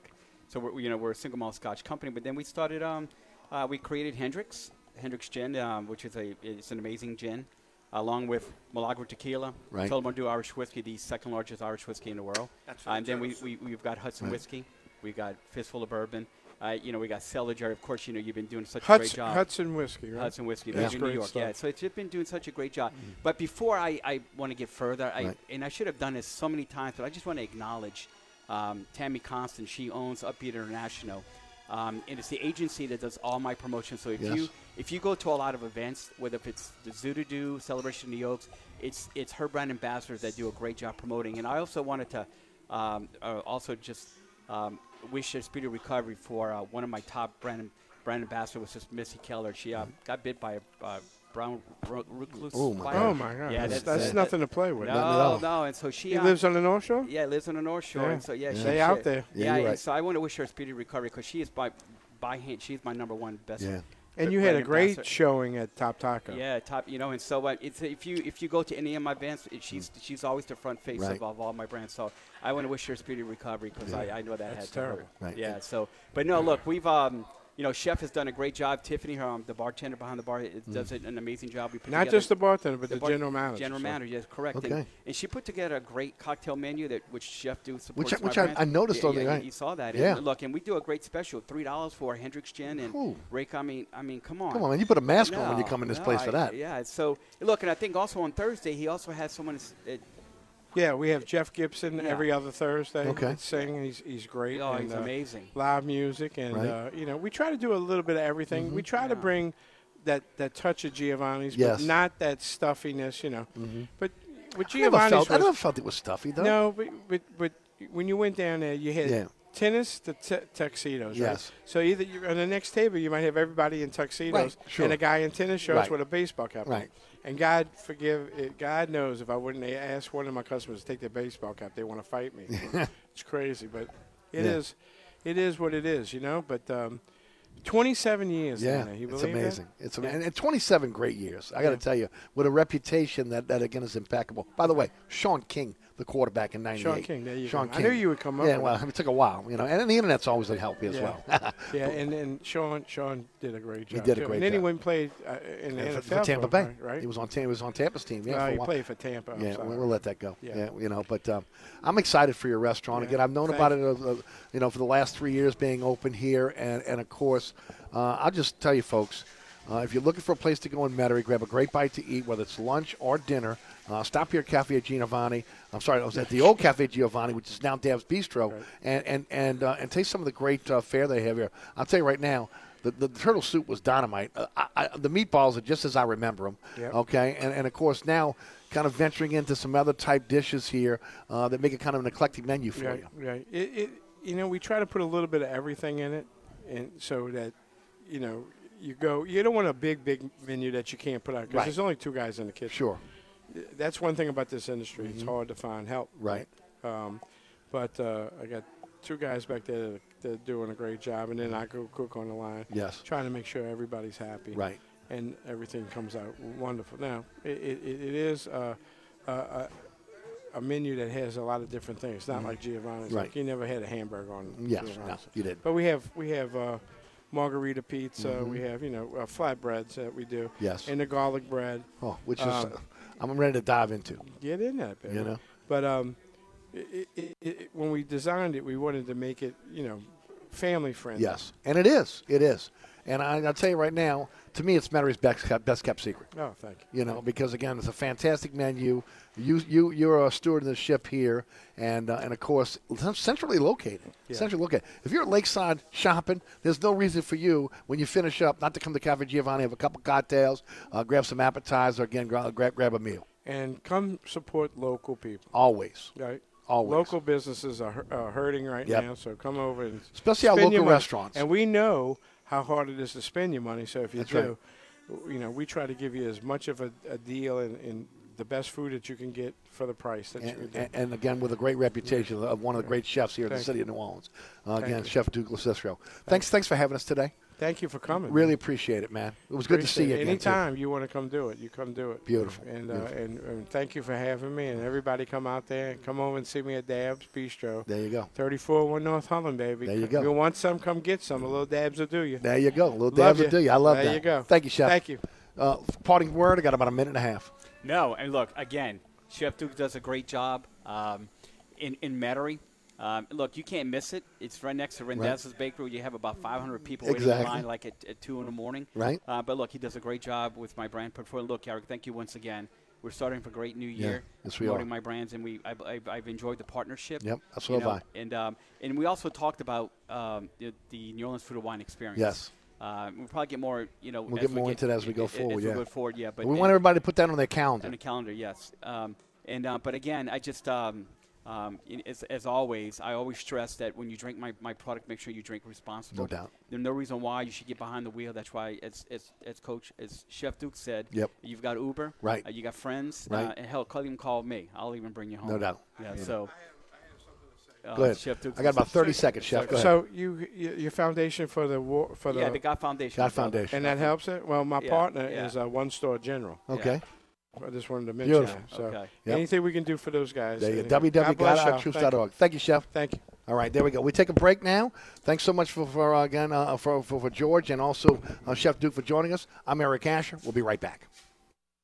[0.51, 2.11] so we're you know we're a single malt Scotch company.
[2.13, 3.09] But then we started um,
[3.53, 7.47] uh, we created Hendrick's Hendrick's Gin, um, which is a it's an amazing gin,
[7.93, 9.89] along with Milagro Tequila, Right.
[9.91, 12.49] Tullamore Irish Whiskey, the second largest Irish whiskey in the world.
[12.67, 14.33] That's Uh, and then we, we we've got Hudson Right.
[14.33, 14.65] Whiskey,
[15.03, 16.27] we've got Fistful of Bourbon.
[16.63, 17.73] Uh, you know, we got Sailor Jerry.
[17.73, 19.33] Of course, you know you've been doing such a great job.
[19.33, 20.25] Hudson whiskey, right?
[20.25, 21.29] Hudson Whiskey, That's that's in New York.
[21.29, 21.41] stuff.
[21.41, 22.93] Yeah, so it's just been doing such a great job.
[23.23, 25.39] But before I, I want to get further, I Right.
[25.49, 28.09] and I should have done this so many times, but I just want to acknowledge
[28.51, 29.69] um, Tammy Constant.
[29.69, 31.25] She owns Upbeat International,
[31.71, 34.01] um, and it's the agency that does all my promotions.
[34.01, 34.37] So if Yes.
[34.37, 38.13] you if you go to a lot of events, whether if it's the Zoodoo Celebration
[38.13, 38.49] of the Oaks,
[38.81, 41.39] it's it's her brand ambassadors that do a great job promoting.
[41.39, 42.27] And I also wanted to
[42.69, 44.09] um, uh, also just
[44.49, 44.79] um,
[45.11, 47.71] wish a speedy recovery for uh, one of my top brand
[48.05, 49.55] brand ambassadors, was just Missy Keller.
[49.55, 51.01] She uh, got bit by a uh,
[51.33, 52.53] brown ro- recluse.
[52.55, 52.99] Oh, my spider.
[52.99, 53.53] Oh, my God.
[53.53, 54.89] Yeah, That's- that's, that's nothing to play with.
[54.89, 55.41] No, Nothing at all.
[55.41, 57.07] no, and so she He uh, lives on the North Shore.
[57.09, 58.11] yeah, lives on the North Shore, Yeah.
[58.13, 58.63] and so yeah, Yeah.
[58.73, 59.25] she, out there.
[59.35, 59.79] Yeah, Yeah, right.
[59.79, 61.71] so I want to wish her a speedy recovery because she is by
[62.21, 62.61] by hand.
[62.61, 63.63] She's my number one best.
[63.63, 63.81] Yeah.
[64.19, 66.35] And you had a great showing at Top Taco.
[66.35, 66.87] Yeah, top.
[66.87, 69.13] You know, and so uh, it's if you if you go to any of my
[69.13, 71.17] events, it, she's she's always the front face Right.
[71.17, 71.95] of, of all my brands.
[71.95, 72.13] So
[72.43, 74.73] I want to wish her a speedy recovery because I, I know that That's had
[74.75, 74.87] to hurt.
[74.97, 75.09] terrible.
[75.21, 75.37] Right.
[75.39, 75.61] Yeah.
[75.61, 77.25] So, but no, look, we've um,
[77.61, 78.83] you know, chef has done a great job.
[78.83, 81.71] Tiffany, her, um, the bartender behind the bar, it does an amazing job.
[81.75, 83.59] We put Not together- just the bartender, but the, bar- general manager.
[83.59, 83.83] General so.
[83.83, 84.65] manager, yes, correct.
[84.65, 84.87] And, Okay.
[85.05, 88.13] and she put together a great cocktail menu that which Chef do supports.
[88.13, 89.45] Which I- which I- I noticed yeah, on the yeah, night.
[89.45, 89.95] You saw that.
[89.95, 90.17] Yeah.
[90.17, 93.15] And look, and we do a great special, three dollars for Hendrick's Gin and Ooh.
[93.31, 93.55] Rick.
[93.55, 94.53] I mean, I mean, come on.
[94.55, 94.81] Come on, man.
[94.81, 96.55] You put a mask on when you come in this no, place for that.
[96.55, 96.83] Yeah.
[96.85, 99.57] So look, and I think also on Thursday he also has someone.
[99.57, 100.01] that's- It,
[100.75, 102.05] Yeah, we have Jeff Gibson Yeah.
[102.05, 103.07] every other Thursday.
[103.09, 103.35] Okay.
[103.39, 104.61] Sing, he's he's great.
[104.61, 105.49] oh, and, he's uh, amazing.
[105.55, 106.67] Live music, and Right.
[106.69, 108.75] uh, you know, we try to do a little bit of everything.
[108.75, 109.53] We try to bring
[110.05, 111.79] that that touch of Giovanni's, Yes.
[111.81, 113.47] but not that stuffiness, you know.
[113.99, 114.13] But
[114.57, 116.43] with I never, Giovanni's, felt, I was- never felt it was stuffy though.
[116.43, 117.53] no, but, but but
[117.91, 119.25] when you went down there, you had Yeah.
[119.53, 121.19] tennis to t- tuxedos.
[121.19, 121.31] Right?
[121.31, 121.51] Yes.
[121.65, 124.85] So either you on the next table, you might have everybody in tuxedos Right, sure.
[124.85, 125.91] and a guy in tennis shorts Right.
[125.91, 126.67] with a baseball cap.
[126.67, 126.73] on.
[126.73, 126.91] Right.
[127.25, 130.87] And God forgive, it, God knows if I wouldn't ask one of my customers to
[130.87, 132.45] take their baseball cap, they want to fight me.
[133.13, 133.89] it's crazy, but
[134.33, 134.75] it is,
[135.25, 135.33] Yeah.
[135.33, 136.43] it is what it is, you know.
[136.47, 137.01] But um,
[137.65, 138.63] 27 years.
[138.63, 139.41] Yeah, you it's believe that?
[139.41, 139.67] amazing.
[139.79, 140.05] It's Yeah.
[140.05, 140.23] amazing.
[140.25, 141.53] And 27 great years.
[141.55, 141.79] I got to Yeah.
[141.79, 144.47] tell you, with a reputation that, that again is impeccable.
[144.57, 146.83] By the way, Shaun King, the quarterback in '98.
[146.83, 147.79] Shaun King, there you Shaun go.
[147.79, 148.95] I knew you would come up Yeah, well, it.
[148.95, 151.03] took a while, you know, and the internet's always a help you as yeah.
[151.03, 151.55] well.
[151.75, 154.01] yeah, and, and Shaun Shaun did a great job.
[154.01, 154.65] He did a great And then he job.
[154.65, 157.01] went and played uh, in the NFL for, Tampa Bay, right?
[157.01, 158.25] He was on he was on Tampa's team.
[158.27, 159.33] Yeah, a he played for Tampa.
[159.33, 159.69] I'm yeah, sorry.
[159.69, 160.37] we'll, let that go.
[160.43, 160.57] Yeah.
[160.57, 161.45] Yeah, you know, but um,
[161.85, 163.03] I'm excited for your restaurant.
[163.03, 163.09] Yeah.
[163.09, 164.17] Again, I've known about it, uh, uh,
[164.53, 167.53] you know, for the last three years being open here, and and of course,
[167.95, 169.25] uh, I'll just tell you, folks.
[169.71, 171.93] Uh, if you're looking for a place to go in Metairie, grab a great bite
[171.93, 173.57] to eat, whether it's lunch or dinner.
[173.91, 175.45] Uh, stop here at Cafe Giovanni.
[175.73, 179.05] I'm sorry, I was at the old Cafe Giovanni, which is now Dab's Bistro, and
[179.05, 181.51] and and uh, and taste some of the great uh, fare they have here.
[181.77, 182.49] I'll tell you right now,
[182.83, 184.31] the, the turtle soup was dynamite.
[184.37, 186.57] Uh, I, I, the meatballs are just as I remember them.
[186.79, 186.95] Yep.
[186.95, 188.37] Okay, and and of course now,
[188.71, 192.01] kind of venturing into some other type dishes here uh, that make it kind of
[192.01, 193.27] an eclectic menu for right, you.
[193.27, 193.47] Right.
[193.51, 193.91] It, it,
[194.23, 196.27] you know, we try to put a little bit of everything in it,
[196.69, 197.53] and so that,
[198.09, 198.45] you know,
[198.81, 199.25] you go.
[199.25, 201.65] You don't want a big, big menu that you can't put out because Right.
[201.65, 202.69] there's only two guys in the kitchen.
[202.77, 202.99] Sure.
[203.77, 205.07] That's one thing about this industry.
[205.07, 205.27] It's Mhm.
[205.29, 206.11] hard to find help.
[206.21, 206.47] Right.
[206.85, 207.21] Um,
[207.73, 208.65] but uh, I got
[209.03, 212.17] two guys back there that, are doing a great job, and then I go cook
[212.17, 212.67] on the line.
[212.73, 213.01] Yes.
[213.03, 214.53] Trying to make sure everybody's happy.
[214.53, 214.79] Right.
[215.11, 216.99] And everything comes out wonderful.
[217.01, 218.75] Now, it, it, it is uh,
[219.27, 219.69] a, a,
[220.55, 222.17] a menu that has a lot of different things.
[222.17, 222.47] It's not Mhm.
[222.47, 223.13] like Giovanni's.
[223.13, 223.23] Right.
[223.23, 225.63] Like you never had a hamburger on Yes, no, you didn't.
[225.63, 226.79] But we have we have uh,
[227.33, 228.29] margarita pizza.
[228.29, 228.49] Mhm.
[228.49, 230.51] We have you know uh, flatbreads that we do.
[230.61, 230.89] Yes.
[230.89, 231.83] And the garlic bread.
[232.03, 232.79] Oh, which is Um, uh,
[233.21, 234.17] I'm ready to dive into.
[234.41, 235.17] Get in that, baby.
[235.17, 235.39] You know?
[235.69, 236.17] But um,
[236.73, 240.01] it, it, it, when we designed it, we wanted to make it, you know,
[240.51, 241.23] family friendly.
[241.23, 242.23] Yes, and it is.
[242.29, 242.71] It is.
[243.07, 246.01] And I, I'll tell you right now, to me, it's Metairie's best kept, best kept
[246.01, 246.29] secret.
[246.39, 247.01] Oh, thank you.
[247.01, 249.03] You know, because again, it's a fantastic menu.
[249.37, 251.45] You you you're a steward of the ship here,
[251.77, 252.79] and uh, and of course,
[253.15, 254.13] centrally located.
[254.29, 254.37] Yeah.
[254.37, 254.83] Centrally located.
[255.05, 258.75] If you're at Lakeside shopping, there's no reason for you when you finish up not
[258.75, 260.63] to come to Cafe Giovanni, have a couple cocktails,
[260.93, 263.27] uh, grab some appetizer, again, grab grab, grab a meal.
[263.47, 265.49] And come support local people.
[265.55, 266.13] Always.
[266.17, 266.43] Right.
[266.69, 266.91] Always.
[266.93, 269.03] Local businesses are, hurting right Yep.
[269.03, 271.37] now, so come over and Especially our local restaurants.
[271.37, 272.19] And we know
[272.51, 273.87] how hard it is to spend your money.
[273.87, 274.59] So if you That's do,
[275.29, 278.45] you know, we try to give you as much of a, a deal and, the
[278.47, 281.13] best food that you can get for the price that you can And, and, and
[281.13, 283.81] again, with a great reputation of one of the great chefs here in the city
[283.81, 283.83] you.
[283.83, 284.31] of New Orleans.
[284.67, 285.05] Uh, again, you.
[285.05, 285.99] Chef Duke LoCicero.
[286.27, 287.35] Thanks, thanks for having us today.
[287.61, 288.33] Thank you for coming.
[288.33, 289.33] Really appreciate it, man.
[289.51, 290.41] It was good to see you Appreciate it.
[290.41, 290.49] too.
[290.49, 292.25] Anytime you want to come do it, you come do it.
[292.25, 294.69] Beautiful, And, uh, and and thank you for having me.
[294.69, 297.85] And everybody come out there and come over and see me at Dab's Bistro.
[297.85, 298.31] There you go.
[298.35, 299.87] 34 North Holland, baby.
[299.87, 300.21] There you go.
[300.21, 301.43] If you want some, come get some.
[301.43, 302.39] A little Dabs will do you.
[302.39, 302.87] There you go.
[302.87, 303.71] A little dabs will do you.
[303.71, 304.15] I love there that.
[304.15, 304.43] you go.
[304.43, 304.89] Thank you, Chef.
[304.89, 305.19] Thank you.
[305.59, 306.59] Uh, parting word.
[306.59, 307.53] I got about a minute and a half.
[307.85, 311.29] No, and look again, Chef Duke does a great job um,
[311.77, 312.59] in in Metairie.
[313.01, 314.25] Um, look, you can't miss it.
[314.41, 315.91] It's right next to Randazzo's Bakery.
[315.91, 318.87] You have about 500 people waiting in line, like at, at two in the morning.
[318.95, 319.21] Right.
[319.27, 321.47] Uh, but look, he does a great job with my brand portfolio.
[321.47, 322.69] Look, Eric, thank you once again.
[323.03, 324.07] We're starting for a great new Yeah.
[324.07, 324.23] year.
[324.45, 324.91] Yes, we promoting are.
[324.91, 327.23] my brands, and we I've, I've, I've enjoyed the partnership.
[327.25, 328.03] Yep, so have I.
[328.15, 331.81] And um, and we also talked about um, the, the New Orleans Food and Wine
[331.81, 332.21] Experience.
[332.21, 332.53] Yes.
[332.79, 334.21] Uh, we'll probably get more, you know.
[334.21, 335.59] We'll get more into that as we go forward.
[335.59, 335.71] As yeah.
[335.71, 336.31] we go forward, yeah.
[336.35, 337.87] But we want everybody to put that on their calendar.
[337.87, 338.73] on the calendar, yes.
[338.83, 339.17] Um,
[339.47, 341.07] and uh, but again, I just um,
[341.47, 345.19] um, as, as always, I always stress that when you drink my, my product, make
[345.21, 346.23] sure you drink responsibly.
[346.23, 346.51] No doubt.
[346.69, 348.33] There's no reason why you should get behind the wheel.
[348.33, 351.31] That's why, as as, as Coach, as Chef Duke said, Yep.
[351.43, 352.47] you've got Uber, Right.
[352.47, 353.47] Uh, you got friends, Right.
[353.47, 354.69] Uh, and hell, call even call me.
[354.77, 355.49] I'll even bring you home.
[355.51, 355.81] No doubt.
[356.01, 356.15] Yeah.
[356.17, 356.23] Yeah.
[356.25, 356.49] So.
[357.83, 358.19] Uh, Go ahead.
[358.19, 359.67] Chef Duke I got about 30 seconds, Chef.
[359.67, 359.83] Go ahead.
[359.83, 363.23] So you, you your foundation for the war for the Yeah, the GOT Foundation.
[363.23, 363.77] GOT Foundation.
[363.79, 364.47] and that helps it.
[364.47, 365.47] Well, my Yeah, partner yeah.
[365.47, 366.59] is a one store general.
[366.69, 367.01] Okay.
[367.67, 368.61] I just wanted to mention Beautiful.
[368.71, 368.77] that.
[368.77, 369.07] So Okay.
[369.27, 369.37] Yep.
[369.37, 370.61] anything we can do for those guys.
[370.61, 370.89] There you go.
[371.35, 371.67] God.
[371.93, 372.19] Thank you.
[372.39, 372.87] Thank you, Chef.
[372.93, 373.19] Thank you.
[373.49, 374.01] All right, there we go.
[374.01, 374.93] We take a break now.
[375.25, 378.55] Thanks so much for, for uh, again uh, for, for for George and also uh,
[378.55, 379.49] Chef Duke for joining us.
[379.67, 380.39] I'm Eric Asher.
[380.45, 381.09] We'll be right back.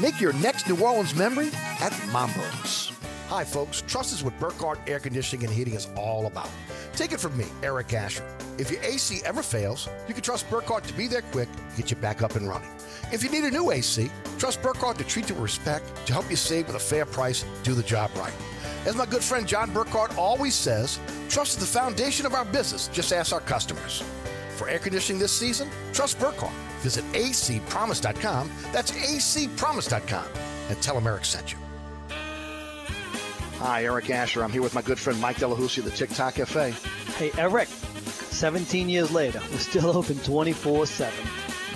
[0.00, 1.50] Make your next New Orleans memory
[1.80, 2.92] at Mambo's.
[3.28, 3.82] Hi, folks.
[3.82, 6.48] Trust is what Burkhardt Air Conditioning and Heating is all about.
[6.92, 8.24] Take it from me, Eric Asher.
[8.58, 11.96] If your AC ever fails, you can trust Burkhardt to be there quick, get you
[11.96, 12.70] back up and running.
[13.12, 14.08] If you need a new AC,
[14.38, 17.44] trust Burkhardt to treat you with respect, to help you save with a fair price,
[17.64, 18.32] do the job right.
[18.86, 22.86] As my good friend John Burkhardt always says, trust is the foundation of our business.
[22.88, 24.04] Just ask our customers.
[24.58, 26.52] For air conditioning this season, trust Burkhardt.
[26.80, 28.50] Visit acpromise.com.
[28.72, 30.24] That's acpromise.com.
[30.68, 31.58] And tell them Eric sent you.
[33.58, 34.42] Hi, Eric Asher.
[34.42, 36.72] I'm here with my good friend Mike Delahousie of the TikTok Cafe.
[37.16, 41.14] Hey, Eric, 17 years later, we're still open 24 7.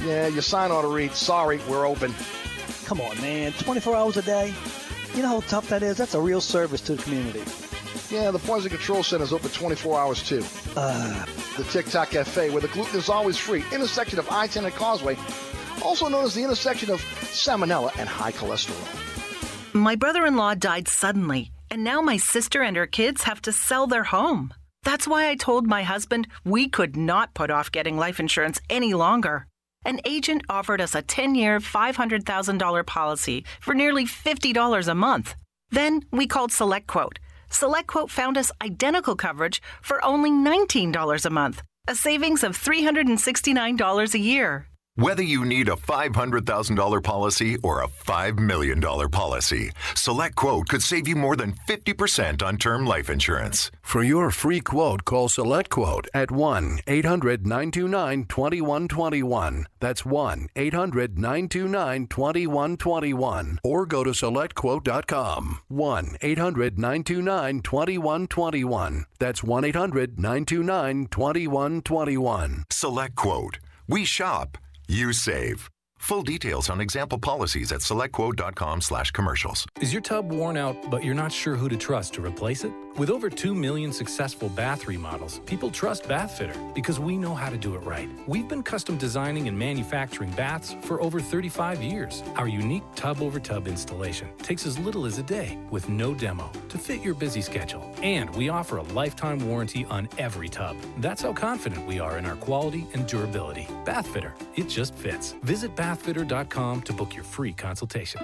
[0.05, 2.13] Yeah, your sign ought to read, sorry, we're open.
[2.85, 4.53] Come on, man, 24 hours a day?
[5.15, 5.99] You know how tough that is?
[5.99, 7.45] That's a real service to the community.
[8.13, 10.45] Yeah, the Poison Control Center is open 24 hours too.
[10.77, 11.25] Uh,
[11.57, 15.17] the TikTok Cafe, where the gluten is always free, intersection of I-10 and Causeway,
[15.83, 18.77] also known as the intersection of salmonella and high cholesterol.
[19.73, 23.51] My brother in law died suddenly, and now my sister and her kids have to
[23.51, 24.53] sell their home.
[24.83, 28.93] That's why I told my husband we could not put off getting life insurance any
[28.93, 29.47] longer.
[29.87, 35.35] An agent offered us a 10 year, $500,000 policy for nearly $50 a month.
[35.71, 37.17] Then we called SelectQuote.
[37.53, 44.19] SelectQuote found us identical coverage for only $19 a month, a savings of $369 a
[44.19, 44.72] year.
[44.97, 51.09] Whether you need a $500,000 policy or a $5 million policy, Select Quote could save
[51.09, 53.71] you more than 50% on term life insurance.
[53.81, 59.67] For your free quote, call Select Quote at 1 800 929 2121.
[59.81, 63.61] That's 1 800 929 2121.
[63.65, 65.61] Or go to SelectQuote.com.
[65.69, 69.07] 1 800 929 2121.
[69.19, 72.65] That's 1 800 929 2121.
[72.69, 73.59] Select Quote.
[73.89, 74.59] We shop.
[74.89, 75.72] You save.
[76.03, 79.65] Full details on example policies at selectquote.com slash commercials.
[79.81, 82.73] Is your tub worn out, but you're not sure who to trust to replace it?
[82.97, 87.57] With over 2 million successful bath remodels, people trust Bathfitter because we know how to
[87.57, 88.09] do it right.
[88.27, 92.23] We've been custom designing and manufacturing baths for over 35 years.
[92.35, 96.51] Our unique tub over tub installation takes as little as a day with no demo
[96.69, 97.95] to fit your busy schedule.
[98.03, 100.77] And we offer a lifetime warranty on every tub.
[100.99, 103.69] That's how confident we are in our quality and durability.
[103.85, 105.33] Bathfitter, it just fits.
[105.45, 108.21] Visit bathfitter.com to book your free consultation.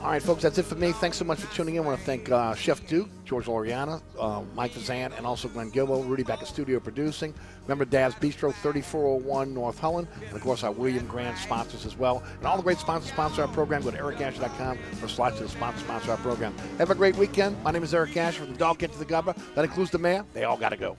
[0.00, 0.90] All right, folks, that's it for me.
[0.90, 1.84] Thanks so much for tuning in.
[1.84, 5.70] I want to thank uh, Chef Duke, George Loriana, uh, Mike Fazan, and also Glenn
[5.70, 7.32] Guilbeau, Rudy back at studio producing.
[7.62, 12.24] Remember Dab's Bistro, 3401 North Holland, and of course our William Grant sponsors as well.
[12.38, 13.82] And all the great sponsors sponsor our program.
[13.82, 16.52] Go to ericasher.com for slots to sponsor sponsor our program.
[16.78, 17.62] Have a great weekend.
[17.62, 19.38] My name is Eric Asher from the Dog Catch to the Gubba.
[19.54, 20.24] That includes the mayor.
[20.32, 20.96] They all got to go.